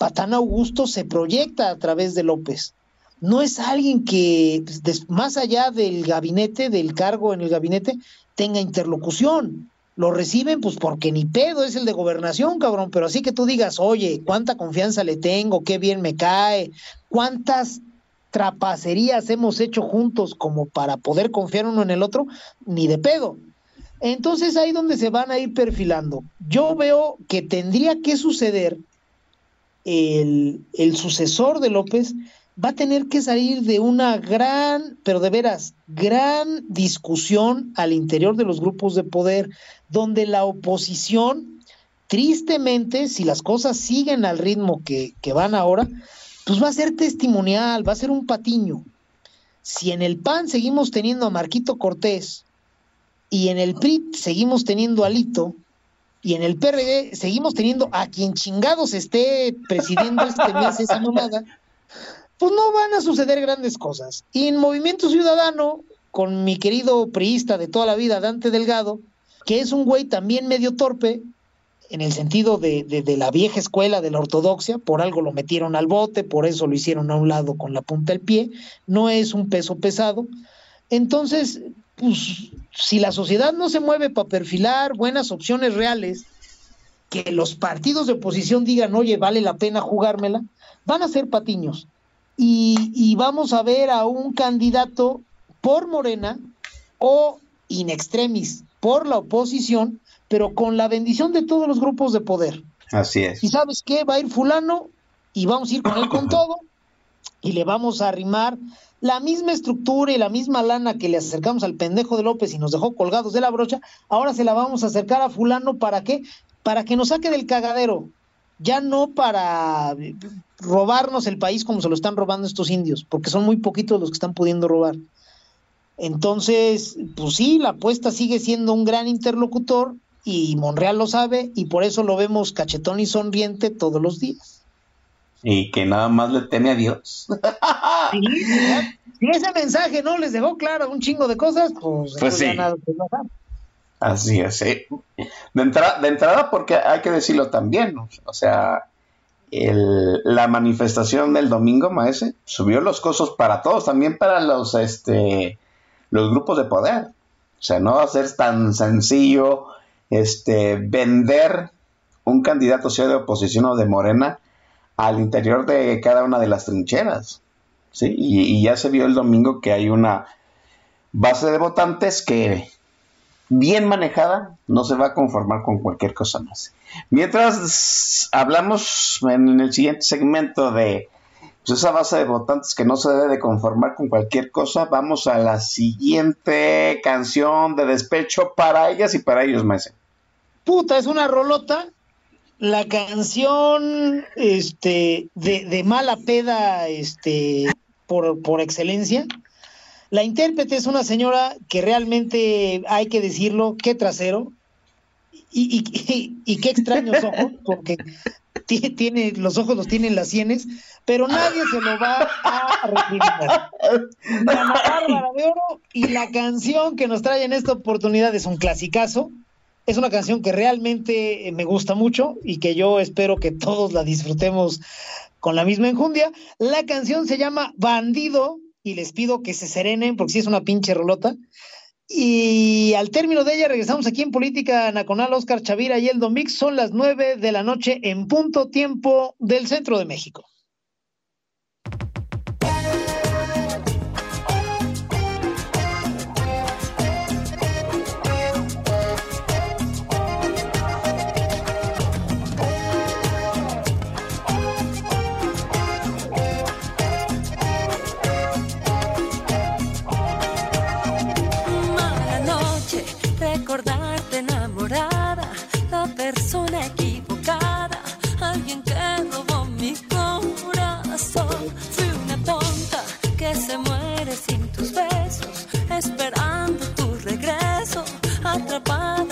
Patán 0.00 0.32
Augusto 0.32 0.86
se 0.86 1.04
proyecta 1.04 1.68
a 1.68 1.76
través 1.76 2.14
de 2.14 2.22
López. 2.22 2.72
No 3.20 3.42
es 3.42 3.58
alguien 3.58 4.02
que, 4.02 4.64
pues, 4.82 5.10
más 5.10 5.36
allá 5.36 5.70
del 5.70 6.06
gabinete, 6.06 6.70
del 6.70 6.94
cargo 6.94 7.34
en 7.34 7.42
el 7.42 7.50
gabinete, 7.50 7.98
tenga 8.34 8.60
interlocución. 8.60 9.70
Lo 9.96 10.10
reciben, 10.10 10.62
pues 10.62 10.76
porque 10.76 11.12
ni 11.12 11.26
pedo 11.26 11.64
es 11.64 11.76
el 11.76 11.84
de 11.84 11.92
gobernación, 11.92 12.58
cabrón. 12.58 12.90
Pero 12.90 13.04
así 13.04 13.20
que 13.20 13.32
tú 13.32 13.44
digas, 13.44 13.78
oye, 13.78 14.22
cuánta 14.24 14.56
confianza 14.56 15.04
le 15.04 15.18
tengo, 15.18 15.64
qué 15.64 15.76
bien 15.76 16.00
me 16.00 16.16
cae, 16.16 16.70
cuántas 17.10 17.82
trapacerías 18.30 19.28
hemos 19.28 19.60
hecho 19.60 19.82
juntos 19.82 20.34
como 20.34 20.64
para 20.64 20.96
poder 20.96 21.30
confiar 21.30 21.66
uno 21.66 21.82
en 21.82 21.90
el 21.90 22.02
otro, 22.02 22.26
ni 22.64 22.86
de 22.86 22.96
pedo. 22.96 23.36
Entonces 24.00 24.56
ahí 24.56 24.72
donde 24.72 24.96
se 24.96 25.10
van 25.10 25.30
a 25.30 25.38
ir 25.38 25.52
perfilando. 25.52 26.24
Yo 26.48 26.74
veo 26.74 27.18
que 27.28 27.42
tendría 27.42 28.00
que 28.00 28.16
suceder 28.16 28.78
el, 29.90 30.96
sucesor 30.96 31.60
de 31.60 31.70
López 31.70 32.14
va 32.62 32.70
a 32.70 32.74
tener 32.74 33.06
que 33.06 33.22
salir 33.22 33.62
de 33.62 33.80
una 33.80 34.18
gran, 34.18 34.98
pero 35.02 35.20
de 35.20 35.30
veras, 35.30 35.74
gran 35.88 36.64
discusión 36.68 37.72
al 37.76 37.92
interior 37.92 38.36
de 38.36 38.44
los 38.44 38.60
grupos 38.60 38.94
de 38.94 39.04
poder, 39.04 39.50
donde 39.88 40.26
la 40.26 40.44
oposición, 40.44 41.60
tristemente, 42.06 43.08
si 43.08 43.24
las 43.24 43.42
cosas 43.42 43.76
siguen 43.78 44.24
al 44.24 44.38
ritmo 44.38 44.82
que, 44.84 45.14
que 45.20 45.32
van 45.32 45.54
ahora, 45.54 45.88
pues 46.44 46.62
va 46.62 46.68
a 46.68 46.72
ser 46.72 46.96
testimonial, 46.96 47.86
va 47.86 47.92
a 47.92 47.96
ser 47.96 48.10
un 48.10 48.26
patiño. 48.26 48.84
Si 49.62 49.90
en 49.92 50.02
el 50.02 50.18
PAN 50.18 50.48
seguimos 50.48 50.90
teniendo 50.90 51.26
a 51.26 51.30
Marquito 51.30 51.78
Cortés 51.78 52.44
y 53.28 53.48
en 53.48 53.58
el 53.58 53.74
PRI 53.74 54.10
seguimos 54.12 54.64
teniendo 54.64 55.04
a 55.04 55.10
Lito, 55.10 55.54
y 56.22 56.34
en 56.34 56.42
el 56.42 56.56
PRD 56.56 57.14
seguimos 57.14 57.54
teniendo 57.54 57.88
a 57.92 58.08
quien 58.08 58.34
chingados 58.34 58.94
esté 58.94 59.54
presidiendo 59.68 60.24
este 60.24 60.52
mes 60.54 60.80
esa 60.80 61.00
mamada, 61.00 61.44
pues 62.38 62.52
no 62.52 62.72
van 62.72 62.94
a 62.94 63.00
suceder 63.00 63.40
grandes 63.40 63.78
cosas. 63.78 64.24
Y 64.32 64.48
en 64.48 64.56
Movimiento 64.56 65.08
Ciudadano, 65.08 65.80
con 66.10 66.44
mi 66.44 66.58
querido 66.58 67.08
priista 67.08 67.58
de 67.58 67.68
toda 67.68 67.86
la 67.86 67.94
vida, 67.94 68.20
Dante 68.20 68.50
Delgado, 68.50 69.00
que 69.46 69.60
es 69.60 69.72
un 69.72 69.84
güey 69.84 70.04
también 70.04 70.46
medio 70.46 70.76
torpe, 70.76 71.22
en 71.90 72.00
el 72.00 72.12
sentido 72.12 72.56
de, 72.56 72.84
de, 72.84 73.02
de 73.02 73.16
la 73.16 73.32
vieja 73.32 73.58
escuela 73.58 74.00
de 74.00 74.12
la 74.12 74.20
ortodoxia, 74.20 74.78
por 74.78 75.02
algo 75.02 75.22
lo 75.22 75.32
metieron 75.32 75.74
al 75.74 75.88
bote, 75.88 76.22
por 76.22 76.46
eso 76.46 76.68
lo 76.68 76.74
hicieron 76.74 77.10
a 77.10 77.16
un 77.16 77.28
lado 77.28 77.56
con 77.56 77.74
la 77.74 77.82
punta 77.82 78.12
del 78.12 78.20
pie, 78.20 78.50
no 78.86 79.10
es 79.10 79.34
un 79.34 79.48
peso 79.48 79.76
pesado. 79.76 80.26
Entonces, 80.90 81.60
pues 81.96 82.50
si 82.72 82.98
la 82.98 83.12
sociedad 83.12 83.52
no 83.52 83.68
se 83.68 83.80
mueve 83.80 84.10
para 84.10 84.28
perfilar 84.28 84.96
buenas 84.96 85.30
opciones 85.30 85.74
reales, 85.74 86.24
que 87.08 87.32
los 87.32 87.54
partidos 87.54 88.06
de 88.06 88.14
oposición 88.14 88.64
digan, 88.64 88.94
oye, 88.94 89.16
vale 89.16 89.40
la 89.40 89.54
pena 89.54 89.80
jugármela, 89.80 90.42
van 90.84 91.02
a 91.02 91.08
ser 91.08 91.28
patiños. 91.28 91.86
Y, 92.36 92.92
y 92.94 93.16
vamos 93.16 93.52
a 93.52 93.62
ver 93.62 93.90
a 93.90 94.06
un 94.06 94.32
candidato 94.32 95.20
por 95.60 95.88
Morena 95.88 96.38
o 96.98 97.38
in 97.68 97.90
extremis 97.90 98.64
por 98.80 99.06
la 99.06 99.18
oposición, 99.18 100.00
pero 100.28 100.54
con 100.54 100.76
la 100.76 100.88
bendición 100.88 101.32
de 101.32 101.42
todos 101.42 101.68
los 101.68 101.80
grupos 101.80 102.12
de 102.12 102.20
poder. 102.20 102.62
Así 102.92 103.24
es. 103.24 103.44
Y 103.44 103.48
sabes 103.48 103.82
qué, 103.84 104.04
va 104.04 104.14
a 104.14 104.20
ir 104.20 104.28
fulano 104.28 104.88
y 105.32 105.46
vamos 105.46 105.70
a 105.70 105.74
ir 105.74 105.82
con 105.82 105.98
él 105.98 106.08
con 106.08 106.28
todo 106.30 106.60
y 107.42 107.52
le 107.52 107.64
vamos 107.64 108.02
a 108.02 108.08
arrimar 108.08 108.58
la 109.00 109.20
misma 109.20 109.52
estructura 109.52 110.12
y 110.12 110.18
la 110.18 110.28
misma 110.28 110.62
lana 110.62 110.98
que 110.98 111.08
le 111.08 111.16
acercamos 111.16 111.62
al 111.62 111.74
pendejo 111.74 112.16
de 112.16 112.22
López 112.22 112.52
y 112.52 112.58
nos 112.58 112.72
dejó 112.72 112.94
colgados 112.94 113.32
de 113.32 113.40
la 113.40 113.50
brocha, 113.50 113.80
ahora 114.08 114.34
se 114.34 114.44
la 114.44 114.52
vamos 114.52 114.84
a 114.84 114.88
acercar 114.88 115.22
a 115.22 115.30
fulano 115.30 115.78
para 115.78 116.04
qué? 116.04 116.22
Para 116.62 116.84
que 116.84 116.96
nos 116.96 117.08
saque 117.08 117.30
del 117.30 117.46
cagadero, 117.46 118.08
ya 118.58 118.80
no 118.80 119.08
para 119.08 119.96
robarnos 120.58 121.26
el 121.26 121.38
país 121.38 121.64
como 121.64 121.80
se 121.80 121.88
lo 121.88 121.94
están 121.94 122.16
robando 122.16 122.46
estos 122.46 122.70
indios, 122.70 123.04
porque 123.08 123.30
son 123.30 123.44
muy 123.44 123.56
poquitos 123.56 123.98
los 123.98 124.10
que 124.10 124.14
están 124.14 124.34
pudiendo 124.34 124.68
robar. 124.68 124.96
Entonces, 125.96 126.96
pues 127.16 127.36
sí, 127.36 127.58
la 127.58 127.70
apuesta 127.70 128.10
sigue 128.10 128.38
siendo 128.38 128.72
un 128.72 128.84
gran 128.84 129.08
interlocutor 129.08 129.94
y 130.24 130.56
Monreal 130.56 130.98
lo 130.98 131.06
sabe 131.06 131.50
y 131.54 131.66
por 131.66 131.84
eso 131.84 132.02
lo 132.02 132.16
vemos 132.16 132.52
cachetón 132.52 133.00
y 133.00 133.06
sonriente 133.06 133.70
todos 133.70 134.00
los 134.00 134.18
días. 134.18 134.59
Y 135.42 135.70
que 135.70 135.86
nada 135.86 136.08
más 136.08 136.30
le 136.30 136.42
teme 136.42 136.70
a 136.70 136.74
Dios. 136.74 137.26
Sí, 138.10 138.20
si 139.18 139.30
ese 139.30 139.52
mensaje 139.54 140.02
no 140.02 140.18
les 140.18 140.32
dejó 140.32 140.56
claro 140.56 140.90
un 140.90 141.00
chingo 141.00 141.28
de 141.28 141.36
cosas, 141.36 141.72
pues, 141.80 142.14
Pues 142.18 142.36
sí. 142.38 142.52
nada. 142.56 142.74
Así 144.00 144.40
es. 144.40 144.56
sí. 144.56 144.86
De, 145.54 145.62
entrada, 145.62 146.00
de 146.00 146.08
entrada, 146.08 146.50
porque 146.50 146.76
hay 146.76 147.00
que 147.02 147.10
decirlo 147.10 147.50
también, 147.50 147.94
¿no? 147.94 148.08
o 148.24 148.32
sea, 148.32 148.84
el- 149.50 150.22
la 150.24 150.46
manifestación 150.48 151.34
del 151.34 151.48
domingo, 151.50 151.90
maese, 151.90 152.34
subió 152.44 152.80
los 152.80 153.00
costos 153.00 153.30
para 153.36 153.60
todos, 153.62 153.84
también 153.84 154.16
para 154.16 154.40
los, 154.40 154.74
este, 154.74 155.58
los 156.10 156.30
grupos 156.30 156.56
de 156.58 156.64
poder. 156.64 157.06
O 157.58 157.62
sea, 157.62 157.78
no 157.80 157.96
va 157.96 158.04
a 158.04 158.08
ser 158.08 158.34
tan 158.36 158.72
sencillo, 158.74 159.66
este, 160.08 160.76
vender 160.76 161.70
un 162.24 162.42
candidato 162.42 162.88
sea 162.90 163.06
de 163.06 163.16
oposición 163.16 163.66
o 163.66 163.76
de 163.76 163.84
Morena 163.86 164.38
al 165.00 165.18
interior 165.18 165.66
de 165.66 166.00
cada 166.00 166.24
una 166.24 166.38
de 166.38 166.48
las 166.48 166.66
trincheras. 166.66 167.40
¿sí? 167.92 168.14
Y, 168.16 168.62
ya 168.62 168.76
se 168.76 168.90
vio 168.90 169.06
el 169.06 169.14
domingo 169.14 169.60
que 169.60 169.72
hay 169.72 169.88
una 169.88 170.26
base 171.12 171.50
de 171.50 171.58
votantes 171.58 172.22
que 172.22 172.68
bien 173.48 173.88
manejada 173.88 174.56
no 174.68 174.84
se 174.84 174.94
va 174.94 175.06
a 175.06 175.14
conformar 175.14 175.62
con 175.62 175.78
cualquier 175.78 176.14
cosa 176.14 176.40
más. 176.40 176.72
Mientras 177.08 178.28
hablamos 178.32 179.20
en 179.28 179.60
el 179.60 179.72
siguiente 179.72 180.02
segmento 180.02 180.70
de 180.70 181.08
pues, 181.66 181.78
esa 181.78 181.90
base 181.90 182.18
de 182.18 182.24
votantes 182.24 182.74
que 182.74 182.84
no 182.84 182.96
se 182.96 183.10
debe 183.10 183.28
de 183.28 183.38
conformar 183.38 183.94
con 183.94 184.08
cualquier 184.08 184.50
cosa, 184.50 184.84
vamos 184.84 185.26
a 185.26 185.38
la 185.38 185.60
siguiente 185.60 187.00
canción 187.02 187.74
de 187.74 187.86
despecho 187.86 188.52
para 188.54 188.90
ellas 188.90 189.14
y 189.14 189.18
para 189.20 189.44
ellos, 189.44 189.64
maese. 189.64 189.92
Puta, 190.64 190.98
es 190.98 191.06
una 191.06 191.26
rolota. 191.26 191.88
La 192.60 192.86
canción 192.86 194.24
este, 194.36 195.28
de, 195.34 195.64
de 195.64 195.82
mala 195.82 196.18
peda 196.18 196.88
este, 196.88 197.72
por, 198.06 198.42
por 198.42 198.60
excelencia. 198.60 199.26
La 200.10 200.24
intérprete 200.24 200.76
es 200.76 200.86
una 200.86 201.02
señora 201.02 201.56
que 201.68 201.80
realmente, 201.80 202.82
hay 202.86 203.06
que 203.06 203.22
decirlo, 203.22 203.76
qué 203.82 203.94
trasero 203.94 204.52
y, 205.32 205.78
y, 205.78 206.34
y- 206.44 206.60
qué 206.60 206.70
extraños 206.70 207.24
ojos, 207.24 207.52
porque 207.64 207.96
ti- 208.66 208.90
tiene, 208.90 209.32
los 209.32 209.56
ojos 209.56 209.76
los 209.76 209.86
tiene 209.86 210.08
en 210.08 210.14
las 210.14 210.28
sienes, 210.28 210.66
pero 211.06 211.28
nadie 211.28 211.62
se 211.70 211.80
lo 211.80 211.98
va 211.98 212.28
a 212.44 212.86
recriminar. 212.86 213.70
La 214.44 214.64
Bárbara 214.64 215.28
de 215.34 215.44
Oro 215.44 215.80
y 215.94 216.08
la 216.08 216.30
canción 216.30 216.96
que 216.96 217.08
nos 217.08 217.22
trae 217.22 217.44
en 217.44 217.52
esta 217.52 217.72
oportunidad 217.72 218.34
es 218.34 218.44
un 218.44 218.58
clasicazo. 218.58 219.30
Es 219.86 219.96
una 219.96 220.10
canción 220.10 220.42
que 220.42 220.52
realmente 220.52 221.48
eh, 221.48 221.52
me 221.52 221.64
gusta 221.64 221.94
mucho 221.94 222.36
y 222.44 222.58
que 222.58 222.74
yo 222.74 223.00
espero 223.00 223.36
que 223.36 223.50
todos 223.50 223.92
la 223.92 224.04
disfrutemos 224.04 224.80
con 225.40 225.56
la 225.56 225.64
misma 225.64 225.88
enjundia. 225.88 226.30
La 226.58 226.84
canción 226.84 227.26
se 227.26 227.38
llama 227.38 227.72
Bandido 227.76 228.58
y 228.82 228.94
les 228.94 229.12
pido 229.12 229.42
que 229.42 229.54
se 229.54 229.66
serenen 229.66 230.16
porque 230.16 230.34
sí 230.34 230.38
es 230.38 230.46
una 230.46 230.62
pinche 230.62 230.94
rolota. 230.94 231.34
Y 232.12 232.94
al 232.94 233.10
término 233.10 233.44
de 233.44 233.54
ella 233.54 233.68
regresamos 233.68 234.06
aquí 234.06 234.22
en 234.22 234.32
Política 234.32 234.90
Nacional, 234.90 235.32
Oscar 235.32 235.62
Chavira 235.62 235.98
y 235.98 236.08
Eldo 236.08 236.28
Mix. 236.28 236.54
Son 236.56 236.74
las 236.74 236.90
nueve 236.90 237.36
de 237.36 237.52
la 237.52 237.62
noche 237.62 238.00
en 238.02 238.26
punto 238.26 238.68
tiempo 238.68 239.36
del 239.38 239.68
centro 239.68 239.96
de 239.98 240.06
México. 240.06 240.49
the 278.70 278.80
path. 278.82 279.29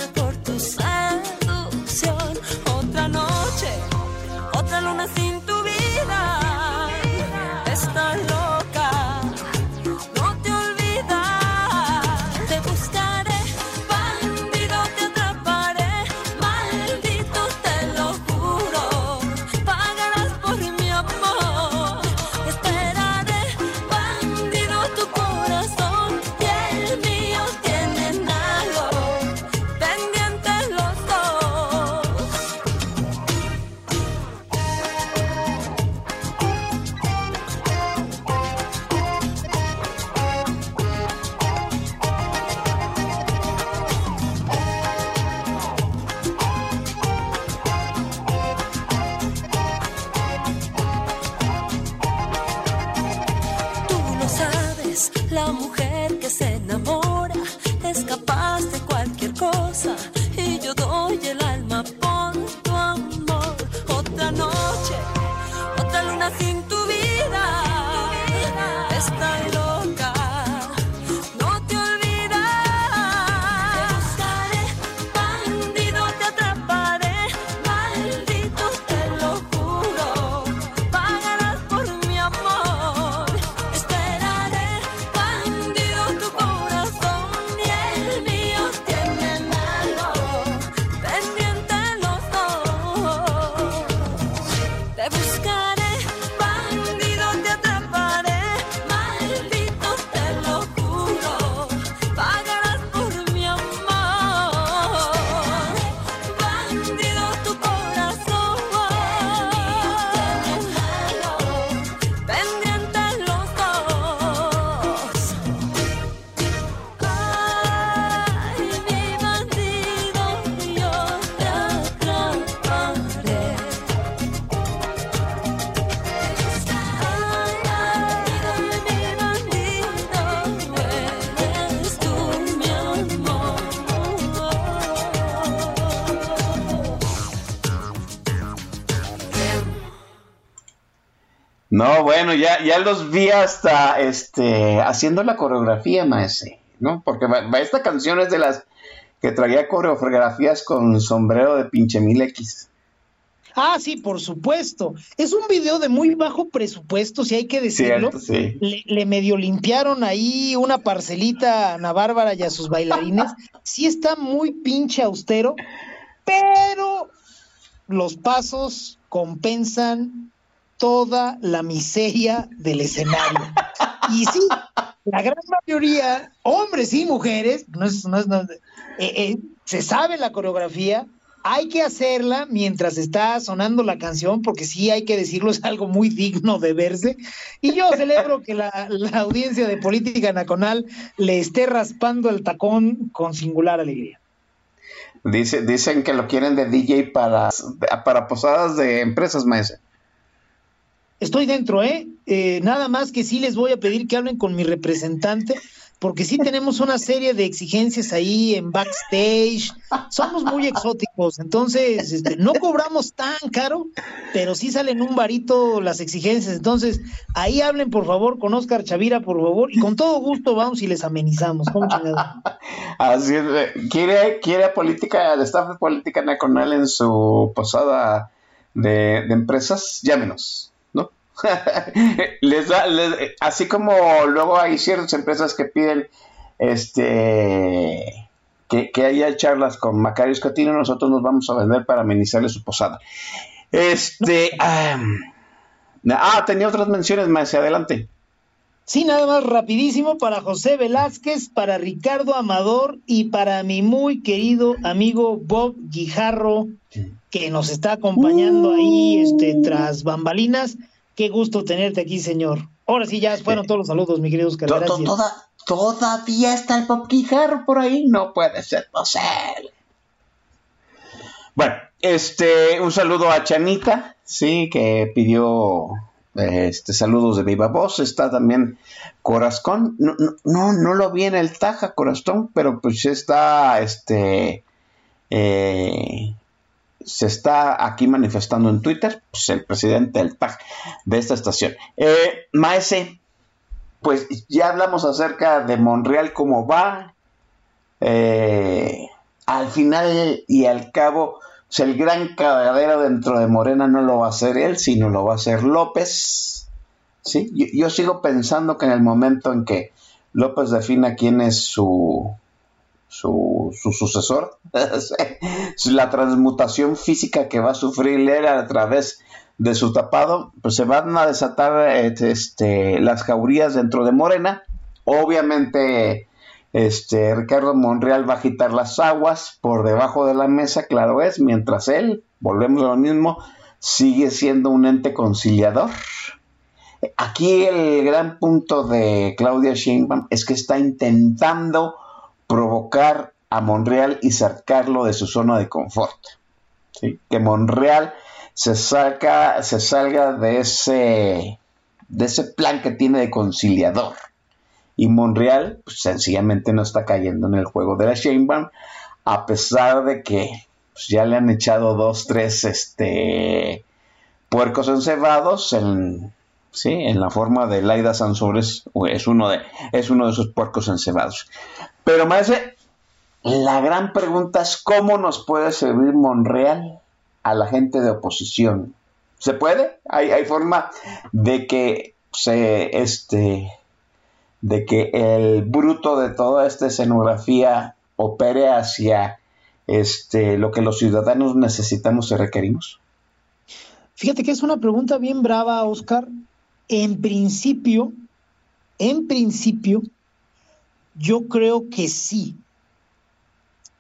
No, 141.79 142.03
bueno, 142.03 142.35
ya, 142.35 142.61
ya 142.65 142.81
los 142.81 143.13
vi 143.13 143.29
hasta 143.29 144.01
este 144.01 144.81
haciendo 144.81 145.23
la 145.23 145.37
coreografía, 145.37 146.05
maese, 146.05 146.59
¿no? 146.81 147.03
Porque 147.05 147.27
esta 147.61 147.83
canción 147.83 148.19
es 148.19 148.31
de 148.31 148.39
las 148.41 148.65
que 149.23 149.31
traía 149.31 149.69
coreografías 149.69 150.65
con 150.65 151.01
sombrero 151.01 151.57
de 151.57 151.67
pinche 151.67 152.01
mil 152.01 152.21
X. 152.21 152.69
Ah, 153.55 153.77
sí, 153.79 153.97
por 153.97 154.21
supuesto. 154.21 154.97
Es 155.17 155.33
un 155.33 155.47
video 155.49 155.79
de 155.79 155.89
muy 155.89 156.17
bajo 156.17 156.49
presupuesto, 156.49 157.25
si 157.25 157.37
hay 157.37 157.47
que 157.47 157.61
decirlo. 157.61 158.11
Cierto, 158.11 158.19
sí. 158.19 158.59
Le, 158.61 158.83
le 158.85 159.07
medio 159.07 159.37
limpiaron 159.37 160.03
ahí 160.03 160.57
una 160.57 160.79
parcelita 160.79 161.71
a 161.71 161.75
Ana 161.75 161.93
Bárbara 161.93 162.35
y 162.35 162.43
a 162.43 162.51
sus 162.51 162.69
bailarines. 162.69 163.31
Sí 163.63 163.87
está 163.87 164.17
muy 164.17 164.51
pinche 164.51 165.05
austero, 165.05 165.55
pero 166.25 167.09
los 167.87 168.17
pasos 168.17 168.99
compensan 169.09 170.33
toda 170.79 171.39
la 171.43 171.63
miseria 171.63 172.49
del 172.59 172.81
escenario. 172.81 173.53
Y 174.11 174.25
sí, 174.25 174.41
la 175.05 175.23
gran 175.23 175.37
mayoría, 175.67 176.33
hombres 176.43 176.95
y 176.95 177.05
mujeres, 177.05 177.67
no 177.69 177.85
es, 177.85 178.07
no 178.07 178.19
es- 178.19 178.27
eh, 178.99 179.13
eh, 179.17 179.39
se 179.65 179.83
sabe 179.83 180.17
la 180.17 180.33
coreografía, 180.33 181.07
hay 181.45 181.69
que 181.69 181.83
hacerla 181.83 182.47
mientras 182.51 182.99
está 182.99 183.39
sonando 183.41 183.83
la 183.83 183.99
canción, 183.99 184.43
porque 184.43 184.65
sí 184.65 184.91
hay 184.91 185.05
que 185.05 185.17
decirlo, 185.17 185.51
es 185.51 185.65
algo 185.65 185.89
muy 185.89 186.09
digno 186.09 186.59
de 186.59 186.73
verse. 186.73 187.17
Y 187.61 187.75
yo 187.75 187.91
celebro 187.97 188.43
que 188.43 188.55
la, 188.55 188.89
audiencia 189.15 189.67
de 189.67 189.77
Política 189.77 190.33
Nacional 190.33 190.87
le 191.17 191.39
esté 191.39 191.67
raspando 191.67 192.29
el 192.31 192.43
tacón 192.43 193.11
con 193.13 193.35
singular 193.35 193.81
alegría. 193.81 194.21
Dice, 195.25 195.63
dicen 195.63 196.03
que 196.03 196.15
lo 196.15 196.29
quieren 196.29 196.55
de 196.55 196.67
DJ 196.67 197.11
para, 197.13 197.51
para 198.05 198.29
posadas 198.29 198.77
de 198.77 199.01
empresas, 199.01 199.45
maese. 199.45 199.79
Estoy 201.21 201.47
dentro, 201.47 201.83
¿eh? 201.83 202.09
¿eh? 202.27 202.61
Nada 202.63 202.89
más 202.89 203.11
que 203.11 203.25
sí 203.25 203.41
les 203.41 203.57
voy 203.57 203.73
a 203.73 203.81
pedir 203.81 204.07
que 204.07 204.17
hablen 204.17 204.39
con 204.39 204.55
mi 204.55 204.63
representante, 204.63 205.55
porque 205.99 206.25
sí 206.25 206.39
tenemos 206.39 206.79
una 206.79 206.97
serie 206.97 207.35
de 207.35 207.45
exigencias 207.45 208.13
ahí 208.13 208.55
en 208.55 208.71
backstage. 208.71 209.73
Somos 210.11 210.45
muy 210.45 210.69
exóticos, 210.69 211.41
entonces 211.41 212.13
este, 212.13 212.37
no 212.37 212.53
cobramos 212.55 213.15
tan 213.15 213.35
caro, 213.53 213.87
pero 214.33 214.55
sí 214.55 214.71
salen 214.71 215.03
un 215.03 215.17
varito 215.17 215.81
las 215.81 215.99
exigencias. 215.99 216.55
Entonces, 216.55 217.01
ahí 217.35 217.63
hablen, 217.63 217.91
por 217.91 218.07
favor, 218.07 218.39
con 218.39 218.55
Oscar 218.55 218.85
Chavira, 218.85 219.21
por 219.21 219.39
favor, 219.39 219.73
y 219.73 219.81
con 219.81 219.97
todo 219.97 220.21
gusto 220.21 220.55
vamos 220.55 220.83
y 220.83 220.87
les 220.87 221.03
amenizamos. 221.03 221.67
Así 222.99 223.35
es, 223.35 223.45
eh, 223.45 223.73
quiere, 223.91 224.39
quiere 224.39 224.69
política, 224.69 225.35
el 225.35 225.43
staff 225.43 225.69
de 225.69 225.75
política 225.79 226.23
nacional 226.23 226.73
en 226.75 226.87
su 226.87 227.53
posada 227.57 228.31
de, 228.75 229.25
de 229.27 229.35
empresas, 229.35 229.99
llámenos, 230.03 230.68
¿no? 230.68 230.68
les 232.41 232.69
da, 232.69 232.87
les- 232.87 233.35
así 233.41 233.69
como 233.69 233.93
luego 234.27 234.59
hay 234.59 234.79
ciertas 234.79 235.13
empresas 235.13 235.55
que 235.55 235.65
piden 235.65 236.09
este 236.59 238.29
que, 238.69 238.91
que 238.91 239.05
haya 239.07 239.37
charlas 239.37 239.77
con 239.79 240.01
Macario 240.01 240.33
Escotino, 240.33 240.73
nosotros 240.73 241.11
nos 241.11 241.23
vamos 241.23 241.49
a 241.49 241.55
vender 241.55 241.87
para 241.87 242.03
amenizarle 242.03 242.49
su 242.51 242.63
posada. 242.63 243.01
Este, 243.73 244.51
ah, 244.61 244.99
tenía 246.47 246.69
otras 246.69 246.89
menciones 246.89 247.29
más 247.29 247.55
adelante. 247.55 248.09
Sí, 248.85 249.05
nada 249.05 249.27
más 249.27 249.45
rapidísimo 249.45 250.17
para 250.17 250.41
José 250.41 250.77
Velázquez, 250.79 251.51
para 251.51 251.77
Ricardo 251.77 252.35
Amador 252.35 252.99
y 253.07 253.25
para 253.25 253.63
mi 253.63 253.83
muy 253.83 254.23
querido 254.23 254.77
amigo 254.83 255.37
Bob 255.37 255.75
Guijarro, 255.91 256.69
que 257.31 257.51
nos 257.51 257.69
está 257.71 257.93
acompañando 257.93 258.73
ahí 258.73 259.19
este, 259.19 259.57
tras 259.63 260.05
bambalinas. 260.05 260.79
Qué 261.19 261.31
gusto 261.31 261.65
tenerte 261.65 262.01
aquí, 262.03 262.21
señor. 262.21 262.69
Ahora 262.87 263.05
sí, 263.05 263.19
ya 263.19 263.37
fueron 263.39 263.67
todos 263.67 263.79
los 263.79 263.89
saludos, 263.89 264.21
mi 264.21 264.31
querido 264.31 264.47
Oscar. 264.47 264.69
Gracias. 264.69 265.03
toda- 265.03 265.49
todavía 265.67 266.55
está 266.55 266.79
el 266.79 266.87
Pop 266.87 267.11
por 267.67 267.81
ahí. 267.81 268.07
No 268.07 268.33
puede 268.33 268.63
ser 268.63 268.87
posible. 268.93 269.73
Bueno, 271.57 271.75
este, 272.03 272.81
un 272.81 272.93
saludo 272.93 273.33
a 273.33 273.43
Chanita, 273.43 274.15
sí, 274.23 274.71
que 274.73 275.11
pidió 275.13 275.89
este 276.37 276.93
saludos 276.93 277.37
de 277.39 277.43
viva 277.43 277.67
voz. 277.67 277.99
Está 277.99 278.31
también 278.31 278.79
Corazón. 279.21 279.97
No, 279.99 280.15
no, 280.21 280.37
no, 280.45 280.73
no 280.73 280.95
lo 280.95 281.11
vi 281.11 281.25
en 281.25 281.35
el 281.35 281.59
Taja, 281.59 281.97
Corazón, 281.97 282.49
pero 282.55 282.81
pues 282.81 283.05
está, 283.07 283.81
este, 283.81 284.63
eh, 285.31 286.33
se 287.09 287.27
está 287.27 287.85
aquí 287.85 288.07
manifestando 288.07 288.69
en 288.69 288.83
Twitter, 288.83 289.23
pues 289.31 289.49
el 289.49 289.65
presidente 289.65 290.19
del 290.19 290.37
TAG 290.37 290.59
de 291.05 291.19
esta 291.19 291.35
estación. 291.35 291.75
Eh, 291.97 292.47
Maese, 292.53 293.21
pues 294.01 294.27
ya 294.49 294.69
hablamos 294.69 295.05
acerca 295.05 295.61
de 295.61 295.77
Monreal, 295.77 296.33
cómo 296.33 296.67
va. 296.67 297.15
Eh, 298.01 299.09
al 299.47 299.69
final 299.69 300.45
y 300.47 300.67
al 300.67 300.93
cabo, 300.93 301.41
el 301.79 301.97
gran 301.97 302.35
cagadero 302.37 303.01
dentro 303.01 303.39
de 303.39 303.47
Morena 303.47 303.89
no 303.89 304.03
lo 304.03 304.19
va 304.19 304.27
a 304.27 304.31
hacer 304.31 304.59
él, 304.59 304.79
sino 304.79 305.09
lo 305.09 305.25
va 305.25 305.33
a 305.33 305.37
hacer 305.37 305.63
López. 305.63 306.69
¿sí? 307.23 307.51
Yo, 307.55 307.67
yo 307.73 307.91
sigo 307.91 308.21
pensando 308.21 308.77
que 308.77 308.87
en 308.87 308.93
el 308.93 309.01
momento 309.01 309.53
en 309.53 309.65
que 309.65 309.93
López 310.35 310.71
defina 310.71 311.15
quién 311.15 311.41
es 311.41 311.63
su, 311.63 312.31
su, 313.09 313.75
su 313.81 313.93
sucesor, 313.93 314.59
la 315.87 316.11
transmutación 316.11 316.97
física 316.97 317.49
que 317.49 317.61
va 317.61 317.73
a 317.73 317.75
sufrir 317.75 318.29
él 318.29 318.47
a 318.47 318.67
través 318.67 319.21
de 319.59 319.75
su 319.75 319.93
tapado, 319.93 320.53
pues 320.63 320.77
se 320.77 320.85
van 320.85 321.17
a 321.17 321.27
desatar 321.27 321.89
este, 321.89 323.01
las 323.01 323.25
jaurías 323.25 323.75
dentro 323.75 324.05
de 324.05 324.13
Morena. 324.13 324.63
Obviamente, 325.05 326.29
este, 326.73 327.35
Ricardo 327.35 327.75
Monreal 327.75 328.29
va 328.29 328.35
a 328.35 328.39
agitar 328.39 328.73
las 328.73 328.99
aguas 328.99 329.59
por 329.61 329.85
debajo 329.85 330.27
de 330.27 330.35
la 330.35 330.47
mesa, 330.47 330.87
claro 330.87 331.23
es, 331.23 331.41
mientras 331.41 331.89
él, 331.89 332.23
volvemos 332.41 332.85
a 332.85 332.89
lo 332.89 332.97
mismo, 332.97 333.39
sigue 333.81 334.31
siendo 334.31 334.71
un 334.71 334.87
ente 334.87 335.13
conciliador. 335.13 335.91
Aquí 337.17 337.65
el 337.65 338.05
gran 338.05 338.39
punto 338.39 338.85
de 338.85 339.35
Claudia 339.37 339.75
Sheinbaum 339.75 340.27
es 340.31 340.45
que 340.45 340.55
está 340.55 340.79
intentando 340.79 341.95
provocar 342.49 343.33
a 343.51 343.61
Monreal 343.61 344.19
y 344.23 344.33
sacarlo 344.33 345.05
de 345.05 345.13
su 345.13 345.29
zona 345.29 345.59
de 345.59 345.69
confort. 345.69 346.19
Que 347.01 347.39
Monreal 347.39 348.15
se, 348.55 348.75
saca, 348.75 349.63
se 349.63 349.79
salga 349.79 350.33
de 350.33 350.59
ese, 350.59 351.61
de 352.09 352.25
ese 352.25 352.45
plan 352.45 352.83
que 352.83 352.91
tiene 352.91 353.21
de 353.21 353.31
conciliador. 353.31 354.15
Y 354.97 355.07
Monreal 355.07 355.81
pues, 355.85 356.01
sencillamente 356.01 356.73
no 356.73 356.83
está 356.83 357.05
cayendo 357.05 357.47
en 357.47 357.55
el 357.55 357.67
juego 357.67 357.97
de 357.97 358.07
la 358.07 358.15
Sheinbaum, 358.15 358.69
a 359.25 359.47
pesar 359.47 360.05
de 360.05 360.25
que 360.25 360.51
pues, 360.93 361.07
ya 361.07 361.25
le 361.25 361.37
han 361.37 361.51
echado 361.51 361.95
dos, 361.95 362.27
tres 362.27 362.65
este, 362.65 363.85
puercos 364.49 364.89
encebados 364.89 365.73
en, 365.73 366.33
¿sí? 366.73 366.91
en 366.93 367.21
la 367.21 367.31
forma 367.31 367.67
de 367.67 367.83
Laida 367.83 368.15
Sansores, 368.15 368.85
es 369.09 369.27
uno 369.27 369.49
de, 369.49 369.61
es 369.93 370.11
uno 370.11 370.27
de 370.27 370.33
esos 370.33 370.49
puercos 370.49 370.89
encebados. 370.89 371.49
Pero 372.09 372.27
más 372.27 372.51
la 373.43 373.83
gran 373.83 374.15
pregunta 374.15 374.63
es 374.63 374.79
cómo 374.83 375.19
nos 375.19 375.45
puede 375.45 375.73
servir 375.73 376.15
Monreal 376.15 377.01
a 377.43 377.53
la 377.53 377.67
gente 377.67 378.01
de 378.01 378.13
oposición. 378.13 378.95
¿Se 379.39 379.53
puede? 379.53 379.99
¿Hay, 380.09 380.31
hay 380.31 380.47
forma 380.47 380.91
de 381.33 381.67
que 381.67 382.15
se 382.33 383.03
este 383.03 383.71
de 384.63 384.87
que 384.87 385.11
el 385.13 385.65
bruto 385.65 386.19
de 386.19 386.31
toda 386.31 386.67
esta 386.67 386.87
escenografía 386.87 387.95
opere 388.17 388.71
hacia 388.71 389.39
este 389.87 390.57
lo 390.57 390.71
que 390.71 390.81
los 390.81 390.99
ciudadanos 390.99 391.57
necesitamos 391.57 392.31
y 392.31 392.37
requerimos? 392.37 393.01
Fíjate 394.15 394.45
que 394.45 394.53
es 394.53 394.63
una 394.63 394.79
pregunta 394.79 395.19
bien 395.19 395.43
brava, 395.43 395.85
Oscar. 395.85 396.27
En 396.89 397.21
principio, 397.21 398.13
en 398.99 399.29
principio, 399.29 400.01
yo 401.19 401.49
creo 401.49 401.91
que 401.91 402.09
sí. 402.09 402.57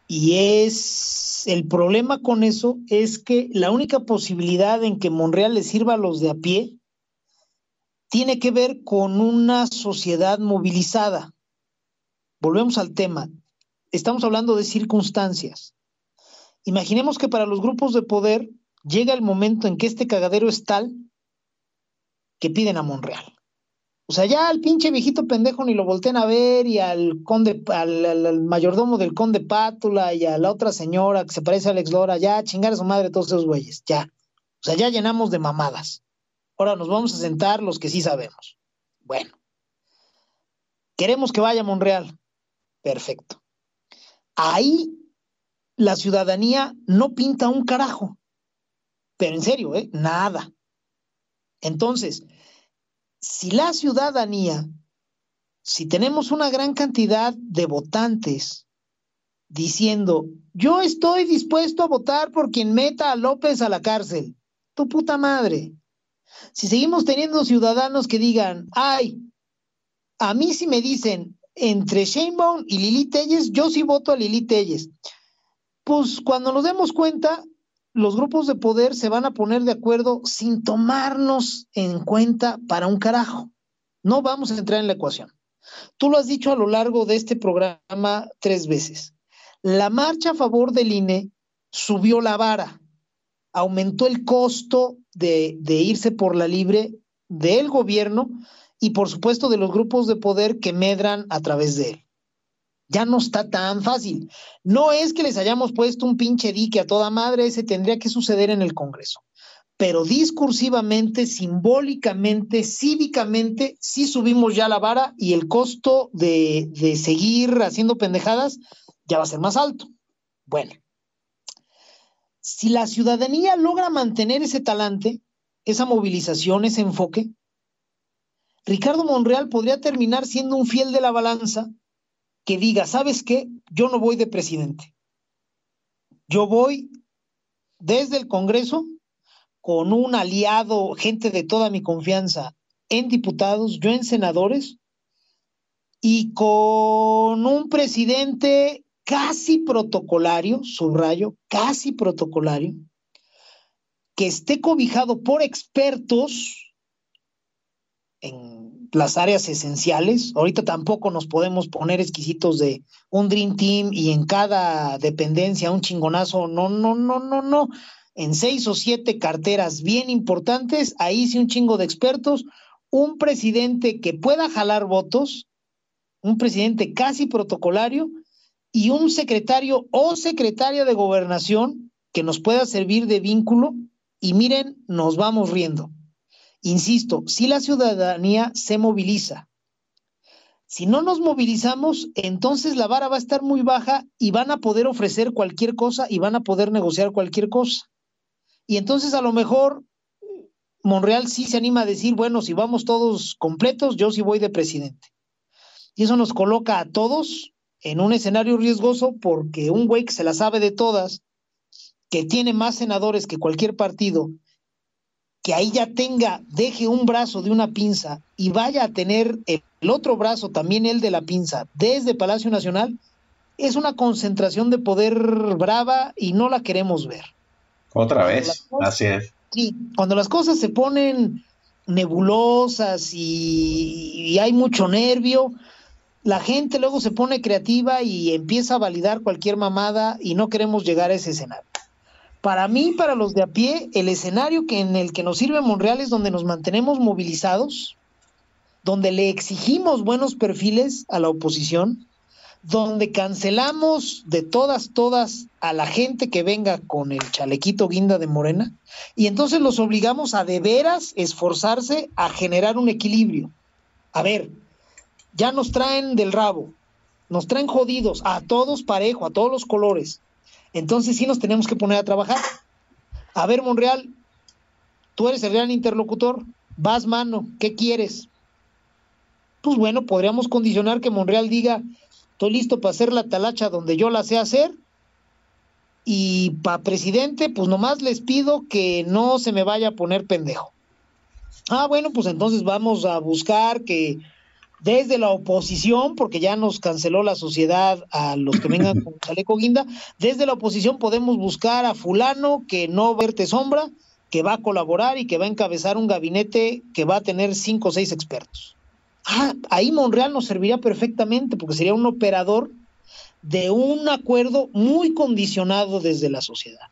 Y 0.06 0.36
es 0.36 1.46
el 1.46 1.66
problema 1.66 2.22
con 2.22 2.42
eso 2.42 2.78
es 2.88 3.18
que 3.18 3.50
la 3.52 3.70
única 3.70 4.00
posibilidad 4.00 4.82
en 4.82 4.98
que 4.98 5.10
Monreal 5.10 5.54
le 5.54 5.62
sirva 5.62 5.94
a 5.94 5.98
los 5.98 6.20
de 6.20 6.30
a 6.30 6.34
pie 6.34 6.78
tiene 8.08 8.38
que 8.38 8.50
ver 8.50 8.82
con 8.84 9.20
una 9.20 9.66
sociedad 9.66 10.38
movilizada. 10.38 11.34
Volvemos 12.40 12.78
al 12.78 12.94
tema. 12.94 13.28
Estamos 13.90 14.24
hablando 14.24 14.56
de 14.56 14.64
circunstancias. 14.64 15.74
Imaginemos 16.64 17.18
que 17.18 17.28
para 17.28 17.46
los 17.46 17.60
grupos 17.60 17.92
de 17.92 18.02
poder 18.02 18.48
llega 18.84 19.12
el 19.12 19.22
momento 19.22 19.66
en 19.66 19.76
que 19.76 19.86
este 19.86 20.06
cagadero 20.06 20.48
es 20.48 20.64
tal 20.64 20.94
que 22.38 22.50
piden 22.50 22.76
a 22.76 22.82
Monreal. 22.82 23.37
O 24.10 24.14
sea, 24.14 24.24
ya 24.24 24.48
al 24.48 24.60
pinche 24.60 24.90
viejito 24.90 25.26
pendejo 25.26 25.66
ni 25.66 25.74
lo 25.74 25.84
voltean 25.84 26.16
a 26.16 26.24
ver 26.24 26.66
y 26.66 26.78
al 26.78 27.22
conde, 27.24 27.62
al, 27.66 28.40
mayordomo 28.40 28.96
del 28.96 29.12
conde 29.12 29.40
Pátula 29.40 30.14
y 30.14 30.24
a 30.24 30.38
la 30.38 30.50
otra 30.50 30.72
señora 30.72 31.26
que 31.26 31.34
se 31.34 31.42
parece 31.42 31.68
a 31.68 31.72
Alex 31.72 31.92
Lora, 31.92 32.16
ya 32.16 32.42
chingar 32.42 32.72
a 32.72 32.76
su 32.76 32.84
madre 32.84 33.10
todos 33.10 33.26
esos 33.26 33.44
güeyes, 33.44 33.84
ya. 33.84 34.08
O 34.10 34.62
sea, 34.62 34.76
ya 34.76 34.88
llenamos 34.88 35.30
de 35.30 35.38
mamadas. 35.38 36.02
Ahora 36.56 36.74
nos 36.74 36.88
vamos 36.88 37.12
a 37.12 37.18
sentar 37.18 37.62
los 37.62 37.78
que 37.78 37.90
sí 37.90 38.00
sabemos. 38.00 38.58
Bueno. 39.00 39.30
Queremos 40.96 41.30
que 41.30 41.42
vaya 41.42 41.60
a 41.60 41.64
Monreal. 41.64 42.18
Perfecto. 42.80 43.42
Ahí 44.36 44.90
la 45.76 45.96
ciudadanía 45.96 46.74
no 46.86 47.14
pinta 47.14 47.50
un 47.50 47.66
carajo. 47.66 48.16
Pero 49.18 49.36
en 49.36 49.42
serio, 49.42 49.74
¿eh? 49.74 49.90
Nada. 49.92 50.50
Entonces, 51.60 52.24
si 53.20 53.50
la 53.50 53.72
ciudadanía, 53.72 54.66
si 55.62 55.86
tenemos 55.86 56.30
una 56.30 56.50
gran 56.50 56.74
cantidad 56.74 57.34
de 57.34 57.66
votantes 57.66 58.66
diciendo, 59.48 60.26
yo 60.52 60.80
estoy 60.80 61.24
dispuesto 61.24 61.82
a 61.82 61.88
votar 61.88 62.30
por 62.32 62.50
quien 62.50 62.74
meta 62.74 63.12
a 63.12 63.16
López 63.16 63.62
a 63.62 63.68
la 63.68 63.80
cárcel, 63.80 64.36
tu 64.74 64.88
puta 64.88 65.18
madre. 65.18 65.72
Si 66.52 66.68
seguimos 66.68 67.04
teniendo 67.04 67.44
ciudadanos 67.44 68.06
que 68.06 68.18
digan, 68.18 68.68
ay, 68.72 69.18
a 70.18 70.34
mí 70.34 70.52
si 70.54 70.66
me 70.66 70.80
dicen 70.80 71.38
entre 71.54 72.04
Sheinbaum 72.04 72.64
y 72.66 72.78
Lili 72.78 73.06
Telles, 73.06 73.50
yo 73.50 73.70
sí 73.70 73.82
voto 73.82 74.12
a 74.12 74.16
Lili 74.16 74.42
Telles. 74.42 74.90
Pues 75.84 76.20
cuando 76.20 76.52
nos 76.52 76.64
demos 76.64 76.92
cuenta, 76.92 77.42
los 77.94 78.16
grupos 78.16 78.46
de 78.46 78.54
poder 78.54 78.94
se 78.94 79.08
van 79.08 79.24
a 79.24 79.32
poner 79.32 79.62
de 79.62 79.72
acuerdo 79.72 80.20
sin 80.24 80.62
tomarnos 80.62 81.66
en 81.72 82.04
cuenta 82.04 82.58
para 82.68 82.86
un 82.86 82.98
carajo. 82.98 83.50
No 84.02 84.22
vamos 84.22 84.50
a 84.50 84.58
entrar 84.58 84.80
en 84.80 84.86
la 84.86 84.92
ecuación. 84.94 85.32
Tú 85.96 86.10
lo 86.10 86.18
has 86.18 86.26
dicho 86.26 86.52
a 86.52 86.56
lo 86.56 86.66
largo 86.66 87.04
de 87.04 87.16
este 87.16 87.36
programa 87.36 88.28
tres 88.40 88.66
veces. 88.66 89.14
La 89.62 89.90
marcha 89.90 90.30
a 90.30 90.34
favor 90.34 90.72
del 90.72 90.92
INE 90.92 91.30
subió 91.70 92.20
la 92.20 92.36
vara, 92.36 92.80
aumentó 93.52 94.06
el 94.06 94.24
costo 94.24 94.96
de, 95.14 95.58
de 95.60 95.74
irse 95.74 96.12
por 96.12 96.36
la 96.36 96.48
libre 96.48 96.94
del 97.28 97.68
gobierno 97.68 98.30
y 98.80 98.90
por 98.90 99.08
supuesto 99.08 99.48
de 99.48 99.56
los 99.56 99.72
grupos 99.72 100.06
de 100.06 100.16
poder 100.16 100.60
que 100.60 100.72
medran 100.72 101.26
a 101.30 101.40
través 101.40 101.76
de 101.76 101.90
él 101.90 102.07
ya 102.88 103.04
no 103.04 103.18
está 103.18 103.48
tan 103.48 103.82
fácil. 103.82 104.30
No 104.64 104.92
es 104.92 105.12
que 105.12 105.22
les 105.22 105.36
hayamos 105.36 105.72
puesto 105.72 106.06
un 106.06 106.16
pinche 106.16 106.52
dique 106.52 106.80
a 106.80 106.86
toda 106.86 107.10
madre, 107.10 107.46
ese 107.46 107.62
tendría 107.62 107.98
que 107.98 108.08
suceder 108.08 108.50
en 108.50 108.62
el 108.62 108.74
Congreso. 108.74 109.20
Pero 109.76 110.04
discursivamente, 110.04 111.26
simbólicamente, 111.26 112.64
cívicamente, 112.64 113.76
sí 113.80 114.08
subimos 114.08 114.56
ya 114.56 114.68
la 114.68 114.78
vara 114.78 115.14
y 115.16 115.34
el 115.34 115.46
costo 115.46 116.10
de, 116.12 116.68
de 116.72 116.96
seguir 116.96 117.62
haciendo 117.62 117.96
pendejadas 117.96 118.58
ya 119.04 119.18
va 119.18 119.24
a 119.24 119.26
ser 119.26 119.38
más 119.38 119.56
alto. 119.56 119.88
Bueno, 120.46 120.72
si 122.40 122.70
la 122.70 122.86
ciudadanía 122.86 123.56
logra 123.56 123.90
mantener 123.90 124.42
ese 124.42 124.60
talante, 124.60 125.20
esa 125.64 125.84
movilización, 125.84 126.64
ese 126.64 126.80
enfoque, 126.80 127.30
Ricardo 128.64 129.04
Monreal 129.04 129.48
podría 129.48 129.80
terminar 129.80 130.26
siendo 130.26 130.56
un 130.56 130.66
fiel 130.66 130.92
de 130.92 131.00
la 131.00 131.10
balanza 131.10 131.70
que 132.48 132.56
diga, 132.56 132.86
¿sabes 132.86 133.22
qué? 133.22 133.46
Yo 133.70 133.90
no 133.90 134.00
voy 134.00 134.16
de 134.16 134.26
presidente. 134.26 134.94
Yo 136.28 136.46
voy 136.46 136.90
desde 137.78 138.16
el 138.16 138.26
Congreso 138.26 138.86
con 139.60 139.92
un 139.92 140.14
aliado, 140.14 140.94
gente 140.94 141.30
de 141.30 141.42
toda 141.42 141.68
mi 141.68 141.82
confianza 141.82 142.56
en 142.88 143.10
diputados, 143.10 143.78
yo 143.80 143.90
en 143.90 144.02
senadores, 144.02 144.78
y 146.00 146.32
con 146.32 147.44
un 147.44 147.68
presidente 147.68 148.82
casi 149.04 149.58
protocolario, 149.58 150.60
subrayo, 150.64 151.36
casi 151.48 151.92
protocolario, 151.92 152.72
que 154.16 154.26
esté 154.26 154.62
cobijado 154.62 155.22
por 155.22 155.42
expertos 155.42 156.74
en 158.22 158.57
las 158.92 159.18
áreas 159.18 159.48
esenciales. 159.48 160.32
Ahorita 160.34 160.64
tampoco 160.64 161.10
nos 161.10 161.26
podemos 161.26 161.68
poner 161.68 162.00
exquisitos 162.00 162.58
de 162.58 162.82
un 163.10 163.28
Dream 163.28 163.56
Team 163.56 163.90
y 163.92 164.10
en 164.12 164.24
cada 164.24 164.98
dependencia 164.98 165.70
un 165.70 165.80
chingonazo. 165.80 166.48
No, 166.48 166.68
no, 166.68 166.94
no, 166.94 167.20
no, 167.20 167.42
no. 167.42 167.68
En 168.14 168.34
seis 168.34 168.66
o 168.66 168.74
siete 168.74 169.18
carteras 169.18 169.82
bien 169.82 170.10
importantes, 170.10 170.94
ahí 170.98 171.26
sí 171.26 171.38
un 171.38 171.46
chingo 171.46 171.76
de 171.76 171.84
expertos, 171.84 172.44
un 172.90 173.18
presidente 173.18 174.00
que 174.00 174.14
pueda 174.14 174.48
jalar 174.50 174.86
votos, 174.86 175.46
un 176.22 176.36
presidente 176.36 176.94
casi 176.94 177.26
protocolario 177.26 178.10
y 178.72 178.90
un 178.90 179.10
secretario 179.10 179.86
o 179.92 180.16
secretaria 180.16 180.84
de 180.84 180.94
gobernación 180.94 181.92
que 182.12 182.22
nos 182.22 182.40
pueda 182.40 182.66
servir 182.66 183.06
de 183.06 183.20
vínculo. 183.20 183.74
Y 184.20 184.34
miren, 184.34 184.82
nos 184.88 185.16
vamos 185.16 185.50
riendo 185.50 185.90
Insisto, 186.62 187.24
si 187.26 187.46
la 187.46 187.60
ciudadanía 187.60 188.50
se 188.54 188.78
moviliza, 188.78 189.48
si 190.66 190.84
no 190.84 191.00
nos 191.00 191.18
movilizamos, 191.18 192.08
entonces 192.14 192.76
la 192.76 192.86
vara 192.86 193.08
va 193.08 193.16
a 193.16 193.20
estar 193.20 193.42
muy 193.42 193.62
baja 193.62 194.04
y 194.18 194.32
van 194.32 194.50
a 194.50 194.58
poder 194.58 194.86
ofrecer 194.86 195.32
cualquier 195.32 195.74
cosa 195.74 196.06
y 196.10 196.18
van 196.18 196.34
a 196.34 196.40
poder 196.40 196.70
negociar 196.72 197.10
cualquier 197.10 197.48
cosa. 197.48 197.88
Y 198.66 198.76
entonces 198.76 199.14
a 199.14 199.22
lo 199.22 199.32
mejor 199.32 199.82
Monreal 200.82 201.26
sí 201.28 201.46
se 201.46 201.56
anima 201.56 201.80
a 201.80 201.86
decir, 201.86 202.14
bueno, 202.14 202.42
si 202.42 202.52
vamos 202.52 202.84
todos 202.84 203.34
completos, 203.38 203.96
yo 203.96 204.10
sí 204.10 204.20
voy 204.20 204.38
de 204.38 204.50
presidente. 204.50 205.08
Y 205.94 206.04
eso 206.04 206.18
nos 206.18 206.34
coloca 206.34 206.78
a 206.80 206.84
todos 206.84 207.54
en 207.80 208.00
un 208.00 208.12
escenario 208.12 208.58
riesgoso 208.58 209.14
porque 209.20 209.70
un 209.70 209.86
güey 209.86 210.04
que 210.04 210.12
se 210.12 210.22
la 210.22 210.34
sabe 210.34 210.60
de 210.60 210.70
todas, 210.70 211.22
que 212.10 212.24
tiene 212.24 212.52
más 212.52 212.74
senadores 212.74 213.26
que 213.26 213.38
cualquier 213.38 213.74
partido, 213.74 214.30
que 215.42 215.54
ahí 215.54 215.70
ya 215.70 215.86
tenga, 215.86 216.40
deje 216.48 216.88
un 216.88 217.06
brazo 217.06 217.42
de 217.42 217.50
una 217.50 217.68
pinza 217.68 218.20
y 218.36 218.50
vaya 218.50 218.84
a 218.84 218.88
tener 218.88 219.38
el 219.46 219.90
otro 219.90 220.16
brazo, 220.16 220.50
también 220.50 220.86
el 220.86 221.00
de 221.00 221.10
la 221.10 221.22
pinza, 221.22 221.66
desde 221.74 222.14
Palacio 222.14 222.50
Nacional, 222.50 222.98
es 223.56 223.76
una 223.76 223.94
concentración 223.94 224.70
de 224.70 224.78
poder 224.78 225.14
brava 225.56 226.12
y 226.16 226.32
no 226.32 226.48
la 226.48 226.60
queremos 226.60 227.06
ver. 227.06 227.24
Otra 227.92 228.26
vez, 228.26 228.66
así 228.80 229.06
es. 229.06 229.32
Sí, 229.52 229.74
cuando 229.96 230.14
las 230.14 230.28
cosas 230.28 230.60
se 230.60 230.68
ponen 230.68 231.44
nebulosas 231.86 233.14
y, 233.14 234.12
y 234.14 234.38
hay 234.38 234.52
mucho 234.52 234.88
nervio, 234.88 235.52
la 236.22 236.40
gente 236.40 236.78
luego 236.78 237.00
se 237.00 237.10
pone 237.10 237.40
creativa 237.40 238.02
y 238.02 238.34
empieza 238.34 238.74
a 238.74 238.78
validar 238.78 239.22
cualquier 239.22 239.56
mamada 239.56 240.18
y 240.20 240.34
no 240.34 240.48
queremos 240.48 240.84
llegar 240.84 241.10
a 241.10 241.14
ese 241.14 241.30
escenario. 241.30 241.64
Para 242.40 242.68
mí, 242.68 242.94
para 242.96 243.14
los 243.14 243.34
de 243.34 243.42
a 243.42 243.46
pie, 243.46 243.90
el 243.94 244.08
escenario 244.08 244.66
que 244.66 244.80
en 244.80 244.94
el 244.94 245.12
que 245.12 245.22
nos 245.22 245.38
sirve 245.38 245.60
Monreal 245.60 246.00
es 246.00 246.08
donde 246.08 246.30
nos 246.30 246.44
mantenemos 246.44 247.00
movilizados, 247.00 247.96
donde 248.84 249.10
le 249.10 249.28
exigimos 249.28 250.04
buenos 250.04 250.34
perfiles 250.36 251.04
a 251.08 251.18
la 251.18 251.28
oposición, 251.28 252.06
donde 252.62 253.12
cancelamos 253.12 254.22
de 254.26 254.42
todas, 254.42 254.90
todas 254.92 255.46
a 255.60 255.72
la 255.72 255.86
gente 255.86 256.30
que 256.30 256.42
venga 256.42 256.78
con 256.86 257.12
el 257.12 257.30
chalequito 257.30 257.88
guinda 257.88 258.18
de 258.18 258.26
Morena, 258.26 258.72
y 259.16 259.26
entonces 259.26 259.60
los 259.60 259.78
obligamos 259.78 260.34
a 260.34 260.44
de 260.44 260.60
veras 260.60 261.12
esforzarse 261.16 262.08
a 262.16 262.28
generar 262.28 262.78
un 262.78 262.88
equilibrio. 262.88 263.50
A 264.12 264.22
ver, 264.22 264.50
ya 265.34 265.52
nos 265.52 265.72
traen 265.72 266.16
del 266.16 266.32
rabo, 266.32 266.70
nos 267.28 267.46
traen 267.46 267.66
jodidos, 267.66 268.22
a 268.24 268.40
todos 268.40 268.82
parejo, 268.82 269.26
a 269.26 269.30
todos 269.30 269.50
los 269.50 269.64
colores. 269.64 270.20
Entonces 270.72 271.16
sí 271.16 271.26
nos 271.26 271.38
tenemos 271.38 271.66
que 271.66 271.76
poner 271.76 271.98
a 271.98 272.04
trabajar. 272.04 272.38
A 273.34 273.46
ver, 273.46 273.62
Monreal, 273.62 274.08
tú 275.14 275.28
eres 275.28 275.42
el 275.42 275.52
gran 275.52 275.70
interlocutor, 275.70 276.44
vas 276.76 277.06
mano, 277.06 277.46
¿qué 277.58 277.74
quieres? 277.74 278.28
Pues 279.60 279.76
bueno, 279.76 280.02
podríamos 280.06 280.48
condicionar 280.48 281.00
que 281.00 281.10
Monreal 281.10 281.48
diga, 281.48 281.82
estoy 282.32 282.52
listo 282.52 282.80
para 282.80 282.90
hacer 282.90 283.12
la 283.12 283.24
talacha 283.24 283.68
donde 283.68 283.96
yo 283.96 284.10
la 284.10 284.22
sé 284.22 284.38
hacer. 284.38 284.72
Y 286.04 286.50
para 286.62 286.82
presidente, 286.82 287.50
pues 287.50 287.68
nomás 287.68 288.00
les 288.00 288.20
pido 288.20 288.64
que 288.70 289.04
no 289.06 289.38
se 289.38 289.52
me 289.52 289.62
vaya 289.62 289.88
a 289.88 289.92
poner 289.92 290.26
pendejo. 290.26 290.72
Ah, 291.68 291.86
bueno, 291.86 292.12
pues 292.12 292.26
entonces 292.26 292.62
vamos 292.62 293.04
a 293.04 293.18
buscar 293.18 293.82
que 293.84 294.18
desde 294.80 295.18
la 295.18 295.30
oposición, 295.30 296.14
porque 296.14 296.40
ya 296.40 296.56
nos 296.56 296.80
canceló 296.80 297.22
la 297.22 297.34
sociedad 297.34 298.04
a 298.10 298.36
los 298.36 298.60
que 298.60 298.68
vengan 298.68 299.00
con 299.04 299.18
chaleco 299.18 299.56
guinda, 299.56 299.86
desde 300.18 300.46
la 300.46 300.54
oposición 300.54 300.98
podemos 300.98 301.36
buscar 301.36 301.84
a 301.84 301.94
fulano 301.94 302.64
que 302.68 302.88
no 302.88 303.14
verte 303.14 303.46
sombra, 303.46 303.90
que 304.30 304.42
va 304.42 304.54
a 304.54 304.62
colaborar 304.62 305.18
y 305.18 305.26
que 305.26 305.38
va 305.38 305.46
a 305.46 305.48
encabezar 305.48 305.96
un 305.96 306.06
gabinete 306.06 306.82
que 306.94 307.04
va 307.04 307.16
a 307.16 307.20
tener 307.22 307.54
cinco 307.54 307.88
o 307.88 307.92
seis 307.92 308.12
expertos. 308.12 308.76
Ah, 309.24 309.54
ahí 309.70 309.92
Monreal 309.92 310.32
nos 310.32 310.46
serviría 310.46 310.78
perfectamente 310.78 311.56
porque 311.56 311.74
sería 311.74 311.94
un 311.94 312.06
operador 312.06 312.70
de 313.42 313.70
un 313.70 314.08
acuerdo 314.08 314.68
muy 314.72 315.14
condicionado 315.14 316.00
desde 316.00 316.28
la 316.30 316.40
sociedad 316.40 316.88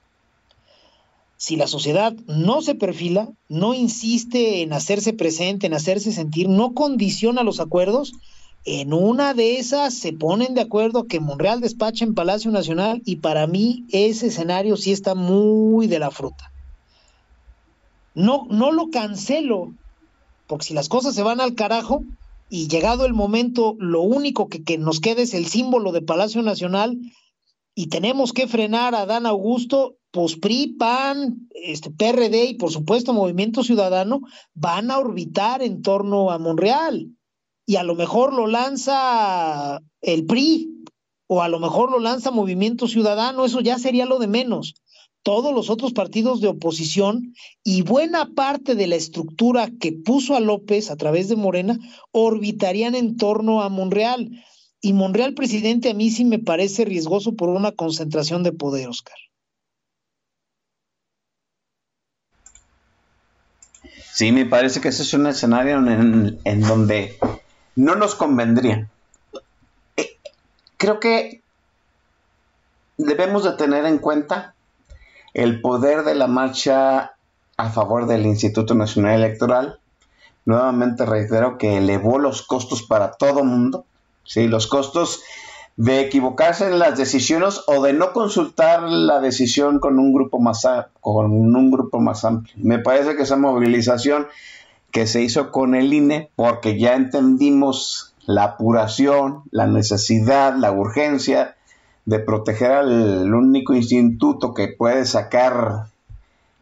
si 1.36 1.56
la 1.56 1.66
sociedad 1.66 2.14
no 2.26 2.62
se 2.62 2.74
perfila, 2.74 3.28
no 3.48 3.74
insiste 3.74 4.62
en 4.62 4.72
hacerse 4.72 5.12
presente, 5.12 5.66
en 5.66 5.74
hacerse 5.74 6.12
sentir, 6.12 6.48
no 6.48 6.72
condiciona 6.72 7.42
los 7.42 7.60
acuerdos, 7.60 8.12
en 8.64 8.92
una 8.92 9.32
de 9.32 9.58
esas 9.58 9.94
se 9.94 10.12
ponen 10.12 10.54
de 10.54 10.62
acuerdo 10.62 11.04
que 11.04 11.20
Monreal 11.20 11.60
despache 11.60 12.04
en 12.04 12.14
Palacio 12.14 12.50
Nacional 12.50 13.00
y 13.04 13.16
para 13.16 13.46
mí 13.46 13.84
ese 13.92 14.26
escenario 14.26 14.76
sí 14.76 14.90
está 14.90 15.14
muy 15.14 15.86
de 15.86 16.00
la 16.00 16.10
fruta. 16.10 16.50
No, 18.14 18.46
no 18.50 18.72
lo 18.72 18.90
cancelo, 18.90 19.72
porque 20.48 20.66
si 20.66 20.74
las 20.74 20.88
cosas 20.88 21.14
se 21.14 21.22
van 21.22 21.40
al 21.40 21.54
carajo 21.54 22.02
y 22.48 22.66
llegado 22.66 23.06
el 23.06 23.12
momento, 23.12 23.76
lo 23.78 24.00
único 24.00 24.48
que, 24.48 24.64
que 24.64 24.78
nos 24.78 24.98
queda 24.98 25.22
es 25.22 25.34
el 25.34 25.46
símbolo 25.46 25.92
de 25.92 26.02
Palacio 26.02 26.42
Nacional 26.42 26.98
y 27.74 27.86
tenemos 27.86 28.32
que 28.32 28.48
frenar 28.48 28.96
a 28.96 29.06
Dan 29.06 29.26
Augusto, 29.26 29.96
pues 30.16 30.38
PAN, 30.78 31.46
este, 31.50 31.90
PRD 31.90 32.46
y 32.46 32.54
por 32.54 32.70
supuesto 32.70 33.12
Movimiento 33.12 33.62
Ciudadano 33.62 34.22
van 34.54 34.90
a 34.90 34.98
orbitar 34.98 35.60
en 35.60 35.82
torno 35.82 36.30
a 36.30 36.38
Monreal. 36.38 37.08
Y 37.66 37.76
a 37.76 37.82
lo 37.82 37.94
mejor 37.94 38.32
lo 38.32 38.46
lanza 38.46 39.82
el 40.00 40.24
PRI 40.24 40.70
o 41.26 41.42
a 41.42 41.48
lo 41.48 41.58
mejor 41.58 41.90
lo 41.90 41.98
lanza 41.98 42.30
Movimiento 42.30 42.88
Ciudadano, 42.88 43.44
eso 43.44 43.60
ya 43.60 43.78
sería 43.78 44.06
lo 44.06 44.18
de 44.18 44.26
menos. 44.26 44.76
Todos 45.22 45.52
los 45.52 45.68
otros 45.68 45.92
partidos 45.92 46.40
de 46.40 46.48
oposición 46.48 47.34
y 47.62 47.82
buena 47.82 48.30
parte 48.34 48.74
de 48.74 48.86
la 48.86 48.96
estructura 48.96 49.68
que 49.78 49.92
puso 49.92 50.34
a 50.34 50.40
López 50.40 50.90
a 50.90 50.96
través 50.96 51.28
de 51.28 51.36
Morena 51.36 51.78
orbitarían 52.10 52.94
en 52.94 53.18
torno 53.18 53.60
a 53.60 53.68
Monreal. 53.68 54.30
Y 54.80 54.94
Monreal 54.94 55.34
presidente 55.34 55.90
a 55.90 55.94
mí 55.94 56.08
sí 56.08 56.24
me 56.24 56.38
parece 56.38 56.86
riesgoso 56.86 57.34
por 57.34 57.50
una 57.50 57.72
concentración 57.72 58.44
de 58.44 58.52
poder, 58.52 58.88
Oscar. 58.88 59.16
Sí, 64.16 64.32
me 64.32 64.46
parece 64.46 64.80
que 64.80 64.88
ese 64.88 65.02
es 65.02 65.12
un 65.12 65.26
escenario 65.26 65.76
en, 65.76 66.60
donde 66.62 67.18
no 67.74 67.96
nos 67.96 68.14
convendría. 68.14 68.88
Eh, 69.98 70.16
creo 70.78 71.00
que 71.00 71.42
debemos 72.96 73.44
de 73.44 73.52
tener 73.52 73.84
en 73.84 73.98
cuenta 73.98 74.54
el 75.34 75.60
poder 75.60 76.02
de 76.04 76.14
la 76.14 76.28
marcha 76.28 77.12
a 77.58 77.70
favor 77.70 78.06
del 78.06 78.24
Instituto 78.24 78.72
Nacional 78.74 79.22
Electoral. 79.22 79.80
Nuevamente 80.46 81.04
reitero 81.04 81.58
que 81.58 81.76
elevó 81.76 82.18
los 82.18 82.40
costos 82.40 82.84
para 82.84 83.10
todo 83.10 83.44
mundo. 83.44 83.84
Sí, 84.24 84.48
los 84.48 84.66
costos 84.66 85.20
de 85.76 86.00
equivocarse 86.00 86.66
en 86.66 86.78
las 86.78 86.96
decisiones 86.96 87.60
o 87.66 87.82
de 87.82 87.92
no 87.92 88.12
consultar 88.12 88.82
la 88.82 89.20
decisión 89.20 89.78
con 89.78 89.98
un 89.98 90.12
grupo 90.12 90.38
más 90.40 90.66
con 91.00 91.30
un 91.30 91.70
grupo 91.70 92.00
más 92.00 92.24
amplio. 92.24 92.54
Me 92.56 92.78
parece 92.78 93.14
que 93.14 93.22
esa 93.22 93.36
movilización 93.36 94.26
que 94.90 95.06
se 95.06 95.22
hizo 95.22 95.52
con 95.52 95.74
el 95.74 95.92
INE 95.92 96.30
porque 96.34 96.78
ya 96.78 96.94
entendimos 96.94 98.14
la 98.24 98.44
apuración, 98.44 99.42
la 99.50 99.66
necesidad, 99.66 100.56
la 100.56 100.72
urgencia 100.72 101.56
de 102.06 102.20
proteger 102.20 102.72
al 102.72 103.34
único 103.34 103.74
instituto 103.74 104.54
que 104.54 104.68
puede 104.68 105.04
sacar 105.04 105.86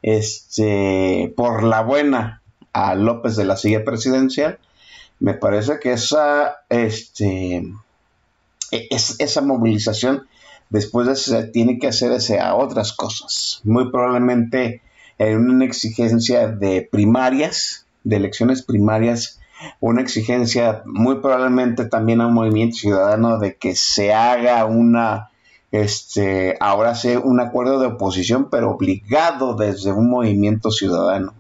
este 0.02 1.32
por 1.36 1.62
la 1.62 1.82
buena 1.82 2.42
a 2.72 2.96
López 2.96 3.36
de 3.36 3.44
la 3.44 3.56
silla 3.56 3.84
presidencial, 3.84 4.58
me 5.20 5.34
parece 5.34 5.78
que 5.78 5.92
esa 5.92 6.56
este 6.68 7.72
es, 8.70 9.20
esa 9.20 9.40
movilización 9.40 10.26
después 10.70 11.26
de 11.26 11.44
tiene 11.44 11.78
que 11.78 11.88
hacer 11.88 12.12
a 12.40 12.54
otras 12.54 12.92
cosas. 12.92 13.60
Muy 13.64 13.90
probablemente 13.90 14.82
en 15.18 15.48
una 15.48 15.64
exigencia 15.64 16.48
de 16.48 16.82
primarias, 16.90 17.86
de 18.02 18.16
elecciones 18.16 18.62
primarias, 18.62 19.40
una 19.80 20.02
exigencia 20.02 20.82
muy 20.84 21.16
probablemente 21.16 21.86
también 21.86 22.20
a 22.20 22.26
un 22.26 22.34
movimiento 22.34 22.76
ciudadano 22.76 23.38
de 23.38 23.56
que 23.56 23.74
se 23.74 24.12
haga 24.12 24.64
una, 24.64 25.30
este, 25.70 26.56
ahora 26.60 26.94
sí, 26.94 27.16
un 27.16 27.40
acuerdo 27.40 27.80
de 27.80 27.86
oposición, 27.86 28.50
pero 28.50 28.72
obligado 28.72 29.54
desde 29.54 29.92
un 29.92 30.10
movimiento 30.10 30.70
ciudadano. 30.70 31.34